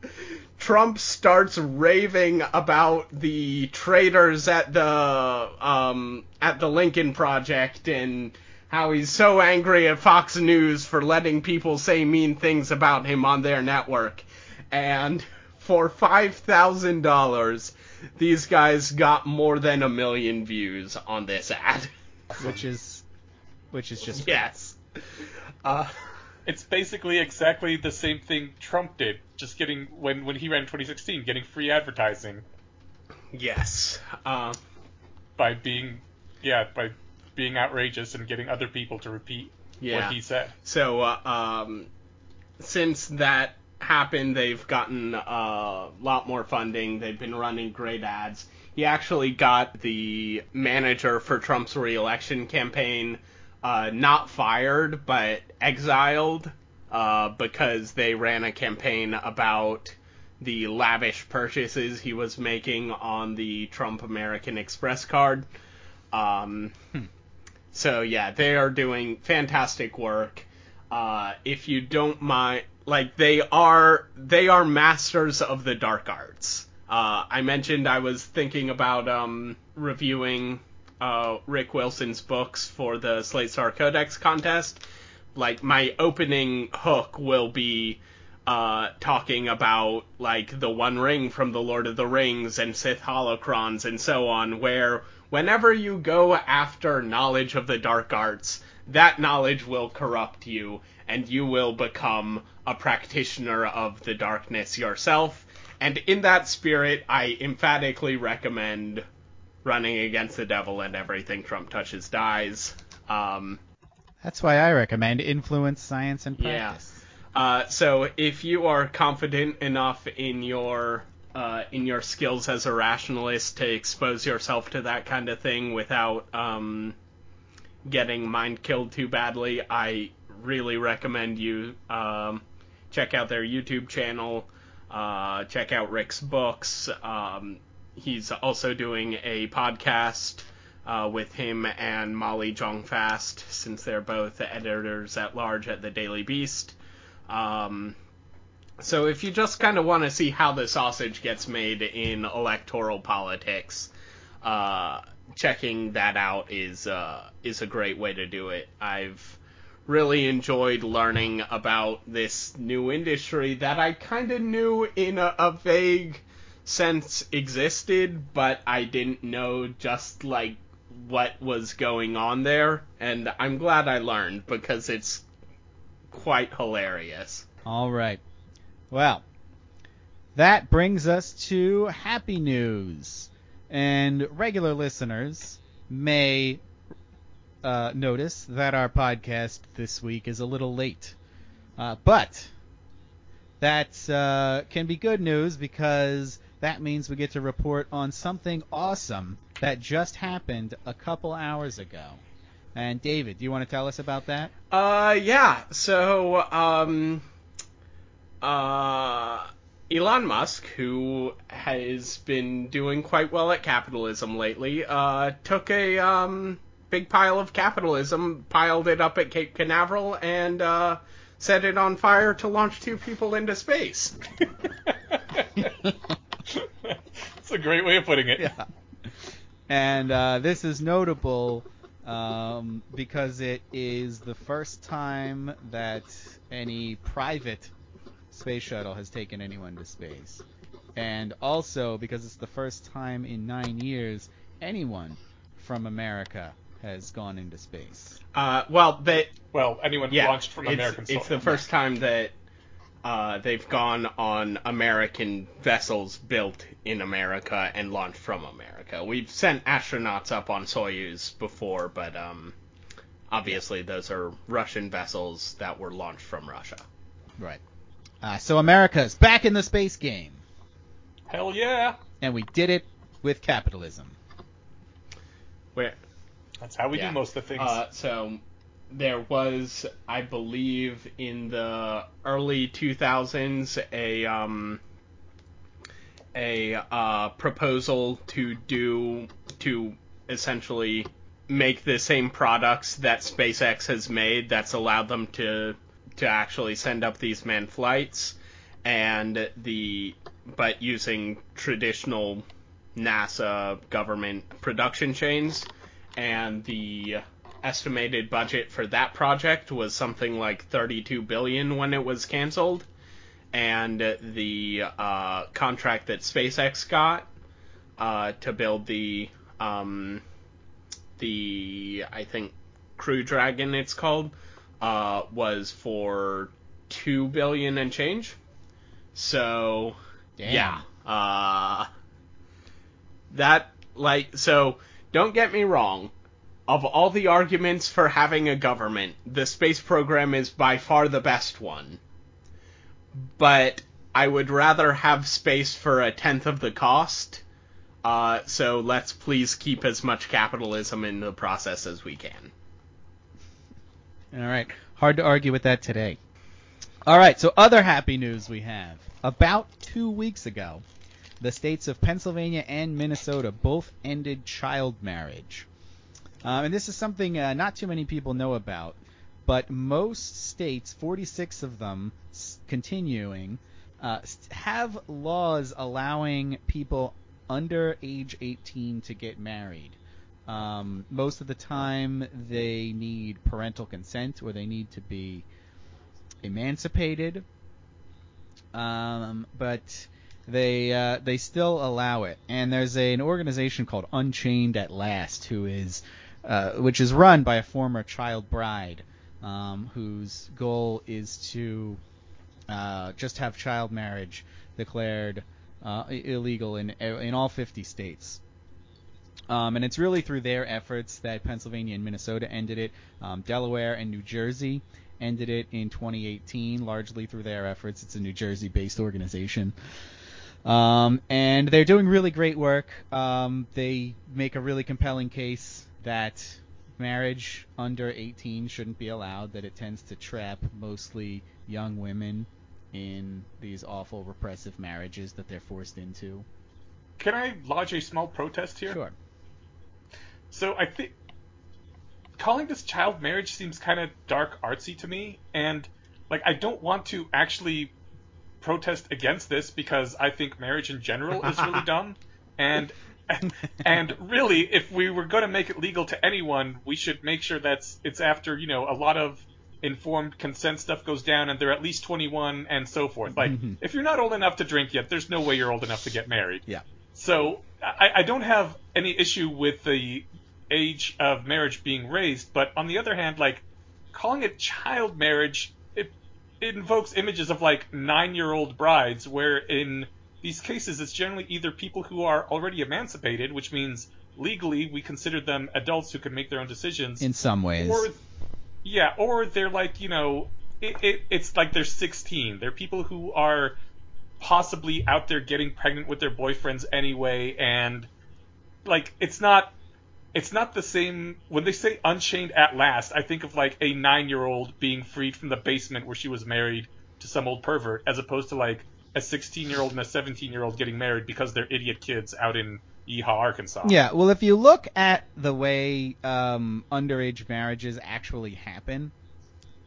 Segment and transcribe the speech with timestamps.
[0.69, 8.37] Trump starts raving about the traitors at the um, at the Lincoln Project and
[8.69, 13.25] how he's so angry at Fox News for letting people say mean things about him
[13.25, 14.23] on their network.
[14.71, 15.25] And
[15.57, 17.73] for five thousand dollars,
[18.19, 21.89] these guys got more than a million views on this ad.
[22.45, 23.03] which is
[23.71, 24.77] which is just yes.
[25.65, 25.87] Uh,
[26.49, 30.67] It's basically exactly the same thing Trump did, just getting when when he ran in
[30.67, 32.43] 2016, getting free advertising
[33.33, 33.99] yes.
[34.25, 34.55] Uh,
[35.37, 36.01] by being
[36.43, 36.91] yeah by
[37.35, 40.07] being outrageous and getting other people to repeat yeah.
[40.07, 40.51] what he said.
[40.65, 41.87] So, uh, um,
[42.61, 46.99] since that happened, they've gotten uh, a lot more funding.
[46.99, 48.47] They've been running great ads.
[48.75, 53.19] He actually got the manager for Trump's reelection campaign
[53.63, 56.51] uh, not fired, but exiled
[56.91, 59.95] uh, because they ran a campaign about
[60.41, 65.45] the lavish purchases he was making on the Trump American Express card.
[66.13, 66.73] Um,
[67.73, 70.45] so yeah, they are doing fantastic work.
[70.91, 76.67] Uh, if you don't mind, like they are, they are masters of the dark arts.
[76.89, 80.61] Uh, I mentioned I was thinking about um, reviewing
[81.01, 84.81] uh, Rick Wilson's books for the Slate Star Codex contest.
[85.35, 88.01] Like my opening hook will be
[88.47, 93.01] uh, talking about like the One Ring from the Lord of the Rings and Sith
[93.01, 99.19] holocrons and so on, where whenever you go after knowledge of the dark arts, that
[99.19, 105.47] knowledge will corrupt you and you will become a practitioner of the darkness yourself.
[105.81, 109.05] And in that spirit, I emphatically recommend
[109.65, 112.75] running against the devil and everything Trump touches dies.
[113.09, 113.59] Um,
[114.23, 116.69] That's why I recommend influence, science, and Yeah.
[116.69, 117.05] practice.
[117.35, 121.05] uh, so if you are confident enough in your
[121.35, 125.73] uh, in your skills as a rationalist to expose yourself to that kind of thing
[125.73, 126.95] without um,
[127.89, 130.11] getting mind killed too badly, I
[130.43, 132.41] really recommend you um,
[132.91, 134.49] check out their YouTube channel.
[134.91, 136.89] Uh, check out Rick's books.
[137.03, 137.59] Um,
[137.99, 140.43] he's also doing a podcast
[140.87, 146.23] uh, with him and Molly Jong-Fast, since they're both editors at large at the Daily
[146.23, 146.75] Beast.
[147.29, 147.95] Um,
[148.81, 152.25] so if you just kind of want to see how the sausage gets made in
[152.25, 153.91] electoral politics,
[154.43, 155.03] uh,
[155.35, 158.69] checking that out is uh, is a great way to do it.
[158.81, 159.39] I've
[159.87, 165.53] really enjoyed learning about this new industry that I kind of knew in a, a
[165.53, 166.21] vague
[166.69, 170.57] sense existed, but I didn't know just like
[171.09, 175.23] what was going on there, and I'm glad I learned because it's
[176.11, 177.47] quite hilarious.
[177.65, 178.21] All right.
[178.91, 179.23] Well,
[180.37, 183.29] that brings us to happy news.
[183.71, 185.59] And regular listeners
[185.91, 186.59] may
[187.63, 191.15] uh, notice that our podcast this week is a little late.
[191.77, 192.49] Uh, but
[193.61, 198.63] that uh, can be good news because that means we get to report on something
[198.73, 202.05] awesome that just happened a couple hours ago.
[202.75, 204.51] And David, do you want to tell us about that?
[204.71, 205.63] Uh, yeah.
[205.71, 207.23] So, um,
[208.43, 209.47] uh,
[209.91, 216.61] Elon Musk, who has been doing quite well at capitalism lately, uh, took a um
[216.91, 220.99] big pile of capitalism, piled it up at Cape Canaveral, and uh,
[221.39, 224.17] set it on fire to launch two people into space.
[227.49, 228.41] It's a great way of putting it.
[228.41, 228.67] yeah.
[229.71, 231.65] And uh, this is notable
[232.05, 236.05] um, because it is the first time that
[236.51, 237.71] any private
[238.33, 240.43] space shuttle has taken anyone to space.
[240.95, 244.29] And also because it's the first time in nine years
[244.61, 245.17] anyone
[245.57, 248.19] from America has gone into space.
[248.35, 251.17] Uh, well, they Well, anyone yeah, launched from it's, American soil.
[251.17, 252.31] It's the first time that
[253.05, 259.05] uh, they've gone on American vessels built in America and launched from America.
[259.05, 262.53] We've sent astronauts up on Soyuz before, but um,
[263.31, 266.77] obviously those are Russian vessels that were launched from Russia.
[267.39, 267.61] Right.
[268.23, 270.33] Uh, so America's back in the space game,
[271.29, 271.95] Hell yeah!
[272.21, 272.85] and we did it
[273.23, 274.11] with capitalism.
[275.75, 275.95] Where
[276.59, 277.09] That's how we Yeah.
[277.11, 277.61] do most of the things.
[277.61, 278.39] Uh, so
[278.91, 284.81] there was, I believe, in the early 2000s, a um,
[286.35, 289.29] a uh, proposal to do
[289.61, 289.95] to
[290.29, 291.07] essentially
[291.49, 295.75] make the same products that SpaceX has made that's allowed them to
[296.17, 298.35] to actually send up these manned flights
[298.85, 300.15] and the
[300.57, 302.43] but using traditional
[302.97, 305.65] NASA government production chains
[306.17, 307.19] and the
[307.63, 312.85] estimated budget for that project was something like 32 billion when it was canceled
[313.53, 317.27] and the uh, contract that SpaceX got
[317.99, 319.29] uh, to build the
[319.59, 320.23] um,
[321.19, 322.53] the I think
[322.97, 324.31] Crew Dragon it's called
[324.81, 326.51] uh, was for
[326.89, 328.35] two billion and change.
[329.15, 329.97] So
[330.37, 330.53] Damn.
[330.53, 331.87] yeah, uh,
[333.35, 334.77] that like so.
[335.11, 336.11] Don't get me wrong.
[336.69, 341.21] Of all the arguments for having a government, the space program is by far the
[341.21, 341.99] best one.
[343.39, 343.81] But
[344.15, 347.43] I would rather have space for a tenth of the cost.
[348.05, 352.53] Uh, so let's please keep as much capitalism in the process as we can.
[354.37, 354.69] All right.
[354.97, 356.19] Hard to argue with that today.
[357.07, 357.41] All right.
[357.41, 358.99] So other happy news we have.
[359.25, 360.83] About two weeks ago,
[361.41, 365.67] the states of Pennsylvania and Minnesota both ended child marriage.
[366.45, 368.95] Um, and this is something uh, not too many people know about,
[369.47, 373.59] but most states, 46 of them, s- continuing,
[374.03, 374.21] uh,
[374.51, 377.15] have laws allowing people
[377.51, 379.91] under age 18 to get married.
[380.47, 385.43] Um, most of the time, they need parental consent or they need to be
[386.43, 387.45] emancipated.
[388.73, 390.07] Um, but
[390.47, 392.39] they uh, they still allow it.
[392.49, 396.03] And there's a, an organization called Unchained at Last, who is
[396.49, 399.03] uh, which is run by a former child bride,
[399.43, 401.97] um, whose goal is to
[402.69, 404.47] uh, just have child marriage
[404.79, 405.45] declared
[405.85, 408.41] uh, illegal in in all 50 states.
[409.49, 412.93] Um, and it's really through their efforts that Pennsylvania and Minnesota ended it.
[413.23, 414.83] Um, Delaware and New Jersey
[415.21, 418.03] ended it in 2018, largely through their efforts.
[418.03, 419.73] It's a New Jersey-based organization.
[420.65, 422.89] Um, and they're doing really great work.
[423.11, 426.43] Um, they make a really compelling case that
[426.99, 432.47] marriage under 18 shouldn't be allowed, that it tends to trap mostly young women
[432.95, 436.43] in these awful repressive marriages that they're forced into.
[437.19, 438.95] Can I lodge a small protest here?
[438.95, 439.11] Sure.
[440.49, 441.13] So I think
[442.39, 445.87] calling this child marriage seems kind of dark artsy to me, and
[446.31, 447.93] like I don't want to actually
[448.61, 452.17] protest against this because I think marriage in general is really dumb,
[452.57, 452.91] and
[453.85, 457.43] and really, if we were going to make it legal to anyone, we should make
[457.43, 459.41] sure that's it's after you know a lot of
[459.83, 463.37] informed consent stuff goes down and they're at least 21 and so forth.
[463.37, 463.75] Like mm-hmm.
[463.81, 466.11] if you're not old enough to drink yet, there's no way you're old enough to
[466.11, 466.63] get married.
[466.67, 466.81] Yeah.
[467.15, 470.25] So I, I don't have any issue with the
[470.71, 473.63] age of marriage being raised, but on the other hand, like
[474.13, 476.13] calling it child marriage, it,
[476.61, 480.07] it invokes images of like nine-year-old brides, where in
[480.43, 485.41] these cases it's generally either people who are already emancipated, which means legally we consider
[485.41, 487.91] them adults who can make their own decisions, In some ways.
[487.91, 488.09] or
[488.85, 490.49] yeah, or they're like you know,
[490.81, 492.59] it, it it's like they're 16.
[492.59, 493.77] They're people who are
[494.41, 498.07] possibly out there getting pregnant with their boyfriends anyway, and
[498.85, 499.73] like it's not
[500.35, 503.13] it's not the same when they say unchained at last.
[503.15, 506.29] I think of like a nine year old being freed from the basement where she
[506.29, 506.87] was married
[507.21, 508.81] to some old pervert, as opposed to like
[509.15, 512.35] a 16 year old and a 17 year old getting married because they're idiot kids
[512.39, 512.79] out in
[513.09, 513.87] Yeehaw, Arkansas.
[513.89, 519.13] Yeah, well, if you look at the way um, underage marriages actually happen,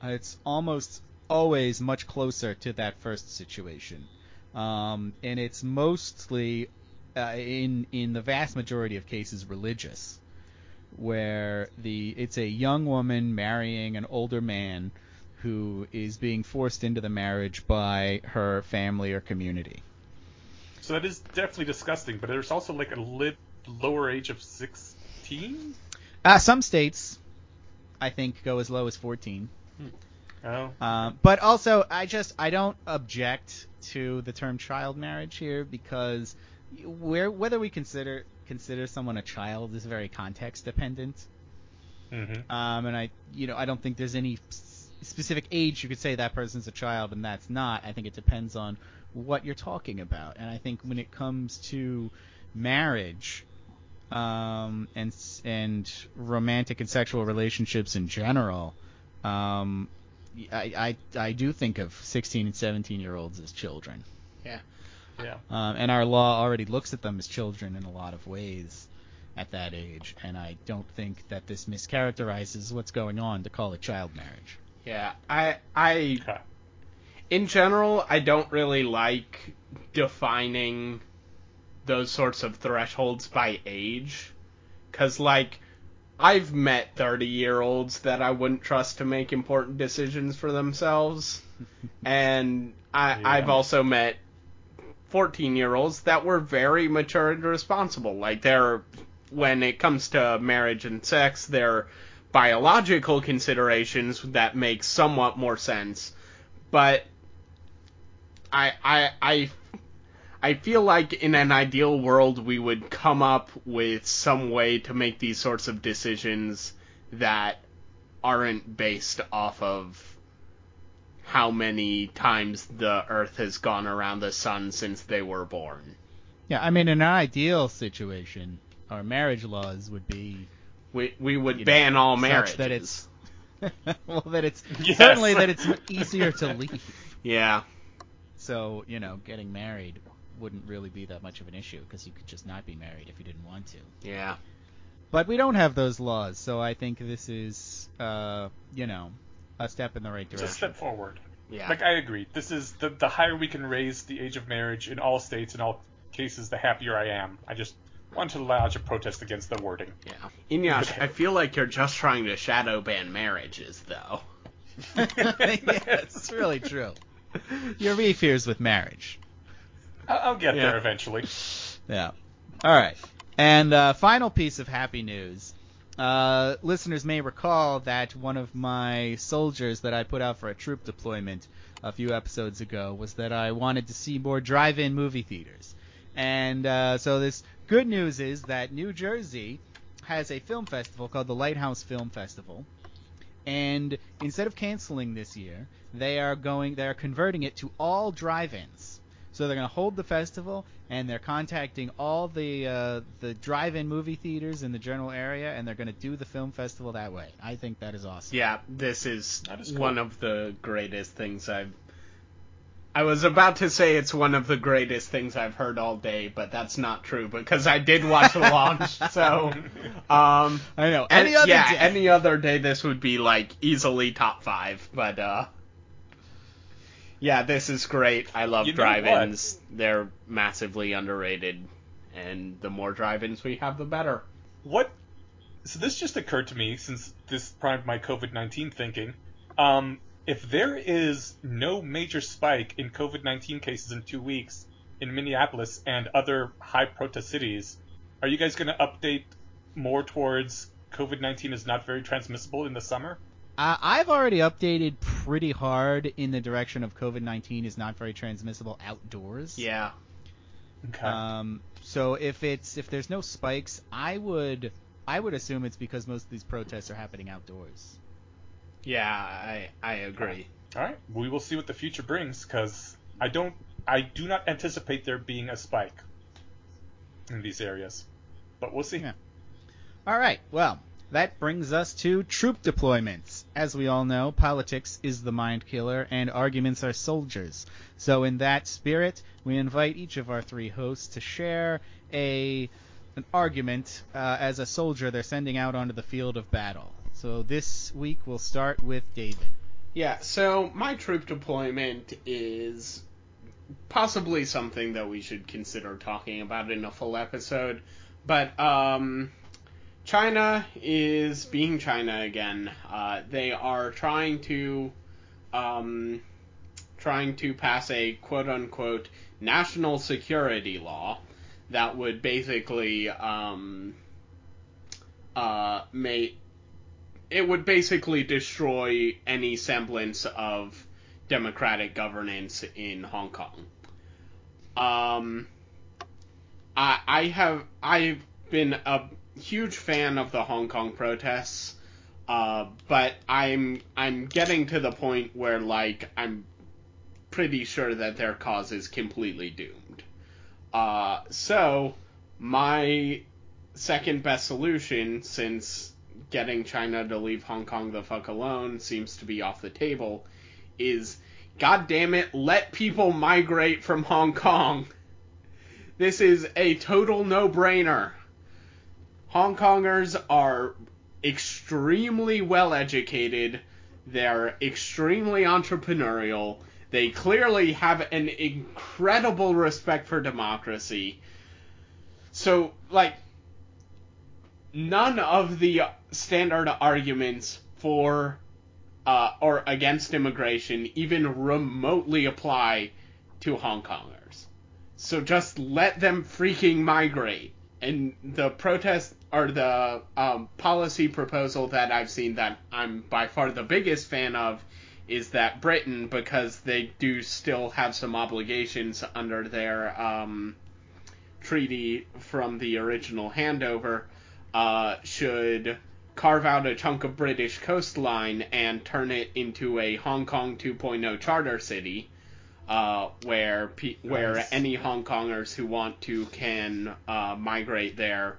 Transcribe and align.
it's 0.04 0.38
almost 0.46 1.02
always 1.30 1.80
much 1.80 2.08
closer 2.08 2.56
to 2.56 2.74
that 2.74 3.00
first 3.02 3.36
situation, 3.36 4.08
um, 4.56 5.14
and 5.22 5.40
it's 5.40 5.64
mostly, 5.64 6.70
uh, 7.16 7.36
in 7.38 7.86
in 7.92 8.14
the 8.14 8.22
vast 8.22 8.56
majority 8.56 8.98
of 8.98 9.06
cases, 9.06 9.46
religious, 9.46 10.20
where 10.96 11.70
the 11.78 12.10
it's 12.18 12.40
a 12.40 12.48
young 12.48 12.88
woman 12.88 13.36
marrying 13.36 13.98
an 13.98 14.08
older 14.10 14.42
man 14.42 14.92
who 15.42 15.88
is 15.92 16.18
being 16.18 16.44
forced 16.44 16.84
into 16.84 17.02
the 17.02 17.10
marriage 17.10 17.66
by 17.68 18.22
her 18.24 18.62
family 18.64 19.14
or 19.14 19.22
community. 19.22 19.82
So 20.82 20.94
that 20.94 21.06
is 21.06 21.20
definitely 21.20 21.66
disgusting. 21.66 22.18
But 22.18 22.30
there's 22.30 22.52
also 22.52 22.74
like 22.74 22.96
a 22.96 23.00
lower 23.00 24.10
age 24.10 24.30
of 24.30 24.42
16. 24.42 25.76
Uh, 26.24 26.38
some 26.38 26.62
states, 26.62 27.18
I 28.00 28.10
think, 28.10 28.44
go 28.44 28.60
as 28.60 28.70
low 28.70 28.88
as 28.88 28.96
14. 28.96 29.50
Oh. 30.44 30.72
Um, 30.82 31.20
but 31.22 31.40
also, 31.40 31.86
I 31.90 32.06
just 32.06 32.34
I 32.38 32.50
don't 32.50 32.76
object 32.88 33.68
to 33.84 34.22
the 34.22 34.32
term 34.32 34.58
child 34.58 34.98
marriage 34.98 35.38
here 35.38 35.64
because 35.64 36.36
where 36.84 37.30
whether 37.30 37.60
we 37.60 37.70
consider 37.70 38.26
consider 38.48 38.88
someone 38.88 39.18
a 39.18 39.22
child 39.22 39.76
is 39.76 39.86
very 39.86 40.08
context 40.08 40.66
dependent. 40.66 41.16
Mm-hmm. 42.12 42.52
Um, 42.52 42.86
and 42.88 42.98
I 42.98 43.10
you 43.34 43.48
know 43.48 43.56
I 43.56 43.66
don't 43.66 43.82
think 43.82 43.98
there's 43.98 44.16
any 44.16 44.40
specific 45.02 45.46
age 45.52 45.84
you 45.84 45.90
could 45.90 46.00
say 46.00 46.16
that 46.16 46.34
person's 46.34 46.68
a 46.68 46.72
child 46.72 47.12
and 47.12 47.24
that's 47.26 47.50
not. 47.50 47.84
I 47.86 47.92
think 47.92 48.08
it 48.08 48.14
depends 48.14 48.56
on 48.56 48.78
what 49.14 49.46
you're 49.46 49.56
talking 49.56 50.00
about. 50.00 50.38
And 50.38 50.50
I 50.50 50.58
think 50.58 50.82
when 50.84 51.00
it 51.00 51.12
comes 51.12 51.58
to 51.70 52.10
marriage 52.54 53.46
um, 54.12 54.88
and 54.96 55.16
and 55.46 55.92
romantic 56.16 56.80
and 56.80 56.90
sexual 56.90 57.26
relationships 57.26 57.96
in 57.96 58.08
general, 58.08 58.74
um, 59.24 59.88
I, 60.52 60.96
I 61.16 61.20
I 61.20 61.32
do 61.32 61.52
think 61.52 61.78
of 61.78 61.94
16 61.94 62.48
and 62.48 62.56
17 62.56 63.00
year 63.00 63.16
olds 63.16 63.40
as 63.40 63.52
children. 63.52 64.04
Yeah. 65.22 65.36
Um, 65.50 65.76
and 65.78 65.92
our 65.92 66.06
law 66.06 66.42
already 66.42 66.66
looks 66.66 66.94
at 66.94 67.02
them 67.02 67.20
as 67.20 67.28
children 67.28 67.76
in 67.76 67.84
a 67.84 67.92
lot 67.92 68.14
of 68.14 68.26
ways 68.28 68.88
at 69.38 69.52
that 69.52 69.74
age, 69.74 70.16
and 70.24 70.38
I 70.38 70.58
don't 70.66 70.88
think 70.96 71.28
that 71.30 71.48
this 71.48 71.66
mischaracterizes 71.66 72.72
what's 72.72 72.92
going 72.92 73.20
on 73.20 73.44
to 73.44 73.50
call 73.50 73.74
it 73.74 73.82
child 73.82 74.16
marriage. 74.16 74.58
Yeah, 74.86 75.14
I 75.30 75.58
I 75.76 76.20
Okay. 76.22 76.38
in 77.30 77.48
general 77.48 78.06
I 78.10 78.20
don't 78.20 78.52
really 78.52 78.84
like 78.84 79.54
defining 79.94 81.02
those 81.86 82.12
sorts 82.12 82.44
of 82.44 82.56
thresholds 82.56 83.28
by 83.28 83.60
age 83.66 84.32
cuz 84.92 85.20
like 85.20 85.60
I've 86.20 86.54
met 86.54 86.96
30-year-olds 86.96 88.02
that 88.02 88.22
I 88.22 88.30
wouldn't 88.32 88.62
trust 88.62 89.00
to 89.00 89.06
make 89.06 89.34
important 89.34 89.78
decisions 89.78 90.38
for 90.38 90.52
themselves 90.52 91.42
and 92.06 92.74
I 92.94 93.20
Yeah. 93.20 93.30
I've 93.30 93.50
also 93.50 93.84
met 93.84 94.18
14-year-olds 95.14 96.02
that 96.02 96.24
were 96.24 96.40
very 96.40 96.88
mature 96.88 97.32
and 97.32 97.44
responsible 97.44 98.16
like 98.16 98.42
they're 98.42 98.84
when 99.30 99.64
it 99.64 99.80
comes 99.80 100.10
to 100.10 100.40
marriage 100.40 100.86
and 100.86 101.06
sex 101.06 101.46
they're 101.46 101.88
biological 102.32 103.22
considerations 103.22 104.22
that 104.22 104.56
make 104.56 104.84
somewhat 104.84 105.38
more 105.38 105.58
sense 105.58 106.14
but 106.72 107.06
I 108.52 108.74
I 108.84 109.10
I 109.22 109.52
I 110.44 110.54
feel 110.56 110.82
like 110.82 111.14
in 111.14 111.36
an 111.36 111.52
ideal 111.52 112.00
world 112.00 112.44
we 112.44 112.58
would 112.58 112.90
come 112.90 113.22
up 113.22 113.52
with 113.66 114.08
some 114.08 114.50
way 114.50 114.80
to 114.80 114.94
make 114.94 115.20
these 115.20 115.38
sorts 115.38 115.68
of 115.68 115.82
decisions 115.82 116.74
that 117.14 117.64
aren't 118.24 118.78
based 118.78 119.22
off 119.32 119.62
of 119.62 120.18
how 121.24 121.52
many 121.52 122.08
times 122.08 122.66
the 122.66 123.06
earth 123.08 123.38
has 123.38 123.58
gone 123.58 123.88
around 123.88 124.20
the 124.20 124.32
sun 124.32 124.72
since 124.72 125.02
they 125.04 125.22
were 125.22 125.46
born. 125.46 125.96
Yeah, 126.48 126.62
I 126.62 126.72
mean, 126.72 126.88
in 126.88 127.02
an 127.02 127.08
ideal 127.08 127.70
situation, 127.70 128.60
our 128.90 129.04
marriage 129.04 129.46
laws 129.46 129.90
would 129.90 130.08
be 130.08 130.48
We 130.94 131.14
we 131.20 131.38
would 131.38 131.60
You 131.60 131.66
know, 131.66 131.72
ban 131.72 131.96
all 131.96 132.18
such 132.18 132.22
marriages. 132.22 132.56
that 132.58 132.72
it's 132.72 133.08
well 134.08 134.22
that 134.28 134.44
it's 134.44 134.64
Yes. 134.84 134.98
certainly 134.98 135.34
that 135.36 135.50
it's 135.50 135.66
easier 135.90 136.32
to 136.32 136.54
leave. 136.54 136.82
yeah. 137.24 137.62
So 138.38 138.84
you 138.88 139.00
know, 139.00 139.20
getting 139.26 139.52
married 139.54 140.00
wouldn't 140.40 140.68
really 140.68 140.90
be 140.90 141.06
that 141.06 141.22
much 141.22 141.40
of 141.42 141.48
an 141.48 141.54
issue 141.54 141.80
because 141.82 142.06
you 142.08 142.12
could 142.14 142.26
just 142.28 142.48
not 142.48 142.66
be 142.66 142.76
married 142.76 143.10
if 143.10 143.20
you 143.20 143.26
didn't 143.26 143.46
want 143.46 143.68
to. 143.68 143.78
Yeah. 144.02 144.38
But 145.12 145.28
we 145.28 145.38
don't 145.38 145.56
have 145.56 145.76
those 145.76 146.00
laws, 146.00 146.38
so 146.38 146.62
I 146.62 146.74
think 146.74 146.98
this 146.98 147.28
is, 147.28 147.90
uh, 148.00 148.48
you 148.74 148.88
know, 148.88 149.12
a 149.60 149.68
step 149.68 149.98
in 149.98 150.04
the 150.04 150.12
right 150.12 150.22
It's 150.32 150.36
a 150.36 150.38
direction. 150.46 150.56
step 150.56 150.76
forward. 150.78 151.20
Yeah. 151.50 151.68
Like 151.70 151.82
I 151.84 151.92
agree. 151.98 152.28
This 152.34 152.50
is 152.52 152.72
the 152.74 152.90
the 152.90 153.10
higher 153.10 153.36
we 153.36 153.48
can 153.50 153.66
raise 153.66 154.04
the 154.04 154.20
age 154.20 154.38
of 154.38 154.48
marriage 154.48 154.90
in 154.90 155.00
all 155.00 155.20
states 155.20 155.54
in 155.54 155.62
all 155.62 155.82
cases, 156.14 156.50
the 156.50 156.58
happier 156.58 156.98
I 156.98 157.10
am. 157.10 157.38
I 157.48 157.54
just 157.54 157.76
want 158.16 158.32
to 158.32 158.40
lodge 158.44 158.76
a 158.76 158.80
protest 158.80 159.22
against 159.22 159.50
the 159.50 159.62
wording. 159.62 159.92
yeah. 160.06 160.14
Eneasz, 160.58 161.00
I 161.00 161.08
feel 161.08 161.32
like 161.32 161.56
you're 161.56 161.66
just 161.66 161.96
trying 161.96 162.26
to 162.26 162.36
shadow 162.36 162.82
ban 162.82 163.12
marriages 163.12 163.82
though. 163.88 164.20
yeah, 164.96 165.06
it's 165.38 166.32
really 166.32 166.60
true. 166.60 166.94
Your 167.78 167.96
re 167.96 168.14
fears 168.14 168.46
with 168.48 168.60
marriage. 168.60 169.20
I'll, 170.08 170.20
I'll 170.20 170.36
get 170.36 170.56
Yeah. 170.56 170.64
there 170.72 170.78
eventually. 170.78 171.26
Yeah. 171.90 172.12
All 172.64 172.72
right. 172.74 172.96
And 173.38 173.74
uh, 173.74 173.94
final 173.94 174.30
piece 174.30 174.60
of 174.60 174.68
happy 174.68 175.02
news. 175.02 175.54
Uh, 175.98 176.56
listeners 176.62 177.04
may 177.04 177.20
recall 177.20 177.80
that 177.82 178.16
one 178.16 178.38
of 178.38 178.54
my 178.56 179.16
soldiers 179.16 179.82
that 179.82 179.94
I 179.94 180.04
put 180.04 180.22
out 180.22 180.38
for 180.38 180.48
a 180.48 180.54
troop 180.54 180.86
deployment 180.86 181.46
a 181.84 181.92
few 181.92 182.14
episodes 182.14 182.62
ago 182.62 182.94
was 182.94 183.16
that 183.16 183.34
I 183.34 183.52
wanted 183.52 183.88
to 183.88 183.94
see 183.94 184.20
more 184.20 184.40
drive-in 184.40 184.94
movie 184.94 185.24
theaters. 185.24 185.76
And 186.16 186.66
uh, 186.66 186.98
so 186.98 187.20
this 187.20 187.44
good 187.72 187.88
news 187.88 188.20
is 188.20 188.42
that 188.42 188.74
New 188.74 188.92
Jersey 188.92 189.58
has 190.04 190.30
a 190.30 190.40
film 190.40 190.66
festival 190.66 191.08
called 191.08 191.28
the 191.28 191.34
Lighthouse 191.34 191.82
Film 191.82 192.10
Festival. 192.10 192.66
And 193.46 193.98
instead 194.22 194.46
of 194.46 194.58
canceling 194.58 195.14
this 195.14 195.38
year, 195.38 195.70
they 195.94 196.20
are 196.20 196.36
going 196.36 196.76
they 196.76 196.86
are 196.86 196.94
converting 196.94 197.44
it 197.44 197.56
to 197.58 197.72
all 197.80 198.12
drive-ins. 198.12 199.00
So 199.32 199.48
they're 199.48 199.56
going 199.56 199.70
to 199.70 199.74
hold 199.74 199.96
the 199.96 200.04
festival, 200.04 200.66
and 200.90 201.10
they're 201.10 201.18
contacting 201.18 201.92
all 201.98 202.28
the 202.28 202.68
uh, 202.68 203.02
the 203.22 203.36
drive-in 203.36 203.88
movie 203.88 204.16
theaters 204.16 204.64
in 204.64 204.74
the 204.74 204.80
general 204.80 205.10
area, 205.10 205.54
and 205.54 205.66
they're 205.66 205.74
going 205.74 205.88
to 205.88 205.94
do 205.94 206.18
the 206.18 206.26
film 206.26 206.52
festival 206.52 206.92
that 206.92 207.14
way. 207.14 207.30
I 207.42 207.56
think 207.56 207.80
that 207.80 207.96
is 207.96 208.06
awesome. 208.06 208.38
Yeah, 208.38 208.60
this 208.68 209.06
is, 209.06 209.44
That 209.48 209.62
is 209.62 209.72
cool. 209.72 209.80
one 209.80 209.98
of 209.98 210.20
the 210.20 210.54
greatest 210.62 211.12
things 211.12 211.48
I've. 211.48 211.72
I 212.94 213.04
was 213.04 213.24
about 213.24 213.58
to 213.58 213.70
say 213.70 213.96
it's 213.96 214.14
one 214.14 214.36
of 214.36 214.48
the 214.48 214.58
greatest 214.58 215.10
things 215.10 215.38
I've 215.38 215.54
heard 215.56 215.78
all 215.80 215.96
day, 215.96 216.28
but 216.28 216.52
that's 216.52 216.78
not 216.78 217.04
true 217.06 217.30
because 217.30 217.66
I 217.66 217.80
did 217.80 218.04
watch 218.04 218.34
the 218.34 218.40
launch. 218.40 219.00
So, 219.12 219.52
um, 220.10 220.60
I 220.78 220.90
know. 220.90 221.08
and- 221.10 221.28
Any 221.28 221.36
other 221.36 221.48
yeah, 221.48 221.72
day. 221.72 221.78
any 221.78 222.10
other 222.10 222.38
day 222.38 222.58
this 222.58 222.84
would 222.84 223.00
be 223.00 223.18
like 223.18 223.56
easily 223.62 224.12
top 224.12 224.44
five. 224.44 224.88
But 224.94 225.20
uh, 225.20 225.46
yeah, 227.20 227.44
this 227.44 227.70
is 227.70 227.86
great. 227.86 228.28
I 228.36 228.46
love 228.46 228.68
You 228.68 228.74
know 228.74 228.78
drive-ins. 228.78 229.58
They're 229.72 230.10
massively 230.28 230.92
underrated, 230.94 231.64
and 232.16 232.60
the 232.62 232.70
more 232.70 232.92
drive-ins 232.92 233.44
we 233.44 233.56
have, 233.58 233.78
the 233.78 233.86
better. 233.86 234.22
What? 234.64 234.90
So 235.64 235.80
this 235.80 235.98
just 235.98 236.18
occurred 236.18 236.48
to 236.48 236.56
me 236.58 236.76
since 236.78 237.14
this 237.28 237.50
primed 237.52 237.86
my 237.86 238.00
COVID 238.00 238.34
nineteen 238.34 238.70
thinking. 238.72 239.14
Um, 239.58 240.00
if 240.28 240.50
there 240.50 240.78
is 240.78 241.34
no 241.44 241.82
major 241.82 242.22
spike 242.22 242.76
in 242.78 242.90
COVID 242.90 243.24
nineteen 243.24 243.60
cases 243.60 243.92
in 243.92 244.04
two 244.04 244.22
weeks 244.22 244.66
in 245.00 245.14
Minneapolis 245.14 245.82
and 245.86 246.08
other 246.14 246.52
high 246.60 246.86
protest 246.86 247.30
cities, 247.30 247.78
are 248.22 248.28
you 248.28 248.38
guys 248.38 248.56
going 248.56 248.68
to 248.68 248.78
update 248.80 249.24
more 249.76 250.04
towards 250.04 250.70
COVID 250.92 251.22
nineteen 251.22 251.54
is 251.54 251.66
not 251.66 251.86
very 251.86 252.02
transmissible 252.02 252.66
in 252.66 252.74
the 252.74 252.82
summer? 252.82 253.18
Uh, 253.58 253.78
I've 253.82 254.10
already 254.10 254.38
updated 254.38 255.00
pretty 255.00 255.52
hard 255.52 256.12
in 256.18 256.32
the 256.32 256.42
direction 256.42 256.84
of 256.84 256.96
COVID 256.96 257.22
nineteen 257.22 257.66
is 257.66 257.78
not 257.78 257.98
very 257.98 258.14
transmissible 258.14 258.80
outdoors. 258.86 259.58
Yeah. 259.58 259.92
Okay. 260.90 261.06
Um, 261.06 261.62
so 261.82 262.16
if 262.16 262.44
it's 262.44 262.78
if 262.78 262.90
there's 262.90 263.10
no 263.10 263.22
spikes, 263.22 263.82
I 263.92 264.18
would 264.18 264.72
I 265.08 265.20
would 265.20 265.34
assume 265.34 265.66
it's 265.66 265.78
because 265.78 266.08
most 266.08 266.24
of 266.24 266.30
these 266.30 266.44
protests 266.44 266.92
are 266.92 266.96
happening 266.96 267.30
outdoors. 267.30 267.98
Yeah, 268.84 269.08
I 269.08 269.70
I 269.84 269.94
agree. 269.94 270.48
All 270.76 270.82
right, 270.82 270.98
we 271.14 271.30
will 271.30 271.40
see 271.40 271.56
what 271.56 271.68
the 271.68 271.74
future 271.74 272.04
brings 272.04 272.44
because 272.46 272.96
I 273.20 273.28
don't, 273.28 273.54
I 273.88 274.02
do 274.02 274.28
not 274.28 274.48
anticipate 274.48 275.04
there 275.04 275.18
being 275.18 275.50
a 275.50 275.58
spike 275.58 275.94
in 277.30 277.42
these 277.42 277.60
areas, 277.62 278.06
but 278.60 278.74
we'll 278.74 278.84
see. 278.84 278.98
Yeah. 278.98 279.14
All 280.08 280.18
right. 280.18 280.40
Well, 280.50 280.80
that 281.12 281.40
brings 281.40 281.74
us 281.74 281.94
to 281.96 282.24
troop 282.24 282.62
deployments. 282.64 283.44
As 283.54 283.76
we 283.76 283.88
all 283.88 284.06
know, 284.06 284.32
politics 284.32 284.98
is 285.04 285.22
the 285.22 285.32
mind 285.34 285.66
killer 285.68 286.08
and 286.10 286.32
arguments 286.32 286.84
are 286.86 286.94
soldiers. 286.94 287.66
So 287.98 288.24
in 288.24 288.38
that 288.38 288.66
spirit, 288.66 289.22
we 289.44 289.58
invite 289.58 289.98
each 289.98 290.16
of 290.18 290.32
our 290.32 290.42
three 290.42 290.70
hosts 290.70 291.10
to 291.10 291.20
share 291.20 291.82
a 292.14 292.70
an 293.18 293.26
argument 293.34 294.04
uh, 294.16 294.38
as 294.40 294.60
a 294.60 294.66
soldier 294.66 295.12
they're 295.12 295.22
sending 295.22 295.58
out 295.58 295.76
onto 295.76 295.94
the 295.94 296.02
field 296.02 296.38
of 296.38 296.50
battle. 296.50 296.94
So 297.22 297.44
this 297.44 297.94
week 297.94 298.18
we'll 298.26 298.40
start 298.40 298.82
with 298.82 299.04
David. 299.14 299.46
Yeah, 299.94 300.18
so 300.22 300.72
my 300.74 300.96
troop 300.96 301.28
deployment 301.28 302.14
is 302.26 303.04
possibly 303.90 304.46
something 304.46 304.94
that 304.94 305.08
we 305.08 305.22
should 305.22 305.48
consider 305.48 305.98
talking 305.98 306.42
about 306.42 306.72
in 306.72 306.84
a 306.84 306.90
full 306.90 307.16
episode. 307.16 307.84
But 308.26 308.60
um, 308.60 309.32
China 310.04 310.66
is 310.82 311.46
being 311.46 311.78
China 311.78 312.22
again. 312.22 312.72
Uh, 312.90 313.22
they 313.30 313.52
are 313.52 313.92
trying 313.92 314.40
to 314.46 314.92
um, 315.54 316.24
trying 316.98 317.36
to 317.36 317.54
pass 317.54 317.92
a 317.92 318.14
quote 318.14 318.50
unquote 318.50 319.10
national 319.40 320.00
security 320.00 320.80
law 320.80 321.20
that 321.70 321.96
would 321.96 322.24
basically 322.24 323.10
um, 323.10 323.94
uh, 325.36 325.84
make 325.94 326.41
it 327.32 327.48
would 327.48 327.64
basically 327.64 328.24
destroy 328.24 329.18
any 329.26 329.56
semblance 329.56 330.26
of 330.26 330.86
democratic 331.30 331.96
governance 331.96 332.66
in 332.76 333.04
Hong 333.04 333.30
Kong. 333.30 333.66
Um, 334.76 335.48
I 336.76 337.00
I 337.08 337.24
have 337.28 337.64
I've 337.82 338.22
been 338.50 338.74
a 338.86 339.10
huge 339.40 339.78
fan 339.78 340.18
of 340.18 340.34
the 340.34 340.44
Hong 340.44 340.68
Kong 340.68 340.92
protests, 340.92 341.76
uh, 342.28 342.66
but 342.90 343.14
I'm 343.30 343.82
I'm 343.96 344.26
getting 344.26 344.68
to 344.68 344.82
the 344.82 344.92
point 344.92 345.34
where 345.34 345.60
like 345.60 346.10
I'm 346.18 346.44
pretty 347.32 347.64
sure 347.64 347.96
that 347.96 348.18
their 348.18 348.34
cause 348.34 348.74
is 348.74 348.90
completely 348.90 349.50
doomed. 349.50 350.04
Uh, 350.74 351.22
so 351.30 351.96
my 352.40 353.22
second 353.74 354.22
best 354.22 354.48
solution, 354.48 355.24
since 355.24 355.94
getting 356.32 356.64
China 356.64 357.08
to 357.08 357.18
leave 357.18 357.44
Hong 357.44 357.66
Kong 357.66 357.92
the 357.92 358.02
fuck 358.02 358.28
alone 358.30 358.80
seems 358.80 359.18
to 359.18 359.26
be 359.26 359.42
off 359.42 359.62
the 359.62 359.70
table, 359.70 360.26
is 360.80 361.18
God 361.60 361.88
damn 361.88 362.14
it, 362.14 362.34
let 362.34 362.72
people 362.72 363.12
migrate 363.12 363.84
from 363.84 364.04
Hong 364.04 364.34
Kong. 364.34 364.88
This 365.98 366.22
is 366.22 366.48
a 366.56 366.76
total 366.76 367.24
no-brainer. 367.24 368.12
Hong 369.28 369.56
Kongers 369.56 370.22
are 370.30 370.74
extremely 371.24 372.42
well 372.42 372.74
educated. 372.74 373.60
They're 374.08 374.56
extremely 374.62 375.44
entrepreneurial. 375.44 376.58
They 376.90 377.10
clearly 377.10 377.74
have 377.74 378.08
an 378.12 378.28
incredible 378.30 379.54
respect 379.54 380.08
for 380.08 380.20
democracy. 380.20 381.22
So, 382.32 382.72
like, 382.90 383.14
none 384.74 385.20
of 385.20 385.60
the 385.60 385.84
standard 386.12 386.68
arguments 386.82 387.60
for 387.78 388.38
uh, 389.06 389.32
or 389.42 389.64
against 389.66 390.14
immigration 390.14 390.90
even 390.96 391.42
remotely 391.44 392.26
apply 392.26 392.92
to 393.40 393.56
Hong 393.56 393.82
Kongers. 393.82 394.46
So 394.98 395.22
just 395.22 395.58
let 395.58 396.00
them 396.00 396.24
freaking 396.24 396.78
migrate. 396.78 397.54
And 397.82 398.14
the 398.24 398.52
protest 398.52 399.16
or 399.34 399.52
the 399.52 400.04
um, 400.16 400.50
policy 400.58 401.08
proposal 401.08 401.70
that 401.70 401.92
I've 401.92 402.12
seen 402.12 402.36
that 402.36 402.60
I'm 402.72 403.04
by 403.10 403.28
far 403.28 403.52
the 403.52 403.64
biggest 403.64 404.08
fan 404.08 404.36
of 404.36 404.64
is 405.08 405.32
that 405.32 405.62
Britain, 405.62 406.08
because 406.08 406.60
they 406.60 406.92
do 407.00 407.24
still 407.24 407.72
have 407.72 407.96
some 407.96 408.16
obligations 408.16 409.04
under 409.16 409.48
their 409.48 410.00
um, 410.00 410.56
treaty 411.42 412.08
from 412.20 412.60
the 412.60 412.78
original 412.78 413.32
handover, 413.32 414.04
uh, 414.54 414.98
should 415.04 415.78
carve 416.16 416.46
out 416.46 416.66
a 416.66 416.76
chunk 416.76 417.04
of 417.04 417.16
British 417.18 417.60
coastline 417.60 418.44
and 418.52 418.84
turn 418.84 419.12
it 419.12 419.32
into 419.36 419.80
a 419.80 419.96
Hong 419.98 420.26
Kong 420.26 420.58
2.0 420.58 421.20
charter 421.20 421.60
city, 421.60 422.10
uh, 422.68 423.10
where 423.24 423.68
pe- 423.68 423.98
nice. 424.04 424.12
where 424.12 424.48
any 424.52 424.76
Hong 424.76 425.04
Kongers 425.04 425.54
who 425.54 425.66
want 425.66 426.00
to 426.02 426.26
can 426.28 426.94
uh, 427.08 427.36
migrate 427.40 427.98
there 427.98 428.38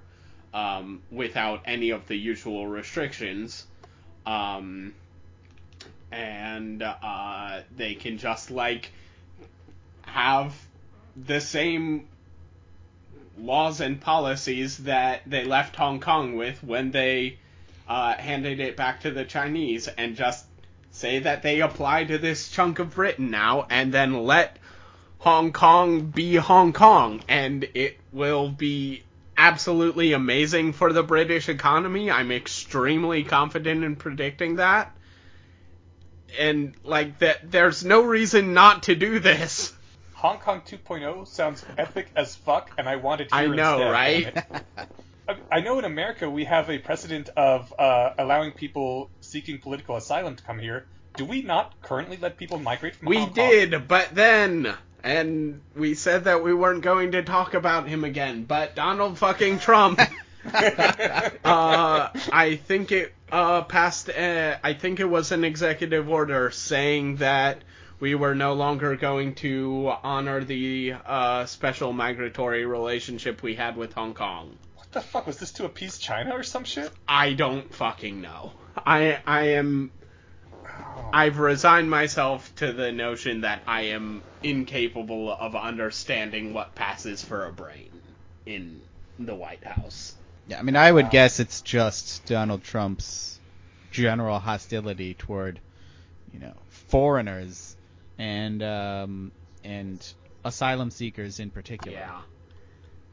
um, 0.53 1.01
without 1.11 1.61
any 1.65 1.89
of 1.89 2.07
the 2.07 2.15
usual 2.15 2.67
restrictions. 2.67 3.65
Um, 4.25 4.93
and 6.11 6.83
uh, 6.83 7.61
they 7.75 7.95
can 7.95 8.17
just 8.19 8.51
like 8.51 8.91
have 10.03 10.53
the 11.15 11.41
same 11.41 12.07
laws 13.37 13.81
and 13.81 13.99
policies 13.99 14.77
that 14.79 15.21
they 15.25 15.43
left 15.43 15.75
Hong 15.75 15.99
Kong 15.99 16.35
with 16.35 16.63
when 16.63 16.91
they 16.91 17.39
uh, 17.87 18.15
handed 18.15 18.59
it 18.59 18.77
back 18.77 19.01
to 19.01 19.11
the 19.11 19.25
Chinese 19.25 19.87
and 19.87 20.15
just 20.15 20.45
say 20.91 21.19
that 21.19 21.41
they 21.41 21.61
apply 21.61 22.05
to 22.05 22.17
this 22.17 22.49
chunk 22.49 22.79
of 22.79 22.95
Britain 22.95 23.31
now 23.31 23.65
and 23.69 23.93
then 23.93 24.23
let 24.25 24.57
Hong 25.19 25.51
Kong 25.51 26.05
be 26.05 26.35
Hong 26.35 26.73
Kong 26.73 27.21
and 27.27 27.67
it 27.73 27.99
will 28.11 28.49
be 28.49 29.03
absolutely 29.37 30.13
amazing 30.13 30.73
for 30.73 30.93
the 30.93 31.03
British 31.03 31.49
economy. 31.49 32.11
I'm 32.11 32.31
extremely 32.31 33.23
confident 33.23 33.83
in 33.83 33.95
predicting 33.95 34.57
that. 34.57 34.95
And 36.39 36.73
like 36.83 37.19
that 37.19 37.51
there's 37.51 37.83
no 37.83 38.01
reason 38.01 38.53
not 38.53 38.83
to 38.83 38.95
do 38.95 39.19
this. 39.19 39.73
Hong 40.13 40.39
Kong 40.39 40.61
2.0 40.61 41.27
sounds 41.27 41.65
epic 41.77 42.07
as 42.15 42.35
fuck 42.35 42.71
and 42.77 42.87
I 42.87 42.97
wanted 42.97 43.29
to 43.29 43.35
I 43.35 43.47
know, 43.47 43.81
instead, 43.81 43.91
right? 43.91 44.43
I 45.51 45.61
know 45.61 45.79
in 45.79 45.85
America 45.85 46.29
we 46.29 46.45
have 46.45 46.69
a 46.69 46.79
precedent 46.79 47.29
of 47.37 47.73
uh, 47.79 48.13
allowing 48.17 48.51
people 48.51 49.09
seeking 49.21 49.59
political 49.59 49.95
asylum 49.95 50.35
to 50.35 50.43
come 50.43 50.59
here. 50.59 50.85
Do 51.15 51.25
we 51.25 51.41
not 51.41 51.81
currently 51.81 52.17
let 52.17 52.37
people 52.37 52.57
migrate 52.57 52.95
from 52.95 53.07
we 53.07 53.17
Hong 53.17 53.27
Kong? 53.27 53.35
did, 53.35 53.87
but 53.87 54.13
then, 54.13 54.73
and 55.03 55.61
we 55.75 55.93
said 55.93 56.25
that 56.25 56.43
we 56.43 56.53
weren't 56.53 56.81
going 56.81 57.11
to 57.11 57.23
talk 57.23 57.53
about 57.53 57.87
him 57.87 58.03
again. 58.03 58.43
But 58.43 58.75
Donald 58.75 59.17
fucking 59.17 59.59
Trump, 59.59 60.01
uh, 60.45 61.29
I 61.45 62.59
think 62.65 62.91
it 62.91 63.13
uh, 63.31 63.61
passed. 63.61 64.09
Uh, 64.09 64.57
I 64.61 64.73
think 64.73 64.99
it 64.99 65.09
was 65.09 65.31
an 65.31 65.45
executive 65.45 66.09
order 66.09 66.51
saying 66.51 67.17
that 67.17 67.61
we 67.99 68.15
were 68.15 68.35
no 68.35 68.53
longer 68.53 68.97
going 68.97 69.35
to 69.35 69.93
honor 70.03 70.43
the 70.43 70.95
uh, 71.05 71.45
special 71.45 71.93
migratory 71.93 72.65
relationship 72.65 73.41
we 73.41 73.55
had 73.55 73.77
with 73.77 73.93
Hong 73.93 74.13
Kong 74.13 74.57
the 74.93 75.01
fuck 75.01 75.27
was 75.27 75.37
this 75.37 75.51
to 75.53 75.65
appease 75.65 75.97
China 75.97 76.35
or 76.35 76.43
some 76.43 76.63
shit? 76.63 76.91
I 77.07 77.33
don't 77.33 77.73
fucking 77.73 78.21
know. 78.21 78.53
I 78.77 79.19
I 79.25 79.41
am 79.49 79.91
I've 81.11 81.37
resigned 81.37 81.89
myself 81.89 82.53
to 82.55 82.73
the 82.73 82.91
notion 82.91 83.41
that 83.41 83.61
I 83.67 83.81
am 83.81 84.23
incapable 84.41 85.31
of 85.31 85.55
understanding 85.55 86.53
what 86.53 86.75
passes 86.75 87.23
for 87.23 87.45
a 87.45 87.51
brain 87.51 87.89
in 88.45 88.81
the 89.19 89.35
White 89.35 89.63
House. 89.63 90.15
Yeah, 90.47 90.59
I 90.59 90.63
mean, 90.63 90.75
I 90.75 90.91
would 90.91 91.05
wow. 91.05 91.11
guess 91.11 91.39
it's 91.39 91.61
just 91.61 92.25
Donald 92.25 92.63
Trump's 92.63 93.39
general 93.91 94.39
hostility 94.39 95.13
toward, 95.13 95.59
you 96.33 96.39
know, 96.39 96.53
foreigners 96.69 97.77
and 98.17 98.61
um, 98.63 99.31
and 99.63 100.13
asylum 100.43 100.89
seekers 100.89 101.39
in 101.39 101.49
particular. 101.49 101.97
Yeah. 101.97 102.21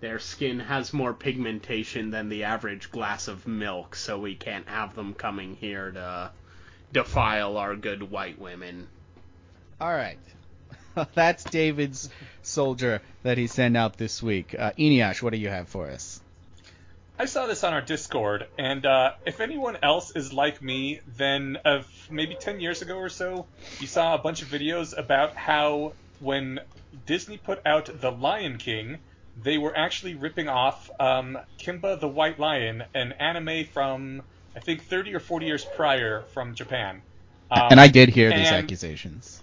Their 0.01 0.19
skin 0.19 0.61
has 0.61 0.95
more 0.95 1.13
pigmentation 1.13 2.11
than 2.11 2.31
the 2.31 2.45
average 2.45 2.91
glass 2.91 3.29
of 3.29 3.47
milk, 3.47 3.95
so 3.95 4.19
we 4.19 4.35
can't 4.35 4.67
have 4.69 4.95
them 4.95 5.13
coming 5.13 5.57
here 5.57 5.91
to 5.91 6.31
defile 6.93 7.59
our 7.59 7.77
good 7.77 8.11
white 8.11 8.39
women. 8.39 8.89
All 9.81 9.93
right. 9.93 10.19
That's 11.15 11.45
David's 11.45 12.09
soldier 12.43 13.03
that 13.23 13.37
he 13.37 13.47
sent 13.47 13.77
out 13.77 13.99
this 13.99 14.23
week. 14.23 14.55
Uh, 14.59 14.73
Eneasz, 14.79 15.23
what 15.23 15.33
do 15.33 15.39
you 15.39 15.49
have 15.49 15.69
for 15.69 15.91
us? 15.91 16.21
I 17.19 17.27
saw 17.27 17.47
this 17.47 17.63
on 17.65 17.75
our 17.75 17.83
Discord, 17.83 18.47
and 18.59 18.87
uh, 18.87 19.13
if 19.27 19.41
anyone 19.41 19.77
else 19.83 20.17
is 20.17 20.33
like 20.33 20.63
me, 20.63 21.01
then 21.19 21.59
uh, 21.67 21.83
maybe 22.11 22.35
10 22.35 22.61
years 22.61 22.81
ago 22.81 22.97
or 22.97 23.11
so, 23.11 23.45
you 23.79 23.87
saw 23.87 24.15
a 24.15 24.19
bunch 24.19 24.41
of 24.41 24.49
videos 24.49 24.97
about 24.97 25.37
how 25.37 25.93
when 26.21 26.61
Disney 27.05 27.37
put 27.37 27.61
out 27.67 27.91
The 28.01 28.11
Lion 28.11 28.57
King, 28.57 28.99
they 29.43 29.59
were 29.59 29.77
actually 29.77 30.15
ripping 30.15 30.49
off 30.49 30.91
um, 31.01 31.39
Kimba 31.59 31.99
the 32.01 32.09
White 32.09 32.39
Lion, 32.39 32.85
an 32.95 33.13
anime 33.13 33.65
from 33.67 34.23
I 34.55 34.61
think 34.61 34.83
30 34.85 35.15
or 35.15 35.21
40 35.21 35.47
years 35.47 35.65
prior 35.65 36.23
from 36.33 36.55
Japan. 36.55 37.03
Um, 37.51 37.69
and 37.71 37.81
I 37.81 37.89
did 37.89 38.09
hear 38.09 38.31
these 38.31 38.49
accusations. 38.49 39.43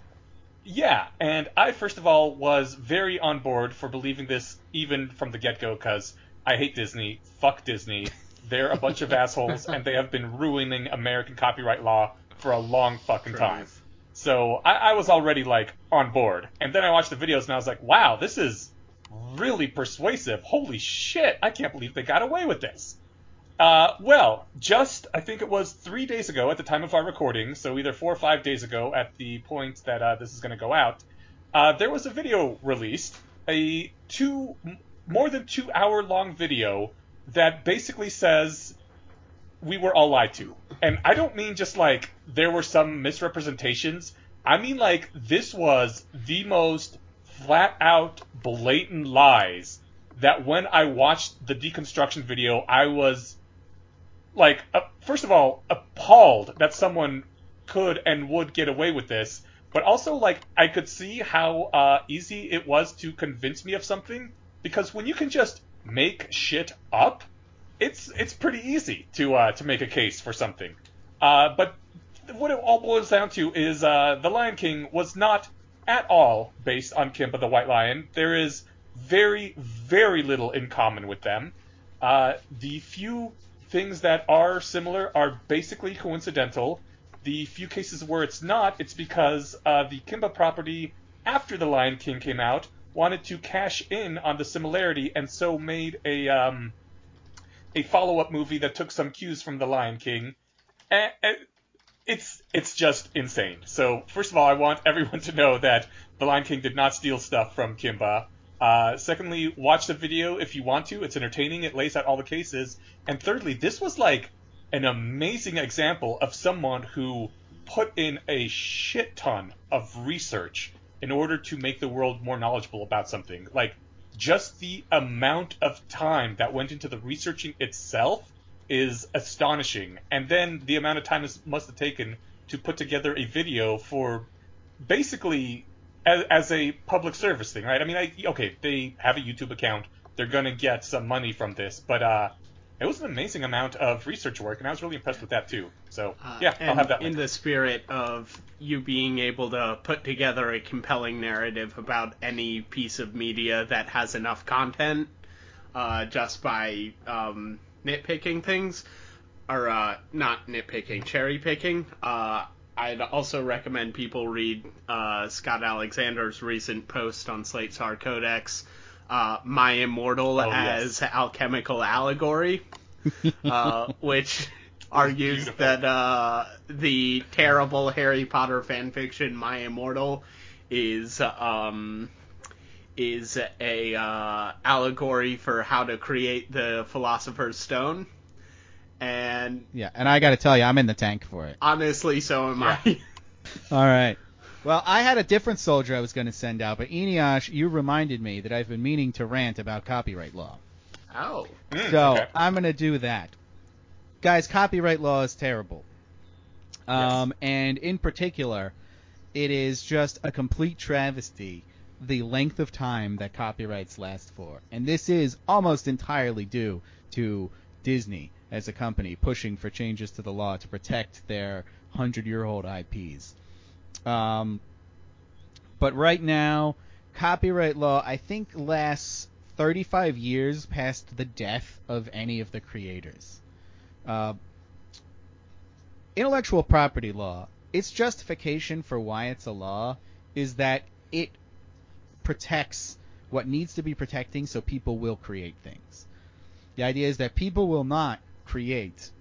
Yeah, 0.64 1.08
and 1.20 1.50
I 1.56 1.72
first 1.72 1.98
of 1.98 2.06
all 2.06 2.36
was 2.36 2.74
very 2.74 3.20
on 3.20 3.40
board 3.40 3.74
for 3.74 3.88
believing 3.88 4.28
this 4.28 4.58
even 4.74 5.10
from 5.10 5.32
the 5.32 5.38
get 5.38 5.60
go 5.60 5.76
because 5.76 6.14
I 6.46 6.58
hate 6.58 6.76
Disney. 6.76 7.22
Fuck 7.40 7.64
Disney. 7.64 8.08
They're 8.50 8.72
a 8.72 8.78
bunch 8.78 9.02
of 9.02 9.12
assholes, 9.22 9.68
and 9.68 9.84
they 9.84 9.94
have 9.94 10.12
been 10.12 10.38
ruining 10.38 10.88
American 10.88 11.36
copyright 11.36 11.84
law 11.84 12.14
for 12.38 12.52
a 12.52 12.60
long 12.60 12.98
fucking 13.00 13.34
time. 13.34 13.68
So 14.14 14.62
I, 14.66 14.74
I 14.74 14.94
was 14.94 15.10
already 15.10 15.44
like 15.44 15.74
on 15.92 16.12
board, 16.12 16.48
and 16.60 16.74
then 16.74 16.84
I 16.84 16.92
watched 16.92 17.12
the 17.12 17.16
videos 17.16 17.44
and 17.44 17.52
I 17.52 17.56
was 17.56 17.68
like, 17.68 17.82
wow, 17.82 18.16
this 18.16 18.38
is 18.38 18.70
really 19.10 19.68
persuasive. 19.68 20.42
Holy 20.44 20.78
shit, 20.78 21.38
I 21.42 21.50
can't 21.50 21.74
believe 21.74 21.94
they 21.94 22.04
got 22.04 22.22
away 22.22 22.46
with 22.46 22.62
this. 22.62 22.98
Uh, 23.60 23.94
well, 24.00 24.46
just, 24.60 25.08
I 25.14 25.20
think 25.20 25.42
it 25.42 25.50
was 25.50 25.72
three 25.72 26.06
days 26.06 26.30
ago 26.30 26.52
at 26.52 26.58
the 26.58 26.64
time 26.64 26.84
of 26.84 26.94
our 26.94 27.04
recording, 27.04 27.56
so 27.56 27.80
either 27.80 27.92
four 27.92 28.14
or 28.14 28.16
five 28.16 28.44
days 28.44 28.64
ago 28.64 28.94
at 28.94 29.16
the 29.18 29.40
point 29.40 29.84
that 29.86 30.02
uh, 30.02 30.16
this 30.16 30.34
is 30.34 30.42
going 30.42 30.52
to 30.52 30.58
go 30.58 30.74
out, 30.74 31.04
uh, 31.54 31.74
there 31.74 31.90
was 31.90 32.06
a 32.06 32.12
video 32.12 32.60
released, 32.62 33.16
a 33.48 33.92
two, 34.10 34.56
more 35.08 35.30
than 35.30 35.48
two 35.48 35.72
hour 35.72 36.04
long 36.04 36.36
video 36.36 36.92
that 37.34 37.66
basically 37.66 38.10
says 38.10 38.76
we 39.62 39.78
were 39.78 39.96
all 39.96 40.10
lied 40.10 40.34
to. 40.36 40.56
And 40.82 41.00
I 41.04 41.16
don't 41.16 41.36
mean 41.36 41.56
just 41.56 41.78
like 41.78 42.12
there 42.28 42.52
were 42.52 42.64
some 42.64 43.02
misrepresentations. 43.02 44.14
I 44.46 44.58
mean 44.58 44.78
like 44.78 45.10
this 45.14 45.54
was 45.54 46.06
the 46.14 46.44
most 46.44 46.98
flat 47.46 47.76
out 47.80 48.22
blatant 48.42 49.08
lies 49.08 49.80
that 50.20 50.46
when 50.46 50.66
I 50.68 50.86
watched 50.86 51.46
the 51.46 51.56
deconstruction 51.56 52.24
video, 52.24 52.60
I 52.68 52.88
was 52.88 53.36
like, 54.34 54.62
uh, 54.74 54.82
first 55.02 55.24
of 55.24 55.32
all, 55.32 55.64
appalled 55.70 56.54
that 56.58 56.74
someone 56.74 57.24
could 57.66 58.00
and 58.06 58.30
would 58.30 58.54
get 58.54 58.70
away 58.70 58.92
with 58.92 59.08
this, 59.08 59.42
but 59.72 59.84
also 59.84 60.16
like 60.16 60.40
I 60.56 60.68
could 60.68 60.90
see 60.90 61.20
how 61.20 61.64
uh, 61.74 62.00
easy 62.08 62.52
it 62.52 62.68
was 62.68 62.94
to 62.94 63.12
convince 63.12 63.66
me 63.66 63.74
of 63.74 63.84
something 63.84 64.32
because 64.64 64.94
when 64.94 65.06
you 65.06 65.14
can 65.14 65.30
just 65.30 65.62
make 65.84 66.28
shit 66.32 66.72
up, 66.92 67.24
it's 67.80 68.10
it's 68.18 68.34
pretty 68.34 68.60
easy 68.60 69.08
to 69.14 69.36
uh, 69.36 69.52
to 69.54 69.64
make 69.66 69.82
a 69.82 69.88
case 69.88 70.20
for 70.20 70.34
something. 70.34 70.74
Uh, 71.22 71.50
but 71.56 71.76
what 72.34 72.52
it 72.52 72.60
all 72.60 72.80
boils 72.80 73.10
down 73.10 73.30
to 73.30 73.54
is 73.54 73.84
uh, 73.84 74.20
the 74.22 74.30
Lion 74.30 74.56
King 74.56 74.90
was 74.92 75.16
not 75.16 75.48
at 75.88 76.06
all 76.10 76.54
based 76.64 76.94
on 76.94 77.12
Kimba 77.12 77.40
the 77.40 77.48
White 77.48 77.68
Lion. 77.68 78.08
There 78.14 78.36
is 78.36 78.64
very, 78.96 79.54
very 79.58 80.24
little 80.24 80.52
in 80.52 80.68
common 80.68 81.08
with 81.08 81.22
them. 81.22 81.54
Uh, 82.02 82.34
the 82.60 82.80
few 82.80 83.32
things 83.70 84.02
that 84.02 84.26
are 84.30 84.62
similar 84.62 85.12
are 85.16 85.40
basically 85.48 85.96
coincidental. 85.96 86.80
The 87.24 87.46
few 87.46 87.68
cases 87.68 88.04
where 88.04 88.24
it's 88.24 88.42
not, 88.42 88.76
it's 88.80 88.94
because 88.94 89.56
uh, 89.66 89.84
the 89.84 90.00
Kimba 90.02 90.34
property 90.34 90.94
after 91.26 91.58
The 91.58 91.66
Lion 91.66 91.98
King 91.98 92.20
came 92.20 92.40
out 92.40 92.68
wanted 92.94 93.24
to 93.26 93.38
cash 93.38 93.84
in 93.92 94.18
on 94.18 94.38
the 94.38 94.46
similarity 94.46 95.12
and 95.16 95.30
so 95.30 95.60
made 95.60 96.00
a 96.04 96.30
um, 96.30 96.74
a 97.76 97.84
follow 97.84 98.20
up 98.20 98.32
movie 98.32 98.58
that 98.60 98.74
took 98.74 98.92
some 98.92 99.12
cues 99.12 99.42
from 99.42 99.60
The 99.60 99.68
Lion 99.68 99.98
King. 99.98 100.36
And, 100.90 101.12
and 101.22 101.38
it's 102.08 102.42
it's 102.54 102.74
just 102.76 103.10
insane. 103.14 103.58
So 103.66 104.04
first 104.08 104.32
of 104.32 104.38
all, 104.38 104.46
I 104.46 104.54
want 104.54 104.80
everyone 104.86 105.20
to 105.22 105.34
know 105.34 105.58
that 105.58 105.88
The 106.20 106.26
Lion 106.26 106.44
King 106.44 106.62
did 106.62 106.76
not 106.76 106.96
steal 106.96 107.20
stuff 107.20 107.54
from 107.54 107.76
Kimba. 107.76 108.28
Uh, 108.60 108.98
secondly, 108.98 109.54
watch 109.56 109.88
the 109.88 109.94
video 109.94 110.38
if 110.38 110.56
you 110.56 110.64
want 110.64 110.88
to. 110.88 111.04
It's 111.04 111.18
entertaining. 111.18 111.64
It 111.64 111.76
lays 111.76 111.96
out 111.96 112.06
all 112.06 112.18
the 112.18 112.24
cases. 112.24 112.80
And 113.08 113.22
thirdly, 113.22 113.54
this 113.54 113.80
was 113.80 114.00
like 114.00 114.32
an 114.72 114.86
amazing 114.86 115.58
example 115.58 116.18
of 116.22 116.34
someone 116.34 116.84
who 116.84 117.30
put 117.66 117.92
in 117.98 118.20
a 118.28 118.48
shit 118.48 119.16
ton 119.16 119.54
of 119.72 120.08
research 120.08 120.74
in 121.02 121.12
order 121.12 121.38
to 121.38 121.58
make 121.58 121.80
the 121.80 121.88
world 121.88 122.24
more 122.24 122.40
knowledgeable 122.40 122.84
about 122.84 123.10
something. 123.10 123.48
Like 123.54 123.76
just 124.16 124.60
the 124.60 124.84
amount 124.92 125.58
of 125.62 125.86
time 125.90 126.38
that 126.38 126.54
went 126.54 126.72
into 126.72 126.88
the 126.88 126.98
researching 126.98 127.54
itself 127.60 128.32
is 128.70 129.08
astonishing. 129.14 130.00
And 130.12 130.28
then 130.28 130.62
the 130.66 130.76
amount 130.76 130.98
of 130.98 131.04
time 131.04 131.22
this 131.22 131.40
must 131.46 131.68
have 131.68 131.76
taken 131.76 132.18
to 132.50 132.58
put 132.58 132.78
together 132.78 133.14
a 133.16 133.26
video 133.26 133.78
for 133.78 134.26
basically 134.86 135.66
as, 136.06 136.24
as 136.30 136.52
a 136.52 136.72
public 136.72 137.16
service 137.16 137.52
thing, 137.52 137.66
right? 137.66 137.82
I 137.82 137.86
mean, 137.86 137.98
I, 137.98 138.12
okay, 138.28 138.56
they 138.62 138.96
have 138.98 139.18
a 139.18 139.20
YouTube 139.20 139.52
account. 139.52 139.86
They're 140.16 140.26
going 140.28 140.46
to 140.46 140.52
get 140.56 140.84
some 140.86 141.08
money 141.08 141.32
from 141.34 141.54
this, 141.54 141.80
but 141.86 142.02
uh, 142.02 142.30
it 142.80 142.86
was 142.86 143.00
an 143.02 143.08
amazing 143.08 143.44
amount 143.44 143.76
of 143.76 144.08
research 144.08 144.40
work, 144.40 144.60
and 144.60 144.68
I 144.68 144.72
was 144.72 144.82
really 144.82 144.96
impressed 144.96 145.22
with 145.22 145.32
that 145.32 145.48
too. 145.48 145.70
So 145.90 146.16
Uh, 146.24 146.38
yeah, 146.42 146.54
I'll 146.62 146.76
have 146.76 146.88
that. 146.90 147.00
in 147.02 147.08
link. 147.08 147.18
the 147.18 147.28
spirit 147.28 147.84
of 147.90 148.42
you 148.60 148.80
being 148.82 149.20
able 149.20 149.50
to 149.52 149.80
put 149.84 150.04
together 150.04 150.52
a 150.52 150.60
compelling 150.60 151.20
narrative 151.22 151.78
about 151.78 152.14
any 152.22 152.62
piece 152.62 153.00
of 153.00 153.14
media 153.16 153.66
that 153.66 153.90
has 153.90 154.16
enough 154.16 154.46
content, 154.46 155.08
uh, 155.76 156.06
just 156.06 156.42
by 156.42 156.94
um, 157.06 157.60
nitpicking 157.88 158.44
things, 158.44 158.84
or 159.50 159.70
uh, 159.70 159.98
not 160.14 160.48
nitpicking, 160.48 161.06
cherry 161.06 161.40
picking. 161.40 161.86
Uh, 162.04 162.46
I'd 162.78 163.02
also 163.02 163.44
recommend 163.44 163.94
people 163.96 164.28
read 164.28 164.66
uh, 164.88 165.30
Scott 165.30 165.64
Alexander's 165.64 166.44
recent 166.44 166.88
post 166.88 167.30
on 167.30 167.46
Slate 167.46 167.74
Star 167.74 167.96
Codex, 167.96 168.66
uh, 169.10 169.40
"My 169.44 169.72
Immortal 169.74 170.40
Oh, 170.40 170.52
as 170.52 171.02
yes. 171.02 171.10
Alchemical 171.14 171.84
Allegory," 171.84 172.62
uh, 173.48 173.88
which 174.00 174.48
argues 174.92 175.50
beautiful. 175.50 175.66
that 175.66 175.84
uh, 175.84 176.46
the 176.70 177.24
terrible 177.32 177.90
Harry 177.90 178.26
Potter 178.26 178.62
fanfiction 178.62 179.34
"My 179.34 179.60
Immortal" 179.60 180.24
is 180.70 181.20
um, 181.22 182.10
is 182.98 183.38
a 183.60 183.96
uh, 183.96 184.52
allegory 184.66 185.38
for 185.38 185.64
how 185.64 185.86
to 185.86 185.98
create 185.98 186.52
the 186.52 186.86
Philosopher's 186.90 187.58
Stone, 187.58 188.08
and 189.00 189.66
Yeah, 189.74 189.90
and 189.94 190.08
I 190.10 190.20
got 190.20 190.32
to 190.32 190.38
tell 190.38 190.58
you, 190.58 190.64
I'm 190.64 190.78
in 190.78 190.88
the 190.88 190.94
tank 190.94 191.26
for 191.26 191.46
it. 191.48 191.58
honestly, 191.62 192.20
so 192.22 192.50
am 192.50 192.64
Yeah. 192.64 192.78
I. 192.86 193.02
All 193.72 193.86
right. 193.86 194.18
Well, 194.64 194.84
I 194.86 195.02
had 195.04 195.18
a 195.18 195.24
different 195.24 195.60
soldier 195.60 195.96
I 195.96 196.02
was 196.02 196.14
going 196.14 196.28
to 196.28 196.34
send 196.34 196.62
out, 196.62 196.78
but 196.78 196.90
Eneasz, 196.90 197.48
you 197.50 197.70
reminded 197.70 198.22
me 198.22 198.42
that 198.42 198.52
I've 198.52 198.68
been 198.68 198.82
meaning 198.84 199.14
to 199.14 199.26
rant 199.26 199.60
about 199.60 199.86
copyright 199.86 200.34
law. 200.36 200.62
oh, 201.16 201.60
Mm, 201.72 201.90
So 201.92 202.16
okay. 202.18 202.28
I'm 202.36 202.54
going 202.54 202.64
to 202.64 202.74
do 202.74 202.98
that. 203.00 203.36
Guys, 204.22 204.48
copyright 204.48 205.00
law 205.00 205.24
is 205.24 205.36
terrible. 205.36 205.88
Um, 206.88 207.34
And 207.42 207.78
in 207.78 207.98
particular, 208.00 208.74
it 209.34 209.52
is 209.52 209.84
just 209.84 210.20
a 210.24 210.32
complete 210.32 210.78
travesty 210.80 211.67
the 212.00 212.22
length 212.22 212.60
of 212.60 212.72
time 212.72 213.18
that 213.18 213.34
copyrights 213.34 213.98
last 213.98 214.32
for. 214.36 214.62
And 214.72 214.86
this 214.86 215.10
is 215.10 215.38
almost 215.48 215.88
entirely 215.88 216.46
due 216.46 216.82
to 217.12 217.50
Disney 217.84 218.32
as 218.52 218.68
a 218.68 218.74
company 218.74 219.16
pushing 219.16 219.58
for 219.58 219.70
changes 219.70 220.12
to 220.12 220.22
the 220.22 220.32
law 220.32 220.58
to 220.58 220.68
protect 220.68 221.28
their 221.28 221.66
100 221.94 222.26
year 222.26 222.44
old 222.44 222.66
IPs. 222.66 223.34
Um, 224.06 224.60
but 225.80 225.96
right 225.96 226.22
now, 226.22 226.76
copyright 227.16 227.76
law, 227.76 228.04
I 228.06 228.18
think, 228.18 228.50
lasts 228.54 229.28
35 229.58 230.18
years 230.18 230.66
past 230.66 231.18
the 231.18 231.26
death 231.26 231.80
of 231.88 232.10
any 232.14 232.40
of 232.40 232.52
the 232.52 232.62
creators. 232.62 233.40
Uh, 234.06 234.34
intellectual 236.16 236.64
property 236.64 237.12
law, 237.12 237.48
its 237.74 237.92
justification 237.92 238.82
for 238.82 239.00
why 239.00 239.28
it's 239.28 239.46
a 239.46 239.52
law 239.52 239.98
is 240.36 240.56
that 240.56 240.84
it 241.12 241.30
protects 242.28 242.98
what 243.30 243.48
needs 243.48 243.76
to 243.76 243.82
be 243.82 243.94
protecting 243.94 244.46
so 244.46 244.60
people 244.60 244.98
will 244.98 245.16
create 245.16 245.56
things. 245.64 246.06
The 246.76 246.84
idea 246.84 247.08
is 247.08 247.16
that 247.18 247.36
people 247.36 247.70
will 247.70 247.86
not 247.86 248.20
create 248.44 249.12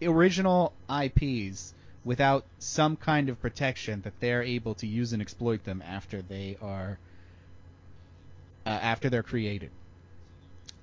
original 0.00 0.72
IPs 0.88 1.74
without 2.04 2.46
some 2.60 2.94
kind 2.94 3.28
of 3.28 3.40
protection 3.40 4.02
that 4.02 4.20
they're 4.20 4.44
able 4.44 4.74
to 4.76 4.86
use 4.86 5.12
and 5.12 5.20
exploit 5.20 5.64
them 5.64 5.82
after 5.84 6.22
they 6.22 6.56
are 6.62 7.00
uh, 8.64 8.68
after 8.68 9.10
they're 9.10 9.24
created. 9.24 9.70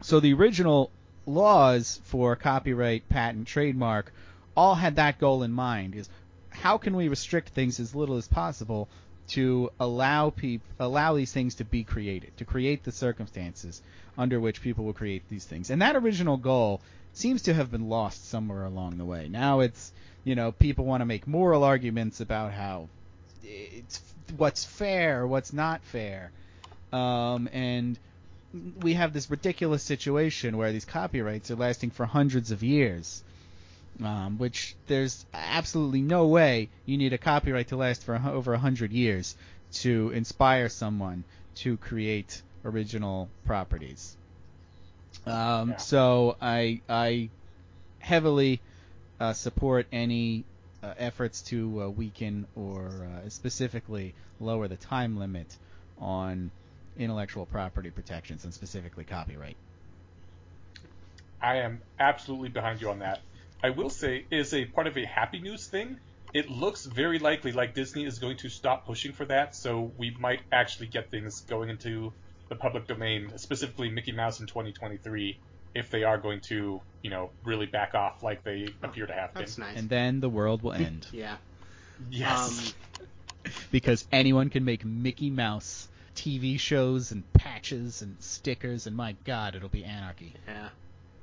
So 0.02 0.20
the 0.20 0.34
original 0.34 0.92
laws 1.26 2.02
for 2.04 2.36
copyright, 2.36 3.08
patent, 3.08 3.48
trademark 3.48 4.12
all 4.58 4.76
had 4.76 4.98
that 4.98 5.20
goal 5.20 5.42
in 5.42 5.54
mind 5.54 5.96
is 5.96 6.10
how 6.50 6.78
can 6.78 6.98
we 6.98 7.08
restrict 7.08 7.48
things 7.50 7.80
as 7.80 7.96
little 7.96 8.18
as 8.18 8.28
possible 8.28 8.90
to 9.32 9.72
allow 9.80 10.30
peop- 10.30 10.62
allow 10.80 11.16
these 11.16 11.32
things 11.32 11.56
to 11.56 11.66
be 11.66 11.84
created, 11.84 12.36
to 12.38 12.46
create 12.46 12.84
the 12.84 12.92
circumstances 12.92 13.82
under 14.18 14.40
which 14.40 14.62
people 14.62 14.86
will 14.86 14.94
create 14.94 15.24
these 15.30 15.46
things. 15.46 15.70
And 15.70 15.82
that 15.82 15.96
original 15.96 16.38
goal 16.38 16.82
seems 17.14 17.44
to 17.44 17.54
have 17.54 17.72
been 17.72 17.90
lost 17.90 18.30
somewhere 18.30 18.66
along 18.66 18.98
the 18.98 19.06
way. 19.06 19.28
Now 19.30 19.62
it's, 19.62 19.92
you 20.24 20.36
know, 20.36 20.52
people 20.52 20.86
want 20.86 21.02
to 21.02 21.06
make 21.06 21.28
moral 21.28 21.64
arguments 21.64 22.20
about 22.20 22.52
how 22.52 22.90
it's 23.44 24.02
what's 24.38 24.66
fair, 24.66 25.26
what's 25.26 25.54
not 25.54 25.84
fair. 25.84 26.32
Um, 26.92 27.50
and 27.54 27.98
we 28.82 28.94
have 28.94 29.14
this 29.14 29.30
ridiculous 29.30 29.84
situation 29.84 30.58
where 30.58 30.72
these 30.72 30.86
copyrights 30.86 31.52
are 31.52 31.56
lasting 31.56 31.92
for 31.92 32.06
hundreds 32.06 32.52
of 32.52 32.64
years, 32.64 33.24
um, 34.04 34.38
which 34.38 34.76
there's 34.88 35.26
absolutely 35.34 36.02
no 36.02 36.28
way 36.28 36.70
you 36.86 36.98
need 36.98 37.14
a 37.14 37.18
copyright 37.18 37.68
to 37.70 37.76
last 37.76 38.04
for 38.04 38.16
over 38.16 38.54
a 38.54 38.60
hundred 38.60 38.92
years 38.92 39.36
to 39.74 40.12
inspire 40.12 40.70
someone 40.70 41.24
to 41.56 41.78
create 41.78 42.42
original 42.66 43.30
properties. 43.46 44.16
Um, 45.26 45.72
Yeah. 45.72 45.78
So 45.78 46.38
I 46.42 46.82
I 46.90 47.30
heavily 48.00 48.62
uh, 49.20 49.34
support 49.34 49.86
any 49.92 50.44
uh, 50.82 50.94
efforts 50.98 51.42
to 51.44 51.84
uh, 51.84 51.90
weaken 51.90 52.48
or 52.56 53.08
uh, 53.26 53.30
specifically 53.30 54.16
lower 54.40 54.68
the 54.68 54.78
time 54.78 55.18
limit 55.18 55.56
on 56.00 56.50
intellectual 56.98 57.46
property 57.46 57.92
protections 57.92 58.44
and 58.44 58.54
specifically 58.54 59.04
copyright. 59.04 59.56
I 61.42 61.58
am 61.58 61.82
absolutely 62.00 62.50
behind 62.50 62.82
you 62.82 62.90
on 62.90 63.00
that. 63.00 63.20
I 63.64 63.70
will 63.70 63.90
say, 63.90 64.26
is 64.32 64.54
a 64.54 64.66
part 64.66 64.88
of 64.88 64.98
a 64.98 65.06
happy 65.06 65.40
news 65.40 65.68
thing. 65.68 66.00
It 66.34 66.50
looks 66.50 66.86
very 66.86 67.20
likely 67.20 67.52
like 67.52 67.74
Disney 67.74 68.06
is 68.06 68.20
going 68.20 68.38
to 68.38 68.50
stop 68.50 68.86
pushing 68.86 69.12
for 69.12 69.26
that, 69.26 69.56
so 69.56 69.92
we 69.98 70.16
might 70.20 70.40
actually 70.52 70.88
get 70.88 71.12
things 71.12 71.42
going 71.42 71.70
into 71.70 72.14
the 72.50 72.56
public 72.56 72.88
domain, 72.88 73.32
specifically 73.38 73.90
Mickey 73.90 74.12
Mouse 74.12 74.40
in 74.40 74.48
2023, 74.48 75.38
if 75.76 75.90
they 75.90 76.04
are 76.04 76.18
going 76.18 76.42
to, 76.42 76.82
you 77.02 77.10
know, 77.10 77.30
really 77.44 77.66
back 77.66 77.96
off 77.96 78.24
like 78.24 78.44
they 78.44 78.68
appear 78.82 79.06
to 79.06 79.14
have 79.14 79.34
been. 79.34 79.42
that's 79.44 79.58
nice. 79.58 79.78
And 79.78 79.90
then 79.90 80.20
the 80.20 80.30
world 80.30 80.62
will 80.62 80.74
end 80.74 81.08
yeah. 81.14 81.38
Yes. 82.10 82.74
Um, 83.46 83.52
because 83.72 84.06
anyone 84.12 84.50
can 84.50 84.66
make 84.66 84.84
Mickey 84.84 85.30
Mouse 85.30 85.88
TV 86.16 86.60
shows 86.60 87.12
and 87.12 87.24
patches 87.34 88.02
and 88.02 88.18
stickers 88.20 88.88
and 88.88 88.96
my 88.96 89.16
god, 89.24 89.56
it'll 89.56 89.70
be 89.70 89.86
anarchy. 89.86 90.34
yeah. 90.48 90.70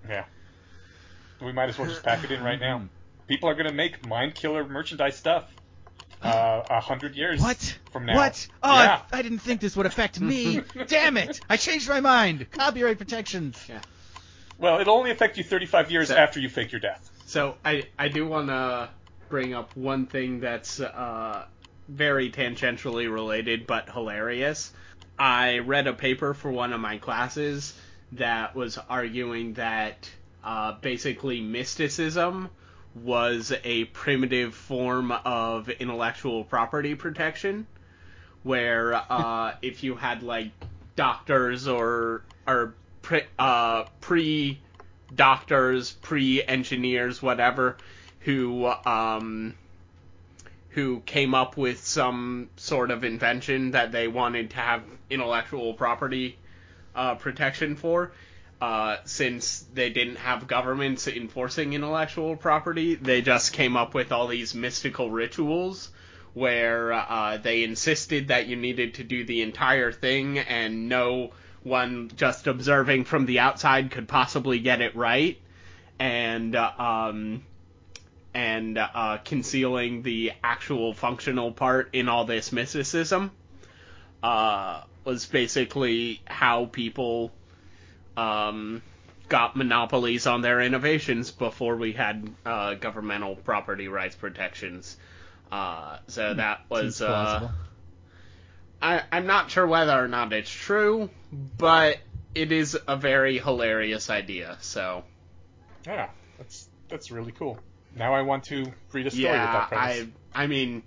yeah. 0.09 0.25
We 1.41 1.53
might 1.53 1.69
as 1.69 1.79
well 1.79 1.89
just 1.89 2.03
pack 2.03 2.25
it 2.25 2.31
in 2.31 2.43
right 2.43 2.61
now. 2.61 2.83
People 3.27 3.49
are 3.49 3.55
going 3.55 3.67
to 3.69 3.73
make 3.75 4.07
mind 4.07 4.35
killer 4.35 4.67
merchandise 4.67 5.17
stuff 5.17 5.45
uh, 6.23 6.63
a 6.69 6.81
hundred 6.81 7.15
years 7.15 7.41
What? 7.41 7.79
from 7.93 8.07
now. 8.07 8.17
What? 8.17 8.49
Oh, 8.63 8.75
yeah. 8.75 9.03
I, 9.13 9.19
I 9.19 9.23
didn't 9.23 9.39
think 9.41 9.61
this 9.61 9.77
would 9.77 9.87
affect 9.87 10.21
me. 10.21 10.63
Damn 10.89 11.17
it! 11.17 11.41
I 11.49 11.57
changed 11.57 11.89
my 11.89 12.01
mind. 12.01 12.51
Copyright 12.51 12.99
protections. 12.99 13.63
Yeah. 13.69 13.81
Well, 14.59 14.81
it'll 14.81 14.97
only 14.97 15.13
affect 15.13 15.39
you 15.39 15.45
35 15.45 15.91
years 15.93 16.09
So- 16.09 16.17
after 16.17 16.41
you 16.41 16.49
fake 16.49 16.73
your 16.73 16.81
death. 16.81 17.09
So 17.27 17.57
I 17.65 17.85
I 17.99 18.09
do 18.09 18.27
want 18.27 18.49
to 18.49 18.89
bring 19.29 19.55
up 19.55 19.77
one 19.77 20.07
thing 20.07 20.41
that's 20.41 20.81
uh, 20.81 21.45
very 21.89 22.31
tangentially 22.31 23.13
related 23.13 23.67
but 23.67 23.91
hilarious. 23.91 24.73
I 25.19 25.59
read 25.59 25.87
a 25.87 25.93
paper 25.93 26.33
for 26.33 26.51
one 26.51 26.73
of 26.73 26.81
my 26.81 26.97
classes 26.99 27.75
that 28.13 28.55
was 28.57 28.79
arguing 28.89 29.53
that 29.55 30.09
uh, 30.45 30.73
basically 30.81 31.41
mysticism 31.41 32.49
was 32.95 33.53
a 33.65 33.85
primitive 33.87 34.55
form 34.55 35.13
of 35.13 35.69
intellectual 35.69 36.45
property 36.45 36.95
protection, 36.95 37.67
where 38.43 38.95
uh, 38.95 39.55
if 39.63 39.83
you 39.85 39.95
had 39.95 40.23
like 40.23 40.51
doctors 40.97 41.69
or 41.69 42.23
or 42.47 42.75
pre, 43.03 43.23
uh, 43.39 43.85
pre 44.01 44.59
doctors, 45.15 45.93
pre 45.93 46.43
engineers, 46.43 47.23
whatever, 47.23 47.77
who 48.21 48.67
um, 48.67 49.55
who 50.71 51.01
came 51.01 51.35
up 51.35 51.57
with 51.57 51.85
some 51.85 52.49
sort 52.57 52.91
of 52.91 53.05
invention 53.05 53.73
that 53.73 53.91
they 53.93 54.07
wanted 54.09 54.51
to 54.51 54.57
have 54.57 54.83
intellectual 55.11 55.75
property 55.75 56.37
uh, 56.95 57.15
protection 57.15 57.75
for. 57.77 58.13
Uh, 58.61 58.97
since 59.05 59.65
they 59.73 59.89
didn't 59.89 60.17
have 60.17 60.49
governments 60.49 61.07
enforcing 61.07 61.75
intellectual 61.75 62.35
property, 62.35 62.97
they 62.97 63.23
just 63.23 63.53
came 63.53 63.77
up 63.77 63.95
with 63.95 64.11
all 64.11 64.27
these 64.27 64.53
mystical 64.53 65.11
rituals 65.13 65.91
where 66.35 66.93
uh, 66.93 67.37
they 67.37 67.63
insisted 67.63 68.29
that 68.29 68.49
you 68.49 68.57
needed 68.57 68.95
to 68.95 69.05
do 69.05 69.25
the 69.25 69.43
entire 69.43 69.93
thing 69.93 70.39
and 70.39 70.89
no 70.89 71.31
one 71.63 72.11
just 72.17 72.49
observing 72.49 73.05
from 73.05 73.27
the 73.27 73.39
outside 73.39 73.93
could 73.93 74.09
possibly 74.09 74.59
get 74.59 74.81
it 74.81 74.97
right. 74.97 75.41
And 76.01 76.57
uh, 76.57 76.73
um, 76.79 77.45
and 78.35 78.77
uh, 78.77 79.19
concealing 79.25 80.03
the 80.03 80.33
actual 80.43 80.95
functional 80.95 81.53
part 81.53 81.91
in 81.93 82.09
all 82.09 82.25
this 82.25 82.51
mysticism 82.53 83.31
was 84.23 85.27
basically 85.27 86.21
how 86.27 86.67
people 86.67 87.33
um, 88.19 88.83
got 89.29 89.57
monopolies 89.57 90.27
on 90.27 90.43
their 90.43 90.61
innovations 90.61 91.31
before 91.31 91.77
we 91.77 91.93
had 91.93 92.29
uh, 92.45 92.75
governmental 92.75 93.37
property 93.37 93.89
rights 93.89 94.17
protections. 94.17 94.97
Uh, 95.53 95.99
so 96.09 96.35
that 96.35 96.63
was. 96.69 96.97
Seems 96.97 97.09
Uh. 97.09 97.49
I, 98.81 99.03
I'm 99.11 99.27
not 99.27 99.51
sure 99.51 99.67
whether 99.67 99.93
or 99.93 100.07
not 100.07 100.33
it's 100.33 100.51
true, 100.51 101.11
but 101.33 101.99
it 102.35 102.53
is 102.53 102.79
a 102.87 102.97
very 102.97 103.39
hilarious 103.39 104.09
idea. 104.09 104.57
So 104.61 105.05
Yeah, 105.85 106.11
that's 106.39 106.69
that's 106.89 107.11
really 107.11 107.33
cool. 107.33 107.59
Now 107.97 108.15
I 108.15 108.23
want 108.23 108.45
to 108.45 108.73
read 108.93 109.09
a 109.09 109.11
story 109.11 109.33
with 109.33 109.41
that 109.41 109.69
premise. 109.69 110.07
I 110.33 110.45
I 110.45 110.47
mean, 110.47 110.85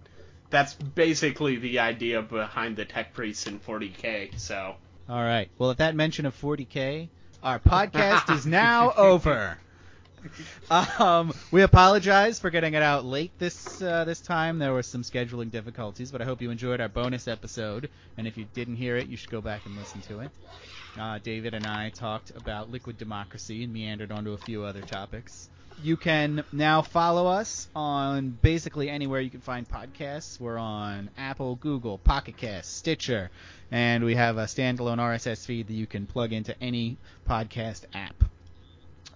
that's 0.50 0.74
basically 0.74 1.58
the 1.58 1.80
idea 1.80 2.22
behind 2.22 2.78
the 2.78 2.86
Tech 2.86 3.14
Priests 3.14 3.46
in 3.48 3.60
40k. 3.60 4.40
So 4.40 4.76
All 5.10 5.24
right. 5.24 5.50
Well, 5.58 5.72
at 5.72 5.80
that 5.80 5.94
mention 5.94 6.26
of 6.26 6.40
40k, 6.40 7.10
our 7.44 7.60
podcast 7.60 8.36
is 8.36 8.46
now 8.46 8.92
over. 8.98 9.58
Um, 10.70 11.34
we 11.50 11.64
apologize 11.64 12.40
for 12.40 12.52
getting 12.52 12.76
it 12.76 12.84
out 12.84 13.06
late 13.06 13.32
this 13.40 13.82
uh, 13.82 14.04
this 14.06 14.22
time. 14.22 14.60
There 14.60 14.72
were 14.72 14.84
some 14.84 15.02
scheduling 15.02 15.50
difficulties, 15.50 16.12
but 16.12 16.22
I 16.22 16.26
hope 16.26 16.42
you 16.42 16.52
enjoyed 16.52 16.80
our 16.80 16.90
bonus 16.90 17.28
episode. 17.28 17.90
And 18.18 18.28
if 18.28 18.38
you 18.38 18.46
didn't 18.54 18.76
hear 18.76 18.98
it, 18.98 19.08
you 19.08 19.18
should 19.18 19.32
go 19.32 19.42
back 19.42 19.66
and 19.66 19.76
listen 19.76 20.02
to 20.02 20.20
it. 20.20 20.32
Uh, 21.00 21.20
David 21.24 21.54
and 21.54 21.66
I 21.66 21.90
talked 21.90 22.32
about 22.32 22.70
liquid 22.70 22.98
democracy 22.98 23.64
and 23.64 23.74
meandered 23.74 24.12
onto 24.12 24.34
a 24.34 24.38
few 24.38 24.64
other 24.64 24.82
topics. 24.82 25.50
You 25.82 25.98
can 25.98 26.44
now 26.52 26.84
follow 26.84 27.26
us 27.26 27.68
on 27.76 28.30
basically 28.30 28.90
anywhere 28.90 29.22
you 29.22 29.32
can 29.32 29.42
find 29.42 29.68
podcasts. 29.68 30.40
We're 30.40 30.60
on 30.60 31.10
Apple, 31.18 31.56
Google, 31.56 31.98
Pocket 31.98 32.38
Cast, 32.38 32.78
Stitcher, 32.78 33.32
and 33.72 34.04
we 34.04 34.16
have 34.16 34.38
a 34.38 34.44
standalone 34.44 34.98
RSS 34.98 35.46
feed 35.46 35.68
that 35.68 35.74
you 35.74 35.88
can 35.88 36.06
plug 36.06 36.34
into 36.34 36.56
any 36.62 36.98
podcast 37.28 37.86
app. 37.94 38.24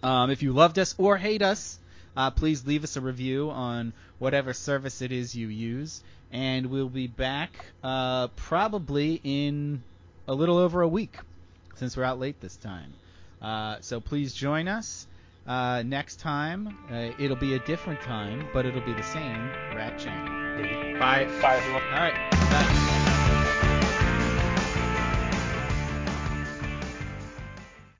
Um, 0.01 0.31
if 0.31 0.41
you 0.41 0.53
loved 0.53 0.79
us 0.79 0.95
or 0.97 1.17
hate 1.17 1.41
us, 1.41 1.77
uh, 2.15 2.31
please 2.31 2.65
leave 2.65 2.83
us 2.83 2.95
a 2.95 3.01
review 3.01 3.49
on 3.51 3.93
whatever 4.19 4.53
service 4.53 5.01
it 5.01 5.11
is 5.11 5.35
you 5.35 5.47
use, 5.47 6.01
and 6.31 6.67
we'll 6.67 6.89
be 6.89 7.07
back 7.07 7.51
uh, 7.83 8.27
probably 8.29 9.19
in 9.23 9.83
a 10.27 10.33
little 10.33 10.57
over 10.57 10.81
a 10.81 10.87
week 10.87 11.17
since 11.75 11.97
we're 11.97 12.03
out 12.03 12.19
late 12.19 12.39
this 12.39 12.55
time. 12.55 12.93
Uh, 13.41 13.77
so 13.81 13.99
please 13.99 14.33
join 14.33 14.67
us. 14.67 15.07
Uh, 15.45 15.83
next 15.85 16.19
time, 16.19 16.75
uh, 16.89 17.11
it'll 17.19 17.35
be 17.35 17.53
a 17.53 17.59
different 17.59 18.01
time, 18.01 18.47
but 18.53 18.65
it'll 18.65 18.81
be 18.81 18.93
the 18.93 19.03
same 19.03 19.47
Rat 19.75 19.99
Channel. 19.99 20.99
bye. 20.99 21.25
Bye 21.41 21.57
everyone. 21.57 21.83
All 21.83 21.99
right. 21.99 22.31
Bye. 22.31 22.74